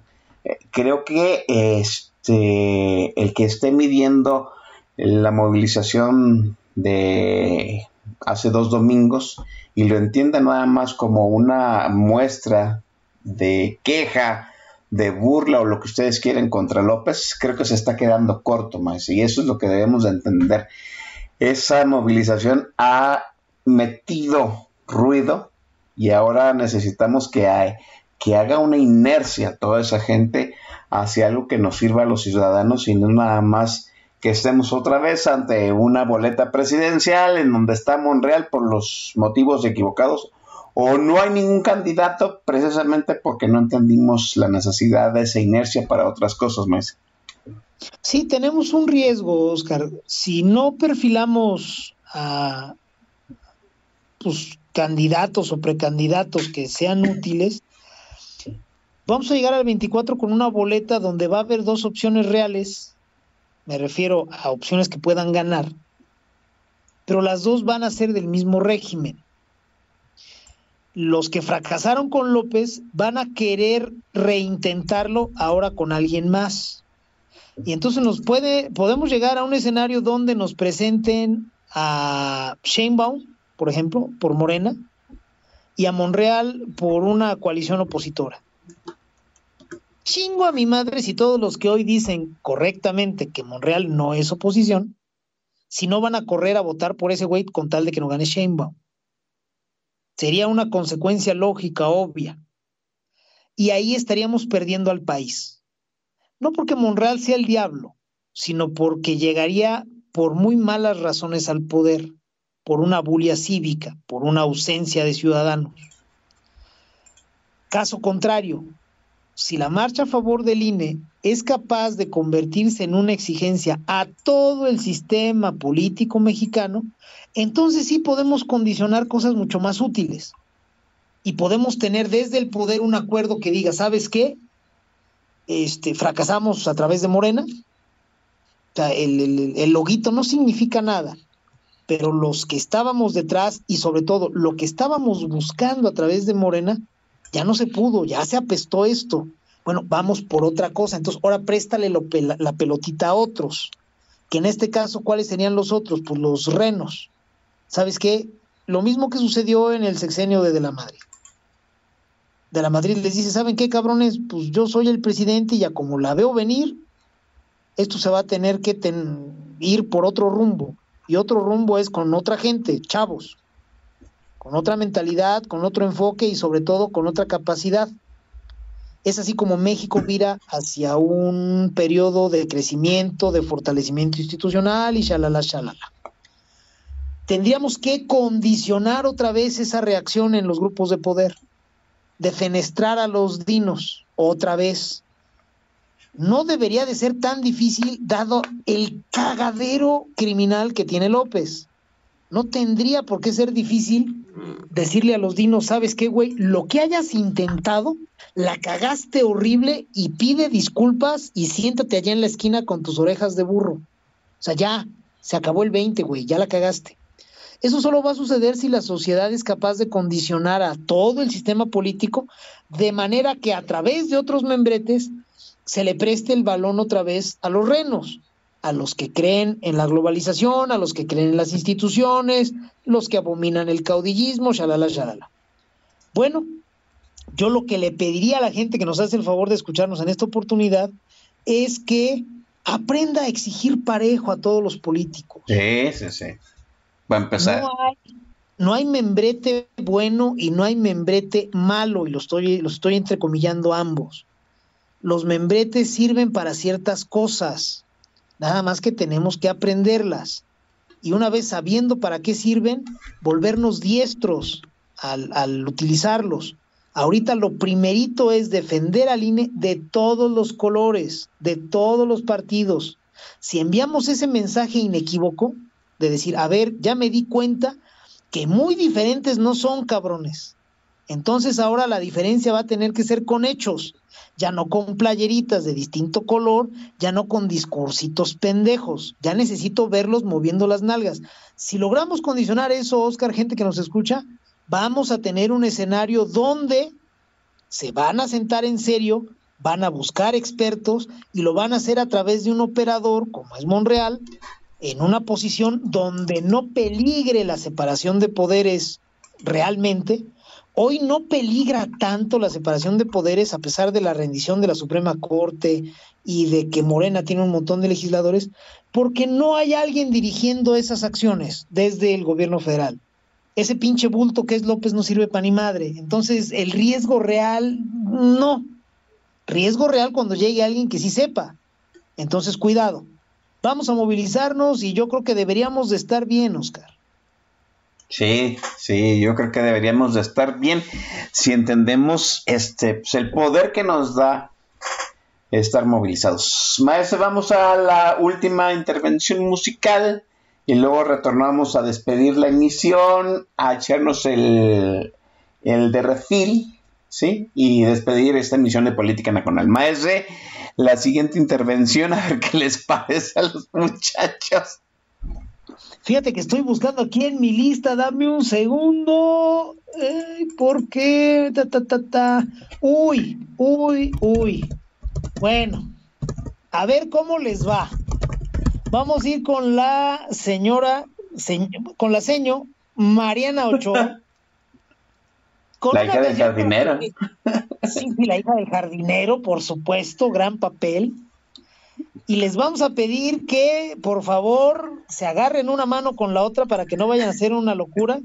Eh, 0.44 0.58
creo 0.70 1.04
que 1.04 1.44
este, 1.48 3.20
el 3.20 3.34
que 3.34 3.44
esté 3.44 3.72
midiendo 3.72 4.50
la 4.96 5.32
movilización 5.32 6.56
de 6.74 7.86
hace 8.20 8.50
dos 8.50 8.70
domingos 8.70 9.42
y 9.74 9.84
lo 9.84 9.96
entienda 9.96 10.40
nada 10.40 10.66
más 10.66 10.94
como 10.94 11.26
una 11.28 11.88
muestra 11.88 12.82
de 13.24 13.78
queja, 13.82 14.50
de 14.90 15.10
burla 15.10 15.60
o 15.60 15.64
lo 15.64 15.80
que 15.80 15.86
ustedes 15.86 16.20
quieren 16.20 16.50
contra 16.50 16.82
López, 16.82 17.36
creo 17.38 17.56
que 17.56 17.64
se 17.64 17.74
está 17.74 17.96
quedando 17.96 18.42
corto, 18.42 18.78
más 18.78 19.08
y 19.08 19.22
eso 19.22 19.40
es 19.40 19.46
lo 19.46 19.58
que 19.58 19.68
debemos 19.68 20.04
de 20.04 20.10
entender. 20.10 20.68
Esa 21.40 21.84
movilización 21.84 22.68
ha 22.78 23.24
metido 23.64 24.68
ruido 24.86 25.50
y 25.96 26.10
ahora 26.10 26.52
necesitamos 26.52 27.30
que, 27.30 27.76
que 28.18 28.36
haga 28.36 28.58
una 28.58 28.76
inercia 28.76 29.56
toda 29.56 29.80
esa 29.80 29.98
gente 29.98 30.54
hacia 30.90 31.26
algo 31.26 31.48
que 31.48 31.58
nos 31.58 31.78
sirva 31.78 32.02
a 32.02 32.06
los 32.06 32.22
ciudadanos 32.22 32.86
y 32.86 32.94
no 32.94 33.08
nada 33.08 33.40
más 33.40 33.90
que 34.24 34.30
estemos 34.30 34.72
otra 34.72 34.98
vez 34.98 35.26
ante 35.26 35.70
una 35.70 36.06
boleta 36.06 36.50
presidencial 36.50 37.36
en 37.36 37.52
donde 37.52 37.74
está 37.74 37.98
Monreal 37.98 38.48
por 38.48 38.62
los 38.62 39.12
motivos 39.16 39.66
equivocados 39.66 40.30
o 40.72 40.96
no 40.96 41.20
hay 41.20 41.28
ningún 41.28 41.60
candidato 41.60 42.40
precisamente 42.46 43.16
porque 43.16 43.48
no 43.48 43.58
entendimos 43.58 44.38
la 44.38 44.48
necesidad 44.48 45.12
de 45.12 45.24
esa 45.24 45.40
inercia 45.40 45.86
para 45.86 46.08
otras 46.08 46.34
cosas, 46.36 46.66
más. 46.66 46.96
Sí, 48.00 48.24
tenemos 48.24 48.72
un 48.72 48.88
riesgo, 48.88 49.52
Oscar. 49.52 49.90
Si 50.06 50.42
no 50.42 50.72
perfilamos 50.72 51.94
a 52.10 52.76
pues, 54.20 54.58
candidatos 54.72 55.52
o 55.52 55.58
precandidatos 55.58 56.48
que 56.48 56.66
sean 56.66 57.06
útiles, 57.06 57.62
vamos 59.06 59.30
a 59.30 59.34
llegar 59.34 59.52
al 59.52 59.66
24 59.66 60.16
con 60.16 60.32
una 60.32 60.48
boleta 60.48 60.98
donde 60.98 61.26
va 61.26 61.36
a 61.36 61.40
haber 61.40 61.62
dos 61.62 61.84
opciones 61.84 62.24
reales. 62.24 62.93
Me 63.66 63.78
refiero 63.78 64.28
a 64.30 64.50
opciones 64.50 64.88
que 64.88 64.98
puedan 64.98 65.32
ganar, 65.32 65.66
pero 67.06 67.22
las 67.22 67.42
dos 67.42 67.64
van 67.64 67.82
a 67.82 67.90
ser 67.90 68.12
del 68.12 68.26
mismo 68.26 68.60
régimen. 68.60 69.22
Los 70.94 71.28
que 71.28 71.42
fracasaron 71.42 72.08
con 72.08 72.32
López 72.32 72.82
van 72.92 73.18
a 73.18 73.32
querer 73.34 73.92
reintentarlo 74.12 75.30
ahora 75.36 75.70
con 75.72 75.92
alguien 75.92 76.28
más. 76.28 76.84
Y 77.64 77.72
entonces 77.72 78.02
nos 78.02 78.20
puede, 78.20 78.70
podemos 78.70 79.10
llegar 79.10 79.38
a 79.38 79.44
un 79.44 79.54
escenario 79.54 80.00
donde 80.00 80.34
nos 80.34 80.54
presenten 80.54 81.50
a 81.74 82.56
Sheinbaum, 82.62 83.24
por 83.56 83.68
ejemplo, 83.68 84.08
por 84.20 84.34
Morena, 84.34 84.76
y 85.76 85.86
a 85.86 85.92
Monreal 85.92 86.62
por 86.76 87.02
una 87.02 87.34
coalición 87.36 87.80
opositora. 87.80 88.40
Chingo 90.04 90.44
a 90.44 90.52
mi 90.52 90.66
madre 90.66 91.02
si 91.02 91.14
todos 91.14 91.40
los 91.40 91.56
que 91.56 91.70
hoy 91.70 91.82
dicen 91.82 92.36
correctamente 92.42 93.30
que 93.30 93.42
Monreal 93.42 93.96
no 93.96 94.12
es 94.12 94.30
oposición, 94.32 94.98
si 95.68 95.86
no 95.86 96.02
van 96.02 96.14
a 96.14 96.26
correr 96.26 96.58
a 96.58 96.60
votar 96.60 96.94
por 96.94 97.10
ese 97.10 97.24
güey 97.24 97.46
con 97.46 97.70
tal 97.70 97.86
de 97.86 97.90
que 97.90 98.00
no 98.00 98.08
gane 98.08 98.26
Sheinbaum. 98.26 98.76
Sería 100.16 100.46
una 100.46 100.68
consecuencia 100.68 101.32
lógica, 101.32 101.88
obvia. 101.88 102.38
Y 103.56 103.70
ahí 103.70 103.94
estaríamos 103.94 104.46
perdiendo 104.46 104.90
al 104.90 105.00
país. 105.00 105.64
No 106.38 106.52
porque 106.52 106.76
Monreal 106.76 107.18
sea 107.18 107.36
el 107.36 107.46
diablo, 107.46 107.96
sino 108.34 108.74
porque 108.74 109.16
llegaría 109.16 109.86
por 110.12 110.34
muy 110.34 110.56
malas 110.56 111.00
razones 111.00 111.48
al 111.48 111.62
poder, 111.62 112.12
por 112.62 112.80
una 112.80 113.00
bulia 113.00 113.36
cívica, 113.36 113.96
por 114.06 114.22
una 114.22 114.42
ausencia 114.42 115.02
de 115.02 115.14
ciudadanos. 115.14 115.72
Caso 117.70 118.00
contrario, 118.00 118.64
si 119.34 119.56
la 119.56 119.68
marcha 119.68 120.04
a 120.04 120.06
favor 120.06 120.44
del 120.44 120.62
INE 120.62 120.98
es 121.22 121.42
capaz 121.42 121.96
de 121.96 122.08
convertirse 122.08 122.84
en 122.84 122.94
una 122.94 123.12
exigencia 123.12 123.80
a 123.86 124.06
todo 124.22 124.66
el 124.66 124.78
sistema 124.78 125.52
político 125.52 126.20
mexicano, 126.20 126.84
entonces 127.34 127.88
sí 127.88 127.98
podemos 127.98 128.44
condicionar 128.44 129.08
cosas 129.08 129.34
mucho 129.34 129.58
más 129.58 129.80
útiles. 129.80 130.32
Y 131.24 131.32
podemos 131.32 131.78
tener 131.78 132.10
desde 132.10 132.38
el 132.38 132.50
poder 132.50 132.80
un 132.80 132.94
acuerdo 132.94 133.40
que 133.40 133.50
diga, 133.50 133.72
¿sabes 133.72 134.08
qué? 134.08 134.36
Este, 135.46 135.94
fracasamos 135.94 136.68
a 136.68 136.74
través 136.74 137.00
de 137.02 137.08
Morena. 137.08 137.44
O 137.44 138.76
sea, 138.76 138.92
el, 138.92 139.20
el, 139.20 139.52
el 139.56 139.70
loguito 139.70 140.12
no 140.12 140.22
significa 140.22 140.82
nada, 140.82 141.16
pero 141.86 142.12
los 142.12 142.46
que 142.46 142.56
estábamos 142.56 143.14
detrás 143.14 143.62
y 143.66 143.78
sobre 143.78 144.02
todo 144.02 144.28
lo 144.32 144.56
que 144.56 144.64
estábamos 144.64 145.26
buscando 145.28 145.88
a 145.88 145.94
través 145.94 146.26
de 146.26 146.34
Morena, 146.34 146.78
ya 147.34 147.42
no 147.42 147.54
se 147.54 147.66
pudo, 147.66 148.04
ya 148.04 148.24
se 148.24 148.36
apestó 148.36 148.84
esto. 148.84 149.26
Bueno, 149.64 149.82
vamos 149.84 150.22
por 150.22 150.44
otra 150.44 150.70
cosa. 150.70 150.96
Entonces, 150.96 151.20
ahora 151.24 151.40
préstale 151.40 151.90
la 151.90 152.52
pelotita 152.52 153.08
a 153.08 153.14
otros. 153.14 153.72
Que 154.30 154.38
en 154.38 154.46
este 154.46 154.70
caso, 154.70 155.00
¿cuáles 155.00 155.26
serían 155.26 155.56
los 155.56 155.72
otros? 155.72 156.02
Pues 156.06 156.20
los 156.20 156.46
renos. 156.46 157.10
¿Sabes 157.66 157.98
qué? 157.98 158.28
Lo 158.66 158.82
mismo 158.82 159.10
que 159.10 159.18
sucedió 159.18 159.72
en 159.72 159.82
el 159.82 159.98
sexenio 159.98 160.42
de 160.42 160.52
De 160.52 160.60
la 160.60 160.70
Madrid. 160.70 161.00
De 162.52 162.62
la 162.62 162.70
Madrid 162.70 162.98
les 162.98 163.14
dice, 163.14 163.32
¿saben 163.32 163.56
qué, 163.56 163.68
cabrones? 163.68 164.20
Pues 164.28 164.52
yo 164.52 164.68
soy 164.68 164.86
el 164.86 165.00
presidente 165.00 165.56
y 165.56 165.58
ya 165.58 165.70
como 165.70 165.98
la 165.98 166.14
veo 166.14 166.32
venir, 166.34 166.76
esto 167.76 167.98
se 167.98 168.10
va 168.10 168.20
a 168.20 168.24
tener 168.24 168.60
que 168.60 168.74
ten 168.74 169.56
ir 169.58 169.88
por 169.88 170.06
otro 170.06 170.30
rumbo. 170.30 170.76
Y 171.08 171.16
otro 171.16 171.40
rumbo 171.40 171.78
es 171.78 171.90
con 171.90 172.14
otra 172.14 172.38
gente, 172.38 172.80
chavos, 172.80 173.38
con 174.44 174.54
otra 174.56 174.76
mentalidad, 174.76 175.42
con 175.44 175.64
otro 175.64 175.86
enfoque 175.86 176.26
y 176.26 176.36
sobre 176.36 176.60
todo 176.60 176.90
con 176.90 177.06
otra 177.06 177.24
capacidad. 177.24 177.88
Es 179.02 179.18
así 179.18 179.32
como 179.32 179.56
México 179.56 180.02
mira 180.06 180.38
hacia 180.48 180.98
un 180.98 181.72
periodo 181.74 182.28
de 182.28 182.46
crecimiento, 182.46 183.32
de 183.32 183.40
fortalecimiento 183.40 184.20
institucional 184.20 184.98
y 184.98 185.00
shalala, 185.00 185.40
shalala. 185.40 185.92
Tendríamos 187.24 187.78
que 187.78 188.06
condicionar 188.06 189.06
otra 189.06 189.32
vez 189.32 189.58
esa 189.58 189.80
reacción 189.80 190.34
en 190.34 190.46
los 190.46 190.60
grupos 190.60 190.90
de 190.90 190.98
poder, 190.98 191.38
defenestrar 192.18 192.98
a 192.98 193.08
los 193.08 193.46
dinos 193.46 194.04
otra 194.14 194.56
vez. 194.56 195.04
No 196.12 196.44
debería 196.44 196.84
de 196.84 196.94
ser 196.94 197.18
tan 197.18 197.40
difícil 197.40 197.96
dado 198.02 198.42
el 198.66 199.02
cagadero 199.10 200.04
criminal 200.16 200.74
que 200.74 200.84
tiene 200.84 201.08
López. 201.08 201.66
No 202.30 202.44
tendría 202.44 203.02
por 203.02 203.20
qué 203.20 203.32
ser 203.32 203.52
difícil 203.52 204.24
decirle 204.70 205.14
a 205.14 205.18
los 205.18 205.36
dinos, 205.36 205.66
¿sabes 205.66 205.94
qué, 205.94 206.08
güey? 206.08 206.32
Lo 206.32 206.66
que 206.66 206.80
hayas 206.80 207.14
intentado, 207.14 207.96
la 208.34 208.56
cagaste 208.58 209.22
horrible 209.22 209.86
y 209.94 210.10
pide 210.10 210.48
disculpas 210.48 211.30
y 211.34 211.46
siéntate 211.46 211.96
allá 211.96 212.12
en 212.12 212.20
la 212.20 212.26
esquina 212.26 212.64
con 212.64 212.82
tus 212.82 212.98
orejas 212.98 213.36
de 213.36 213.44
burro. 213.44 213.74
O 213.74 214.42
sea, 214.44 214.54
ya, 214.54 214.86
se 215.20 215.36
acabó 215.36 215.62
el 215.62 215.70
20, 215.70 216.02
güey, 216.02 216.24
ya 216.26 216.38
la 216.38 216.48
cagaste. 216.48 216.96
Eso 217.62 217.80
solo 217.80 218.02
va 218.02 218.10
a 218.10 218.14
suceder 218.14 218.56
si 218.56 218.68
la 218.68 218.82
sociedad 218.82 219.32
es 219.32 219.44
capaz 219.44 219.78
de 219.78 219.88
condicionar 219.88 220.62
a 220.62 220.74
todo 220.74 221.22
el 221.22 221.30
sistema 221.30 221.66
político 221.66 222.26
de 222.68 222.92
manera 222.92 223.36
que 223.36 223.54
a 223.54 223.62
través 223.62 224.10
de 224.10 224.18
otros 224.18 224.42
membretes 224.42 225.10
se 225.64 225.84
le 225.84 225.94
preste 225.94 226.32
el 226.32 226.42
balón 226.42 226.78
otra 226.78 227.02
vez 227.02 227.38
a 227.40 227.48
los 227.48 227.66
renos, 227.66 228.20
a 228.64 228.72
los 228.72 228.94
que 228.94 229.12
creen 229.12 229.58
en 229.60 229.76
la 229.76 229.86
globalización, 229.86 230.72
a 230.72 230.78
los 230.78 230.94
que 230.94 231.06
creen 231.06 231.28
en 231.28 231.36
las 231.36 231.52
instituciones, 231.52 232.54
los 232.86 233.10
que 233.10 233.18
abominan 233.18 233.68
el 233.68 233.82
caudillismo, 233.82 234.54
shalala, 234.54 234.88
shalala. 234.88 235.28
Bueno, 236.14 236.46
yo 237.36 237.50
lo 237.50 237.66
que 237.66 237.76
le 237.76 237.92
pediría 237.92 238.38
a 238.38 238.40
la 238.40 238.50
gente 238.50 238.78
que 238.78 238.86
nos 238.86 239.00
hace 239.00 239.16
el 239.16 239.22
favor 239.22 239.50
de 239.50 239.56
escucharnos 239.56 240.00
en 240.00 240.08
esta 240.08 240.24
oportunidad 240.24 240.90
es 241.44 241.78
que 241.78 242.24
aprenda 242.64 243.24
a 243.24 243.28
exigir 243.28 243.84
parejo 243.84 244.32
a 244.32 244.38
todos 244.38 244.62
los 244.62 244.78
políticos. 244.78 245.42
Sí, 245.46 245.92
sí, 245.92 246.10
sí. 246.10 246.26
Va 247.12 247.18
a 247.18 247.20
empezar. 247.20 247.60
No 247.60 247.76
hay, 247.86 247.98
no 248.56 248.72
hay 248.72 248.86
membrete 248.86 249.68
bueno 249.76 250.36
y 250.38 250.52
no 250.52 250.64
hay 250.64 250.74
membrete 250.74 251.50
malo, 251.52 252.06
y 252.06 252.10
lo 252.10 252.18
estoy, 252.18 252.62
lo 252.62 252.70
estoy 252.70 252.96
entrecomillando 252.96 253.74
ambos. 253.74 254.24
Los 255.02 255.26
membretes 255.26 255.90
sirven 255.90 256.32
para 256.32 256.54
ciertas 256.54 257.04
cosas, 257.04 257.83
nada 258.38 258.62
más 258.62 258.80
que 258.80 258.92
tenemos 258.92 259.38
que 259.38 259.48
aprenderlas. 259.48 260.44
Y 261.02 261.12
una 261.12 261.28
vez 261.30 261.48
sabiendo 261.48 261.98
para 261.98 262.20
qué 262.20 262.34
sirven, 262.34 262.84
volvernos 263.20 263.80
diestros 263.80 264.62
al, 264.98 265.66
utilizarlos. 265.68 266.56
Ahorita 266.94 267.34
lo 267.34 267.58
primerito 267.58 268.30
es 268.30 268.50
defender 268.50 269.08
al 269.08 269.22
INE 269.22 269.50
de 269.52 269.76
todos 269.76 270.30
los 270.30 270.52
colores, 270.52 271.28
de 271.40 271.56
todos 271.56 272.06
los 272.06 272.22
partidos. 272.22 272.98
Si 273.40 273.58
enviamos 273.58 274.08
ese 274.08 274.26
mensaje 274.26 274.78
inequívoco 274.78 275.54
de 275.98 276.10
decir, 276.10 276.36
a 276.36 276.48
ver, 276.48 276.78
ya 276.80 276.94
me 276.94 277.10
di 277.10 277.24
cuenta 277.24 277.76
que 278.30 278.46
muy 278.46 278.74
diferentes 278.74 279.38
no 279.38 279.54
son 279.54 279.84
cabrones. 279.86 280.53
Entonces 281.08 281.58
ahora 281.58 281.86
la 281.86 282.00
diferencia 282.00 282.52
va 282.52 282.60
a 282.60 282.66
tener 282.66 282.92
que 282.92 283.04
ser 283.04 283.24
con 283.24 283.44
hechos, 283.44 283.94
ya 284.36 284.52
no 284.52 284.66
con 284.66 284.96
playeritas 284.96 285.64
de 285.64 285.74
distinto 285.74 286.22
color, 286.22 286.70
ya 286.98 287.12
no 287.12 287.28
con 287.28 287.46
discursitos 287.46 288.34
pendejos, 288.34 289.14
ya 289.20 289.34
necesito 289.34 289.88
verlos 289.88 290.24
moviendo 290.24 290.66
las 290.66 290.82
nalgas. 290.82 291.20
Si 291.56 291.78
logramos 291.78 292.20
condicionar 292.20 292.72
eso, 292.72 293.02
Oscar, 293.02 293.32
gente 293.32 293.56
que 293.56 293.64
nos 293.64 293.78
escucha, 293.78 294.24
vamos 294.66 295.10
a 295.10 295.18
tener 295.18 295.52
un 295.52 295.64
escenario 295.64 296.24
donde 296.24 296.90
se 297.68 297.92
van 297.92 298.20
a 298.20 298.28
sentar 298.28 298.64
en 298.64 298.78
serio, 298.78 299.26
van 299.58 299.84
a 299.84 299.90
buscar 299.90 300.34
expertos 300.34 301.08
y 301.32 301.42
lo 301.42 301.54
van 301.54 301.72
a 301.72 301.76
hacer 301.76 301.98
a 301.98 302.06
través 302.06 302.44
de 302.44 302.52
un 302.52 302.60
operador 302.60 303.30
como 303.30 303.56
es 303.56 303.66
Monreal, 303.66 304.20
en 304.80 305.00
una 305.00 305.20
posición 305.20 305.80
donde 305.84 306.42
no 306.42 306.68
peligre 306.68 307.44
la 307.44 307.56
separación 307.56 308.20
de 308.20 308.28
poderes 308.28 309.00
realmente. 309.38 310.24
Hoy 310.74 310.98
no 310.98 311.24
peligra 311.24 311.88
tanto 311.98 312.38
la 312.38 312.50
separación 312.50 312.98
de 312.98 313.06
poderes 313.06 313.54
a 313.54 313.58
pesar 313.58 313.92
de 313.92 314.00
la 314.00 314.12
rendición 314.12 314.60
de 314.60 314.66
la 314.66 314.74
Suprema 314.74 315.14
Corte 315.18 315.84
y 316.24 316.46
de 316.46 316.68
que 316.68 316.82
Morena 316.82 317.22
tiene 317.22 317.42
un 317.42 317.50
montón 317.50 317.80
de 317.80 317.88
legisladores, 317.88 318.50
porque 318.92 319.26
no 319.26 319.56
hay 319.56 319.74
alguien 319.74 320.10
dirigiendo 320.10 320.74
esas 320.74 321.04
acciones 321.04 321.66
desde 321.70 322.14
el 322.14 322.24
gobierno 322.24 322.58
federal 322.60 322.98
ese 323.56 323.76
pinche 323.76 324.08
bulto 324.08 324.44
que 324.44 324.56
es 324.56 324.64
López 324.64 324.94
no 324.94 325.02
sirve 325.02 325.28
para 325.28 325.42
ni 325.42 325.52
madre. 325.52 325.94
Entonces, 325.96 326.50
el 326.52 326.72
riesgo 326.72 327.20
real, 327.20 327.78
no. 328.04 328.64
Riesgo 329.46 329.88
real 329.88 330.12
cuando 330.12 330.34
llegue 330.34 330.62
alguien 330.62 330.88
que 330.88 330.98
sí 330.98 331.10
sepa. 331.10 331.56
Entonces, 332.16 332.56
cuidado. 332.56 333.06
Vamos 333.62 333.88
a 333.88 333.94
movilizarnos 333.94 334.82
y 334.82 334.92
yo 334.92 335.08
creo 335.08 335.22
que 335.22 335.34
deberíamos 335.34 335.90
de 335.90 335.96
estar 335.96 336.26
bien, 336.26 336.56
Oscar. 336.56 336.93
Sí, 338.16 338.58
sí, 338.78 339.20
yo 339.20 339.34
creo 339.34 339.50
que 339.50 339.60
deberíamos 339.60 340.14
de 340.14 340.20
estar 340.20 340.60
bien 340.60 340.84
si 341.32 341.52
entendemos 341.52 342.44
este 342.46 342.94
pues, 342.94 343.16
el 343.16 343.32
poder 343.32 343.72
que 343.72 343.82
nos 343.82 344.14
da 344.14 344.52
estar 345.50 345.84
movilizados. 345.84 346.80
Maestro, 346.84 347.18
vamos 347.18 347.50
a 347.50 347.74
la 347.74 348.18
última 348.20 348.72
intervención 348.72 349.40
musical 349.40 350.22
y 350.64 350.76
luego 350.76 351.02
retornamos 351.02 351.74
a 351.74 351.82
despedir 351.82 352.36
la 352.36 352.46
emisión, 352.46 353.48
a 353.56 353.74
echarnos 353.74 354.26
el, 354.26 355.12
el 355.64 355.90
de 355.90 356.02
refil, 356.02 356.78
¿sí? 357.08 357.50
Y 357.52 357.82
despedir 357.82 358.36
esta 358.36 358.54
emisión 358.54 358.84
de 358.84 358.92
Política 358.92 359.32
Nacional. 359.32 359.66
Maestre, 359.66 360.26
la 360.76 360.96
siguiente 360.96 361.36
intervención, 361.36 362.12
a 362.12 362.28
ver 362.28 362.38
qué 362.38 362.58
les 362.58 362.78
parece 362.86 363.40
a 363.40 363.42
los 363.42 363.68
muchachos. 363.72 364.83
Fíjate 366.04 366.34
que 366.34 366.40
estoy 366.40 366.60
buscando 366.60 367.00
aquí 367.00 367.24
en 367.24 367.40
mi 367.40 367.50
lista, 367.50 367.96
dame 367.96 368.28
un 368.28 368.44
segundo. 368.44 369.74
Eh, 369.98 370.46
¿Por 370.58 370.90
qué? 370.90 371.50
Ta, 371.54 371.64
ta, 371.64 371.82
ta, 371.82 371.98
ta. 372.02 372.44
Uy, 372.82 373.38
uy, 373.56 374.12
uy. 374.20 374.68
Bueno, 375.40 375.88
a 376.70 376.84
ver 376.84 377.08
cómo 377.08 377.38
les 377.38 377.66
va. 377.66 377.88
Vamos 378.90 379.24
a 379.24 379.28
ir 379.30 379.42
con 379.42 379.76
la 379.76 380.26
señora, 380.30 381.06
con 381.96 382.12
la 382.12 382.20
seño 382.20 382.66
Mariana 382.94 383.66
Ochoa. 383.68 384.20
la 385.94 386.04
hija 386.04 386.20
del 386.20 386.36
jardinero. 386.36 386.98
sí, 387.82 388.08
la 388.18 388.36
hija 388.36 388.54
del 388.56 388.68
jardinero, 388.68 389.40
por 389.40 389.62
supuesto, 389.62 390.30
gran 390.30 390.58
papel. 390.58 391.14
Y 392.26 392.36
les 392.36 392.54
vamos 392.56 392.80
a 392.80 392.90
pedir 392.90 393.44
que, 393.44 393.96
por 394.00 394.22
favor, 394.22 395.02
se 395.08 395.26
agarren 395.26 395.68
una 395.68 395.84
mano 395.84 396.14
con 396.14 396.32
la 396.32 396.42
otra 396.42 396.64
para 396.64 396.86
que 396.86 396.96
no 396.96 397.08
vayan 397.08 397.28
a 397.28 397.32
hacer 397.32 397.52
una 397.52 397.74
locura, 397.74 398.20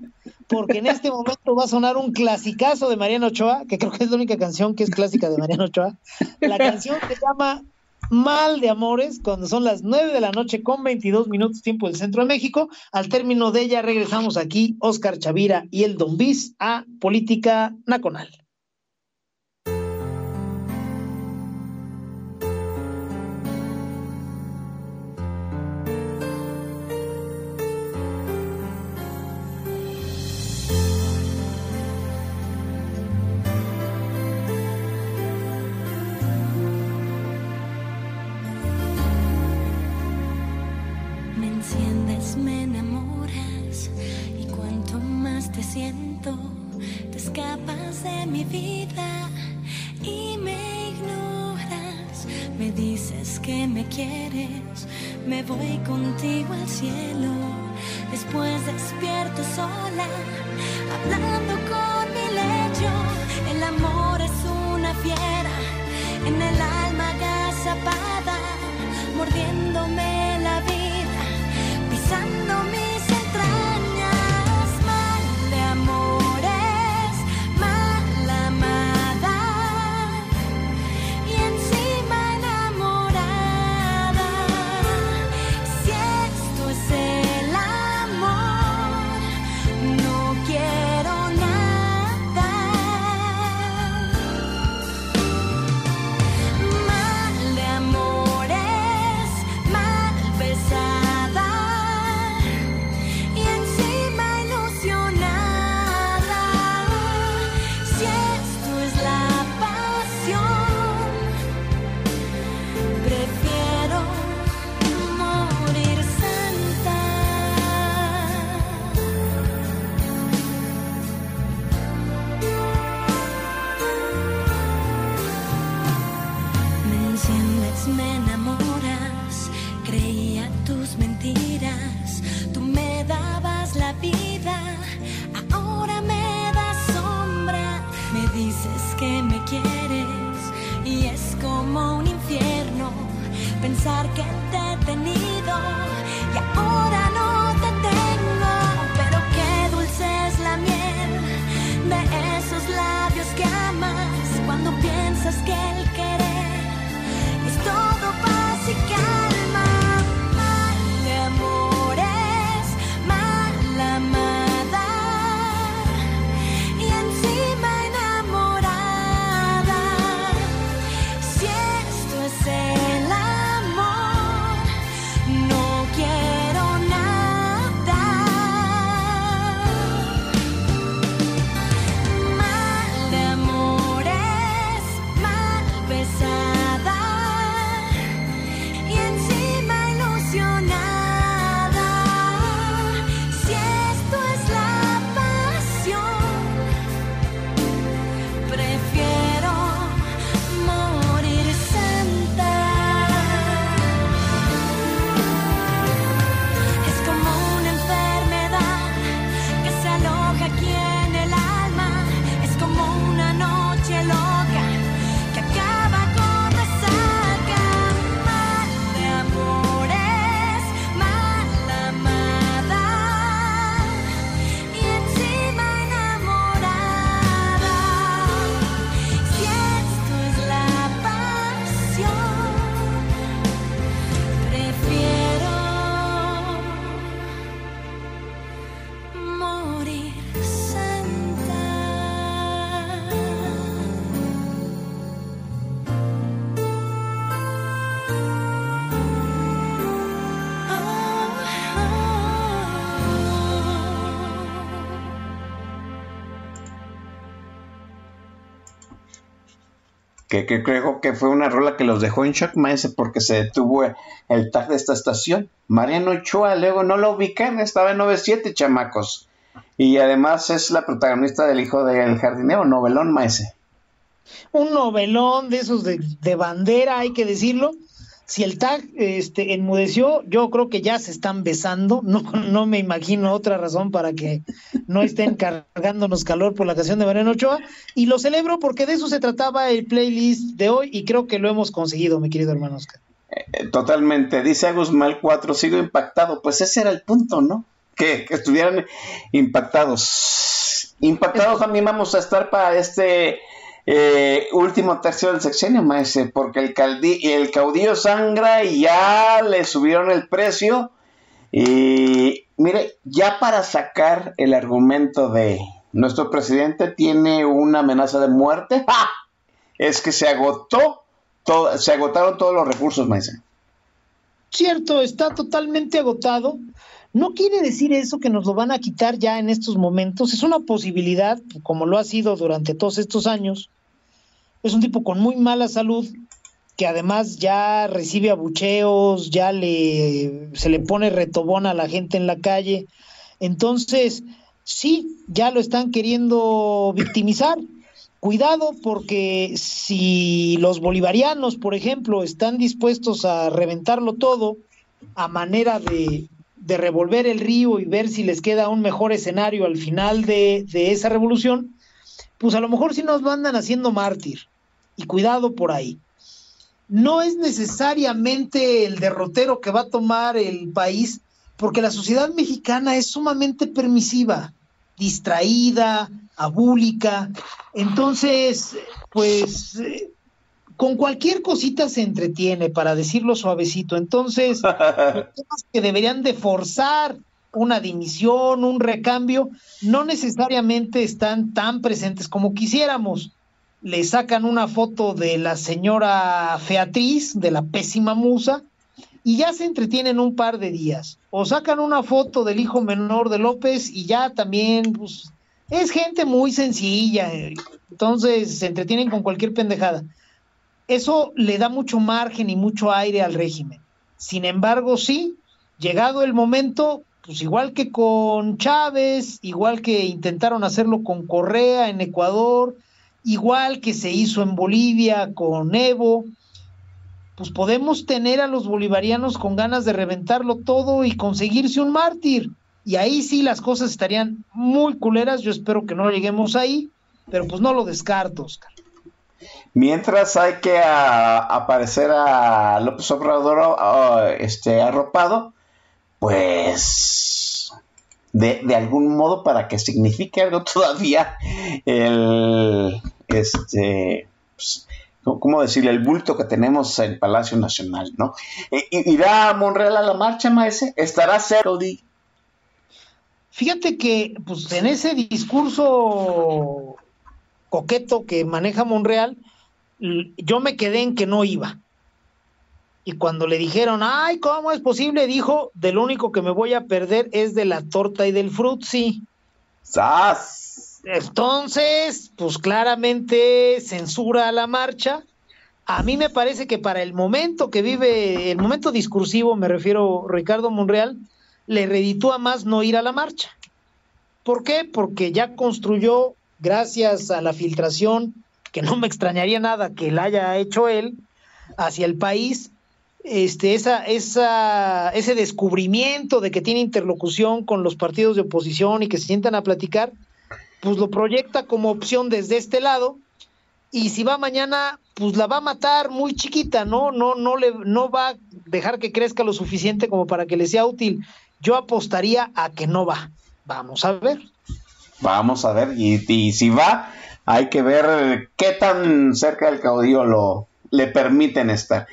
porque 0.48 0.78
en 0.78 0.88
este 0.88 1.10
momento 1.10 1.56
va 1.56 1.64
a 1.64 1.68
sonar 1.68 1.98
un 1.98 2.12
clasicazo 2.12 2.90
de 2.90 2.98
Mariano 2.98 3.28
Ochoa, 3.28 3.64
que 3.68 3.78
creo 3.78 3.92
que 3.92 4.04
es 4.04 4.12
la 4.12 4.18
única 4.18 4.38
canción 4.38 4.76
que 4.76 4.84
es 4.84 4.92
clásica 4.92 5.30
de 5.30 5.38
Mariano 5.38 5.66
Ochoa. 5.66 5.98
La 6.40 6.58
canción 6.58 6.98
se 7.08 7.16
llama 7.16 7.64
Mal 8.12 8.60
de 8.60 8.70
Amores, 8.70 9.20
cuando 9.24 9.48
son 9.48 9.64
las 9.64 9.84
9 9.84 10.14
de 10.14 10.22
la 10.22 10.32
noche 10.32 10.64
con 10.64 10.84
22 10.84 11.28
minutos 11.28 11.62
tiempo 11.62 11.88
del 11.88 11.96
Centro 11.96 12.22
de 12.22 12.28
México. 12.28 12.70
Al 12.92 13.10
término 13.10 13.52
de 13.52 13.62
ella 13.62 13.82
regresamos 13.82 14.38
aquí, 14.38 14.76
Oscar 14.80 15.18
Chavira 15.20 15.66
y 15.72 15.84
el 15.84 15.98
Don 15.98 16.18
Bis 16.18 16.56
a 16.60 16.86
Política 17.00 17.76
Nacional. 17.86 18.30
Me 53.80 53.86
quieres, 53.88 54.88
me 55.26 55.42
voy 55.44 55.78
contigo 55.88 56.54
al 56.54 56.68
cielo. 56.68 57.32
Después 58.12 58.66
despierto 58.66 59.42
sola, 59.56 60.08
hablando 60.96 61.54
con 61.72 62.04
mi 62.16 62.26
lecho. 62.40 62.92
El 63.52 63.64
amor 63.64 64.20
es 64.20 64.38
una 64.76 64.94
fiera 64.96 65.56
en 66.28 66.42
el 66.42 66.62
alma 66.62 67.10
agazapada, 67.12 68.38
mordiéndome 69.16 70.19
que, 260.46 260.64
creo 260.64 261.02
que 261.02 261.14
fue 261.14 261.30
una 261.30 261.50
rola 261.50 261.78
que 261.78 261.84
los 261.84 262.02
dejó 262.02 262.26
en 262.26 262.34
shock, 262.34 262.56
maese, 262.56 262.90
porque 262.90 263.22
se 263.22 263.44
detuvo 263.44 263.84
el 264.28 264.52
tag 264.52 264.68
de 264.68 264.76
esta 264.76 264.94
estación. 264.94 265.50
Mariano 265.68 266.12
Ochoa, 266.12 266.56
luego 266.56 266.84
no 266.84 266.98
lo 266.98 267.12
ubican, 267.12 267.60
estaba 267.60 267.92
en 267.92 267.98
97, 267.98 268.54
chamacos. 268.54 269.28
Y 269.78 269.98
además 269.98 270.50
es 270.50 270.72
la 270.72 270.86
protagonista 270.86 271.48
del 271.48 271.60
hijo 271.60 271.84
del 271.86 272.18
jardinero, 272.20 272.66
novelón, 272.66 273.12
maese. 273.12 273.54
Un 274.52 274.72
novelón 274.74 275.50
de 275.50 275.58
esos 275.58 275.84
de 275.84 276.36
bandera, 276.36 277.00
hay 277.00 277.14
que 277.14 277.26
decirlo. 277.26 277.72
Si 278.30 278.44
el 278.44 278.60
tag 278.60 278.84
este, 278.96 279.56
enmudeció, 279.56 280.22
yo 280.28 280.52
creo 280.52 280.70
que 280.70 280.82
ya 280.82 281.00
se 281.00 281.10
están 281.10 281.44
besando. 281.44 282.04
No, 282.10 282.22
no 282.22 282.66
me 282.66 282.78
imagino 282.78 283.34
otra 283.34 283.58
razón 283.58 283.92
para 283.92 284.14
que 284.14 284.44
no 284.88 285.02
estén 285.02 285.36
cargándonos 285.36 286.24
calor 286.24 286.54
por 286.54 286.68
la 286.68 286.76
canción 286.76 287.00
de 287.00 287.06
Mariano 287.06 287.32
Ochoa. 287.32 287.60
Y 287.96 288.06
lo 288.06 288.20
celebro 288.20 288.60
porque 288.60 288.86
de 288.86 288.94
eso 288.94 289.08
se 289.08 289.20
trataba 289.20 289.70
el 289.70 289.86
playlist 289.86 290.58
de 290.58 290.70
hoy 290.70 290.90
y 290.92 291.06
creo 291.06 291.26
que 291.28 291.40
lo 291.40 291.50
hemos 291.50 291.72
conseguido, 291.72 292.20
mi 292.20 292.30
querido 292.30 292.52
hermano 292.52 292.78
Oscar. 292.78 293.02
Eh, 293.32 293.68
totalmente. 293.68 294.44
Dice 294.44 294.68
Agusmal 294.68 295.20
4, 295.20 295.54
sigo 295.56 295.78
impactado. 295.78 296.42
Pues 296.42 296.62
ese 296.62 296.82
era 296.82 296.92
el 296.92 297.02
punto, 297.02 297.42
¿no? 297.42 297.66
Que, 297.96 298.26
que 298.26 298.36
estuvieran 298.36 298.86
impactados. 299.32 300.96
Impactados 301.00 301.60
también 301.60 301.86
vamos 301.86 302.14
a 302.14 302.20
estar 302.20 302.50
para 302.50 302.78
este 302.78 303.40
eh, 303.92 304.50
último 304.52 305.02
tercio 305.02 305.32
del 305.32 305.42
sexenio, 305.42 305.82
maese, 305.82 306.28
porque 306.28 306.60
el, 306.60 306.74
caudillo 307.52 307.96
sangra 307.96 308.64
y 308.64 308.82
ya 308.82 309.42
le 309.42 309.64
subieron 309.64 310.12
el 310.12 310.28
precio. 310.28 310.92
Y 311.52 312.46
mire, 312.56 312.98
ya 313.04 313.40
para 313.40 313.64
sacar 313.64 314.36
el 314.38 314.54
argumento 314.54 315.30
de 315.30 315.58
nuestro 315.92 316.30
presidente 316.30 316.92
tiene 316.92 317.46
una 317.46 317.80
amenaza 317.80 318.20
de 318.20 318.28
muerte, 318.28 318.86
¡ja! 318.88 319.10
es 319.80 320.02
que 320.02 320.12
se 320.12 320.28
agotó, 320.28 321.02
se 321.80 321.92
agotaron 321.92 322.38
todos 322.38 322.54
los 322.54 322.68
recursos, 322.68 323.08
maese. 323.08 323.42
Cierto, 324.52 325.02
está 325.02 325.34
totalmente 325.34 325.98
agotado. 325.98 326.60
No 327.12 327.34
quiere 327.34 327.64
decir 327.64 327.92
eso 327.92 328.20
que 328.20 328.30
nos 328.30 328.46
lo 328.46 328.54
van 328.54 328.70
a 328.70 328.78
quitar 328.78 329.18
ya 329.18 329.40
en 329.40 329.50
estos 329.50 329.78
momentos. 329.78 330.32
Es 330.32 330.44
una 330.44 330.60
posibilidad, 330.60 331.42
como 331.64 331.88
lo 331.88 331.98
ha 331.98 332.04
sido 332.04 332.36
durante 332.36 332.76
todos 332.76 333.00
estos 333.00 333.26
años. 333.26 333.72
Es 334.64 334.74
un 334.74 334.82
tipo 334.82 335.04
con 335.04 335.20
muy 335.20 335.36
mala 335.36 335.68
salud, 335.68 336.08
que 336.76 336.88
además 336.88 337.38
ya 337.38 337.88
recibe 337.88 338.30
abucheos, 338.30 339.30
ya 339.30 339.52
le 339.52 340.50
se 340.54 340.70
le 340.70 340.80
pone 340.80 341.10
retobón 341.10 341.66
a 341.66 341.74
la 341.74 341.88
gente 341.88 342.18
en 342.18 342.28
la 342.28 342.40
calle. 342.40 342.88
Entonces, 343.40 344.24
sí, 344.64 345.18
ya 345.28 345.52
lo 345.52 345.60
están 345.60 345.92
queriendo 345.92 346.94
victimizar. 346.96 347.58
Cuidado 348.20 348.72
porque 348.84 349.54
si 349.56 350.58
los 350.60 350.82
bolivarianos, 350.82 351.56
por 351.56 351.74
ejemplo, 351.74 352.22
están 352.22 352.58
dispuestos 352.58 353.24
a 353.24 353.50
reventarlo 353.50 354.14
todo 354.14 354.58
a 355.16 355.30
manera 355.30 355.80
de, 355.80 356.28
de 356.58 356.78
revolver 356.78 357.28
el 357.28 357.40
río 357.40 357.80
y 357.80 357.86
ver 357.86 358.10
si 358.10 358.24
les 358.24 358.42
queda 358.42 358.70
un 358.70 358.82
mejor 358.82 359.12
escenario 359.12 359.66
al 359.66 359.78
final 359.78 360.26
de, 360.26 360.66
de 360.70 360.92
esa 360.92 361.10
revolución, 361.10 361.76
pues 362.40 362.56
a 362.56 362.60
lo 362.60 362.70
mejor 362.70 362.96
sí 362.96 363.04
nos 363.04 363.22
lo 363.22 363.30
andan 363.30 363.56
haciendo 363.56 363.92
mártir. 363.92 364.48
Y 364.96 365.04
cuidado 365.04 365.54
por 365.54 365.72
ahí. 365.72 366.00
No 366.88 367.22
es 367.22 367.36
necesariamente 367.36 368.86
el 368.86 369.00
derrotero 369.00 369.62
que 369.62 369.72
va 369.72 369.82
a 369.82 369.90
tomar 369.90 370.36
el 370.38 370.70
país, 370.70 371.22
porque 371.58 371.82
la 371.82 371.92
sociedad 371.92 372.34
mexicana 372.34 372.96
es 372.96 373.12
sumamente 373.12 373.68
permisiva, 373.68 374.54
distraída, 374.98 376.10
abúlica. 376.36 377.30
Entonces, 377.74 378.76
pues 379.12 379.76
eh, 379.76 380.10
con 380.78 380.96
cualquier 380.96 381.42
cosita 381.42 381.90
se 381.90 382.02
entretiene, 382.02 382.70
para 382.70 382.96
decirlo 382.96 383.36
suavecito. 383.36 383.98
Entonces, 383.98 384.62
los 384.64 385.34
temas 385.36 385.66
que 385.72 385.82
deberían 385.82 386.24
de 386.24 386.34
forzar 386.34 387.18
una 387.54 387.80
dimisión, 387.80 388.64
un 388.64 388.80
recambio, 388.80 389.50
no 389.82 390.06
necesariamente 390.06 391.04
están 391.04 391.54
tan 391.54 391.82
presentes 391.82 392.28
como 392.28 392.54
quisiéramos. 392.54 393.32
Le 393.82 394.04
sacan 394.04 394.46
una 394.46 394.68
foto 394.68 395.14
de 395.14 395.38
la 395.38 395.56
señora 395.56 396.58
Featriz, 396.60 397.40
de 397.40 397.52
la 397.52 397.62
pésima 397.62 398.14
musa, 398.14 398.64
y 399.24 399.38
ya 399.38 399.54
se 399.54 399.66
entretienen 399.66 400.20
un 400.20 400.36
par 400.36 400.60
de 400.60 400.72
días. 400.72 401.20
O 401.30 401.46
sacan 401.46 401.80
una 401.80 402.04
foto 402.04 402.44
del 402.44 402.60
hijo 402.60 402.82
menor 402.82 403.30
de 403.30 403.40
López 403.40 403.90
y 403.90 404.06
ya 404.06 404.32
también, 404.32 404.94
pues, 404.94 405.32
es 405.70 405.92
gente 405.92 406.26
muy 406.26 406.52
sencilla, 406.52 407.34
eh, 407.34 407.54
entonces 407.92 408.60
se 408.60 408.68
entretienen 408.68 409.10
con 409.10 409.24
cualquier 409.24 409.54
pendejada. 409.54 410.04
Eso 410.88 411.32
le 411.36 411.58
da 411.60 411.70
mucho 411.70 412.00
margen 412.00 412.50
y 412.50 412.56
mucho 412.56 412.92
aire 412.92 413.22
al 413.22 413.36
régimen. 413.36 413.80
Sin 414.18 414.46
embargo, 414.46 414.98
sí, 414.98 415.36
llegado 415.78 416.24
el 416.24 416.34
momento, 416.34 417.04
pues 417.30 417.44
igual 417.44 417.74
que 417.74 417.92
con 417.92 418.58
Chávez, 418.58 419.38
igual 419.44 419.84
que 419.84 420.04
intentaron 420.04 420.64
hacerlo 420.64 421.04
con 421.04 421.28
Correa 421.28 421.88
en 421.90 422.02
Ecuador, 422.02 422.76
igual 423.24 423.82
que 423.82 423.94
se 423.94 424.10
hizo 424.10 424.42
en 424.42 424.56
Bolivia 424.56 425.32
con 425.36 425.76
Evo, 425.76 426.26
pues 427.36 427.52
podemos 427.52 428.08
tener 428.08 428.42
a 428.42 428.48
los 428.48 428.68
bolivarianos 428.68 429.38
con 429.38 429.56
ganas 429.56 429.86
de 429.86 429.94
reventarlo 429.94 430.56
todo 430.56 431.04
y 431.04 431.16
conseguirse 431.16 431.80
un 431.80 431.92
mártir. 431.92 432.50
Y 432.84 432.96
ahí 432.96 433.22
sí 433.22 433.44
las 433.44 433.62
cosas 433.62 433.92
estarían 433.92 434.44
muy 434.52 434.98
culeras, 434.98 435.42
yo 435.42 435.52
espero 435.52 435.86
que 435.86 435.94
no 435.94 436.10
lleguemos 436.10 436.56
ahí, 436.56 436.90
pero 437.30 437.46
pues 437.46 437.62
no 437.62 437.76
lo 437.76 437.86
descarto, 437.86 438.46
Oscar. 438.46 438.72
Mientras 439.76 440.36
hay 440.36 440.56
que 440.64 440.80
a, 440.80 441.38
aparecer 441.38 442.10
a 442.10 442.80
López 442.80 443.12
Obrador 443.12 443.78
a, 443.78 444.32
este, 444.32 444.82
arropado, 444.82 445.54
pues 446.20 447.74
de, 448.34 448.76
algún 448.76 449.16
modo 449.16 449.44
para 449.44 449.68
que 449.68 449.80
signifique 449.80 450.42
algo 450.42 450.64
todavía 450.74 451.36
el 451.86 453.02
este 453.28 454.28
pues, 454.56 454.88
¿cómo 455.24 455.62
decirle? 455.62 455.92
el 455.92 456.04
bulto 456.04 456.38
que 456.38 456.44
tenemos 456.44 456.98
en 457.00 457.20
Palacio 457.20 457.58
Nacional, 457.58 458.12
¿no? 458.18 458.34
¿Irá 458.92 459.54
Monreal 459.54 459.96
a 459.98 460.02
la 460.02 460.14
marcha, 460.14 460.50
maese? 460.50 460.94
¿Estará 460.98 461.40
cerca? 461.40 461.70
Fíjate 463.52 463.98
que 463.98 464.36
pues 464.46 464.72
en 464.72 464.88
ese 464.88 465.14
discurso 465.14 466.96
coqueto 467.70 468.26
que 468.26 468.46
maneja 468.46 468.86
Monreal, 468.86 469.38
yo 470.00 470.60
me 470.60 470.76
quedé 470.76 471.02
en 471.02 471.16
que 471.16 471.28
no 471.28 471.44
iba. 471.44 471.78
Y 473.10 473.14
cuando 473.14 473.48
le 473.48 473.58
dijeron, 473.58 474.02
ay, 474.04 474.40
¿cómo 474.40 474.72
es 474.72 474.82
posible? 474.82 475.26
Dijo, 475.26 475.72
del 475.74 475.98
único 475.98 476.32
que 476.32 476.44
me 476.44 476.52
voy 476.52 476.76
a 476.76 476.86
perder 476.86 477.28
es 477.32 477.56
de 477.56 477.66
la 477.66 477.82
torta 477.82 478.28
y 478.28 478.32
del 478.32 478.52
frutzi. 478.52 479.24
¡Sas! 479.82 481.02
Entonces, 481.06 482.32
pues 482.36 482.60
claramente 482.60 483.82
censura 483.82 484.48
a 484.48 484.52
la 484.52 484.68
marcha. 484.68 485.24
A 485.88 486.04
mí 486.04 486.18
me 486.18 486.30
parece 486.30 486.68
que 486.68 486.78
para 486.78 487.02
el 487.02 487.14
momento 487.14 487.72
que 487.72 487.82
vive, 487.82 488.52
el 488.52 488.60
momento 488.60 488.92
discursivo, 488.92 489.56
me 489.56 489.68
refiero 489.68 490.28
Ricardo 490.28 490.70
Monreal, 490.70 491.18
le 491.66 491.88
reditúa 491.88 492.38
más 492.38 492.66
no 492.66 492.84
ir 492.84 492.96
a 492.96 493.02
la 493.02 493.12
marcha. 493.12 493.50
¿Por 494.44 494.64
qué? 494.64 494.86
Porque 494.86 495.32
ya 495.32 495.56
construyó, 495.56 496.36
gracias 496.60 497.32
a 497.32 497.42
la 497.42 497.54
filtración, 497.54 498.36
que 498.72 498.84
no 498.84 498.98
me 498.98 499.08
extrañaría 499.08 499.60
nada 499.60 499.96
que 499.96 500.12
la 500.12 500.26
haya 500.26 500.56
hecho 500.58 500.88
él, 500.88 501.16
hacia 501.76 502.06
el 502.06 502.16
país, 502.16 502.70
este, 503.24 503.74
esa, 503.74 504.06
esa, 504.06 505.10
ese 505.10 505.36
descubrimiento 505.36 506.40
de 506.40 506.52
que 506.52 506.62
tiene 506.62 506.80
interlocución 506.80 507.66
con 507.66 507.84
los 507.84 507.96
partidos 507.96 508.36
de 508.36 508.44
oposición 508.44 509.04
y 509.04 509.08
que 509.08 509.18
se 509.18 509.28
sientan 509.28 509.56
a 509.56 509.64
platicar, 509.64 510.12
pues 510.82 510.98
lo 510.98 511.10
proyecta 511.10 511.64
como 511.64 511.90
opción 511.90 512.30
desde 512.30 512.58
este 512.58 512.80
lado. 512.80 513.18
Y 513.92 514.10
si 514.10 514.24
va 514.24 514.38
mañana, 514.38 515.00
pues 515.16 515.36
la 515.36 515.48
va 515.48 515.58
a 515.58 515.62
matar 515.62 516.10
muy 516.10 516.36
chiquita, 516.36 516.86
¿no? 516.86 517.12
No, 517.12 517.36
no 517.36 517.58
le, 517.58 517.74
no 517.86 518.10
va 518.10 518.30
a 518.30 518.36
dejar 518.66 519.00
que 519.00 519.12
crezca 519.12 519.44
lo 519.44 519.52
suficiente 519.52 520.08
como 520.08 520.28
para 520.28 520.46
que 520.46 520.58
le 520.58 520.68
sea 520.68 520.86
útil. 520.86 521.26
Yo 521.60 521.76
apostaría 521.76 522.52
a 522.56 522.70
que 522.70 522.88
no 522.88 523.06
va. 523.06 523.32
Vamos 523.66 524.06
a 524.06 524.14
ver. 524.14 524.40
Vamos 525.20 525.66
a 525.66 525.74
ver. 525.74 525.98
Y, 525.98 526.24
y 526.28 526.54
si 526.54 526.70
va, 526.70 527.12
hay 527.46 527.70
que 527.70 527.82
ver 527.82 528.50
qué 528.56 528.72
tan 528.72 529.36
cerca 529.36 529.70
del 529.70 529.82
caudillo 529.82 530.24
lo, 530.24 530.69
le 530.92 531.08
permiten 531.08 531.70
estar. 531.70 532.08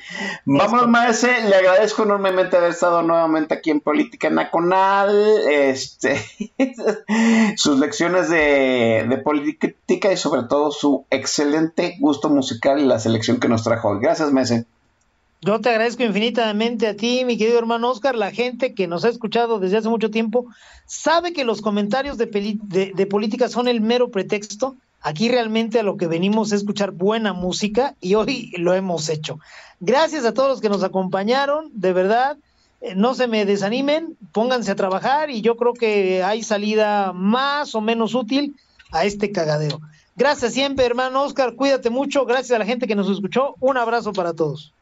Vamos, 0.45 0.87
maese, 0.87 1.47
le 1.47 1.55
agradezco 1.55 2.03
enormemente 2.03 2.57
haber 2.57 2.71
estado 2.71 3.01
nuevamente 3.01 3.53
aquí 3.53 3.71
en 3.71 3.79
Política 3.79 4.29
Nacional, 4.29 5.39
este, 5.49 6.21
sus 7.57 7.79
lecciones 7.79 8.29
de, 8.29 9.05
de, 9.09 9.17
política 9.17 10.11
y 10.11 10.17
sobre 10.17 10.43
todo 10.43 10.71
su 10.71 11.05
excelente 11.09 11.97
gusto 11.99 12.29
musical 12.29 12.79
y 12.79 12.85
la 12.85 12.99
selección 12.99 13.39
que 13.39 13.47
nos 13.47 13.63
trajo 13.63 13.89
hoy. 13.89 13.99
Gracias, 14.01 14.31
maese. 14.31 14.65
Yo 15.41 15.61
te 15.61 15.69
agradezco 15.69 16.03
infinitamente 16.03 16.87
a 16.87 16.95
ti, 16.95 17.23
mi 17.23 17.37
querido 17.37 17.59
hermano 17.59 17.91
Oscar. 17.91 18.15
La 18.15 18.31
gente 18.31 18.73
que 18.73 18.87
nos 18.87 19.05
ha 19.05 19.09
escuchado 19.09 19.59
desde 19.59 19.77
hace 19.77 19.89
mucho 19.89 20.09
tiempo 20.09 20.47
sabe 20.87 21.31
que 21.31 21.43
los 21.43 21.61
comentarios 21.61 22.17
de, 22.17 22.25
de, 22.25 22.91
de 22.95 23.05
política 23.05 23.47
son 23.47 23.67
el 23.67 23.79
mero 23.79 24.09
pretexto 24.09 24.75
Aquí 25.01 25.29
realmente 25.29 25.79
a 25.79 25.83
lo 25.83 25.95
que 25.97 26.07
venimos 26.07 26.51
es 26.51 26.59
escuchar 26.61 26.91
buena 26.91 27.33
música 27.33 27.95
y 28.01 28.15
hoy 28.15 28.51
lo 28.57 28.73
hemos 28.73 29.09
hecho. 29.09 29.39
Gracias 29.79 30.25
a 30.25 30.33
todos 30.33 30.49
los 30.49 30.61
que 30.61 30.69
nos 30.69 30.83
acompañaron, 30.83 31.69
de 31.73 31.93
verdad. 31.93 32.37
eh, 32.81 32.93
No 32.95 33.13
se 33.13 33.27
me 33.27 33.45
desanimen, 33.45 34.17
pónganse 34.33 34.71
a 34.71 34.75
trabajar 34.75 35.29
y 35.29 35.41
yo 35.41 35.55
creo 35.55 35.73
que 35.73 36.23
hay 36.23 36.43
salida 36.43 37.13
más 37.13 37.75
o 37.75 37.81
menos 37.81 38.15
útil 38.15 38.55
a 38.91 39.05
este 39.05 39.31
cagadero. 39.31 39.79
Gracias 40.15 40.53
siempre, 40.53 40.85
hermano 40.85 41.23
Oscar, 41.23 41.53
cuídate 41.55 41.89
mucho, 41.91 42.25
gracias 42.25 42.51
a 42.55 42.59
la 42.59 42.65
gente 42.65 42.87
que 42.87 42.95
nos 42.95 43.09
escuchó, 43.09 43.55
un 43.59 43.77
abrazo 43.77 44.13
para 44.13 44.33
todos. 44.33 44.73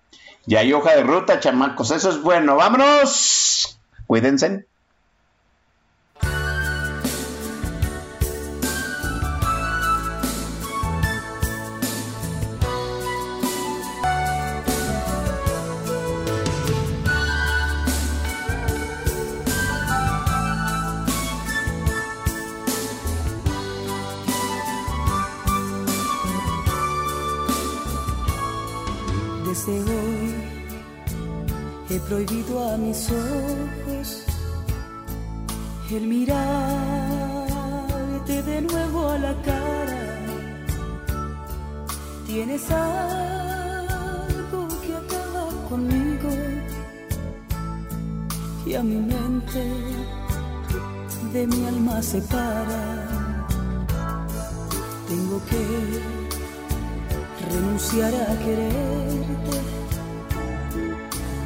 Y 0.48 0.56
hay 0.56 0.72
hoja 0.74 0.96
de 0.96 1.04
ruta, 1.04 1.40
chamacos, 1.40 1.92
eso 1.92 2.10
es 2.10 2.22
bueno. 2.22 2.56
¡Vámonos! 2.56 3.78
Cuídense. 4.08 4.66
He 31.96 32.00
prohibido 32.00 32.70
a 32.70 32.78
mis 32.78 33.10
ojos 33.10 34.26
el 35.92 36.08
mirarte 36.08 36.36
de 38.44 38.62
nuevo 38.62 39.10
a 39.10 39.18
la 39.18 39.34
cara. 39.44 40.02
Tienes 42.28 42.70
algo 42.70 44.68
que 44.82 44.94
acaba 45.04 45.48
conmigo 45.70 46.30
y 48.66 48.74
a 48.74 48.84
mi 48.84 48.98
mente 48.98 49.64
de 51.32 51.48
mi 51.48 51.66
alma 51.66 52.02
separa. 52.02 53.08
Tengo 55.08 55.42
que 55.50 55.64
renunciar 57.52 58.14
a 58.16 58.38
quererte 58.40 59.75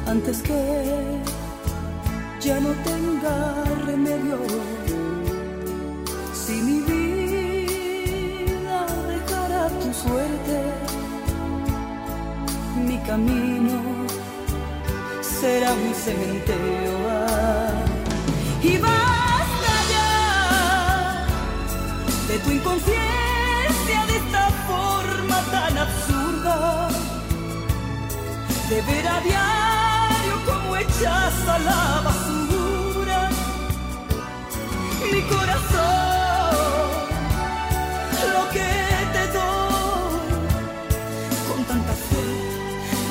antes 0.06 0.42
que 0.42 1.20
ya 2.40 2.60
no 2.60 2.70
tenga 2.84 3.64
remedio. 3.86 4.38
Si 6.32 6.52
mi 6.52 6.80
vida 6.80 8.86
dejara 9.12 9.68
tu 9.80 9.92
suerte, 9.92 10.58
mi 12.86 12.98
camino 12.98 14.06
será 15.20 15.72
un 15.72 15.94
cementerio. 15.94 16.98
Y 18.62 18.76
basta 18.78 19.74
ya 19.94 21.26
de 22.28 22.38
tu 22.38 22.50
inconsciencia 22.50 24.06
de 24.06 24.16
esta 24.16 24.50
forma 24.68 25.38
tan 25.50 25.78
absurda 25.78 26.88
de 28.68 28.82
ver 28.82 29.08
a 29.08 29.20
diario 29.20 29.59
echas 30.82 31.48
a 31.48 31.58
la 31.58 32.00
basura. 32.06 33.20
Mi 35.12 35.22
corazón 35.22 36.60
lo 38.34 38.42
que 38.54 38.70
te 39.14 39.24
doy 39.36 40.30
con 41.48 41.60
tanta 41.64 41.94
fe 42.08 42.26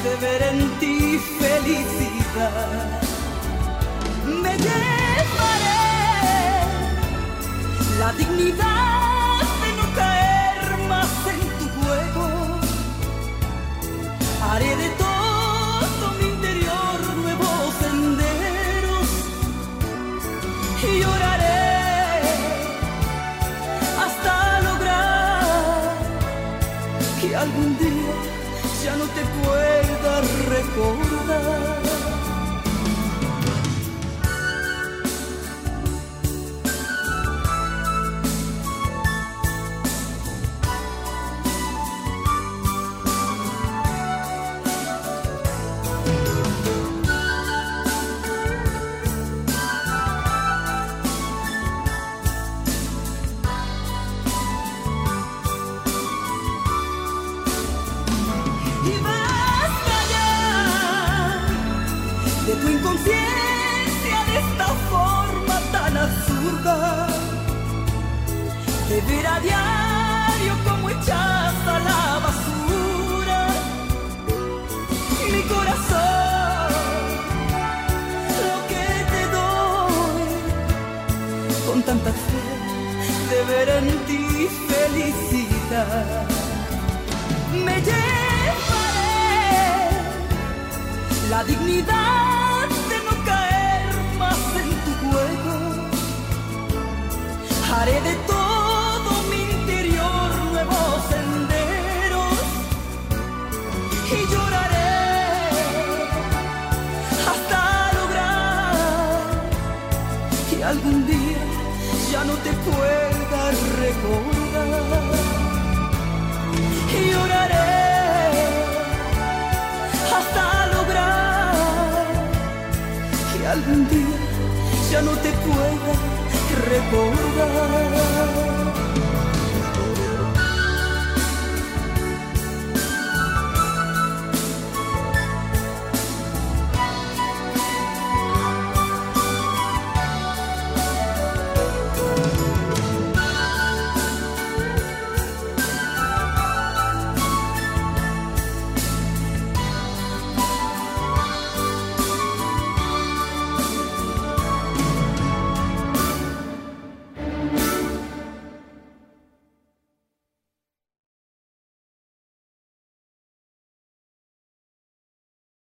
de 0.04 0.14
ver 0.24 0.42
en 0.52 0.60
ti 0.80 1.20
felicidad. 1.42 3.02
Me 4.44 4.54
llevaré 4.66 5.84
la 8.00 8.10
dignidad 8.14 9.19
te 29.16 29.24
pueda 29.42 30.22
recordar. 30.50 31.79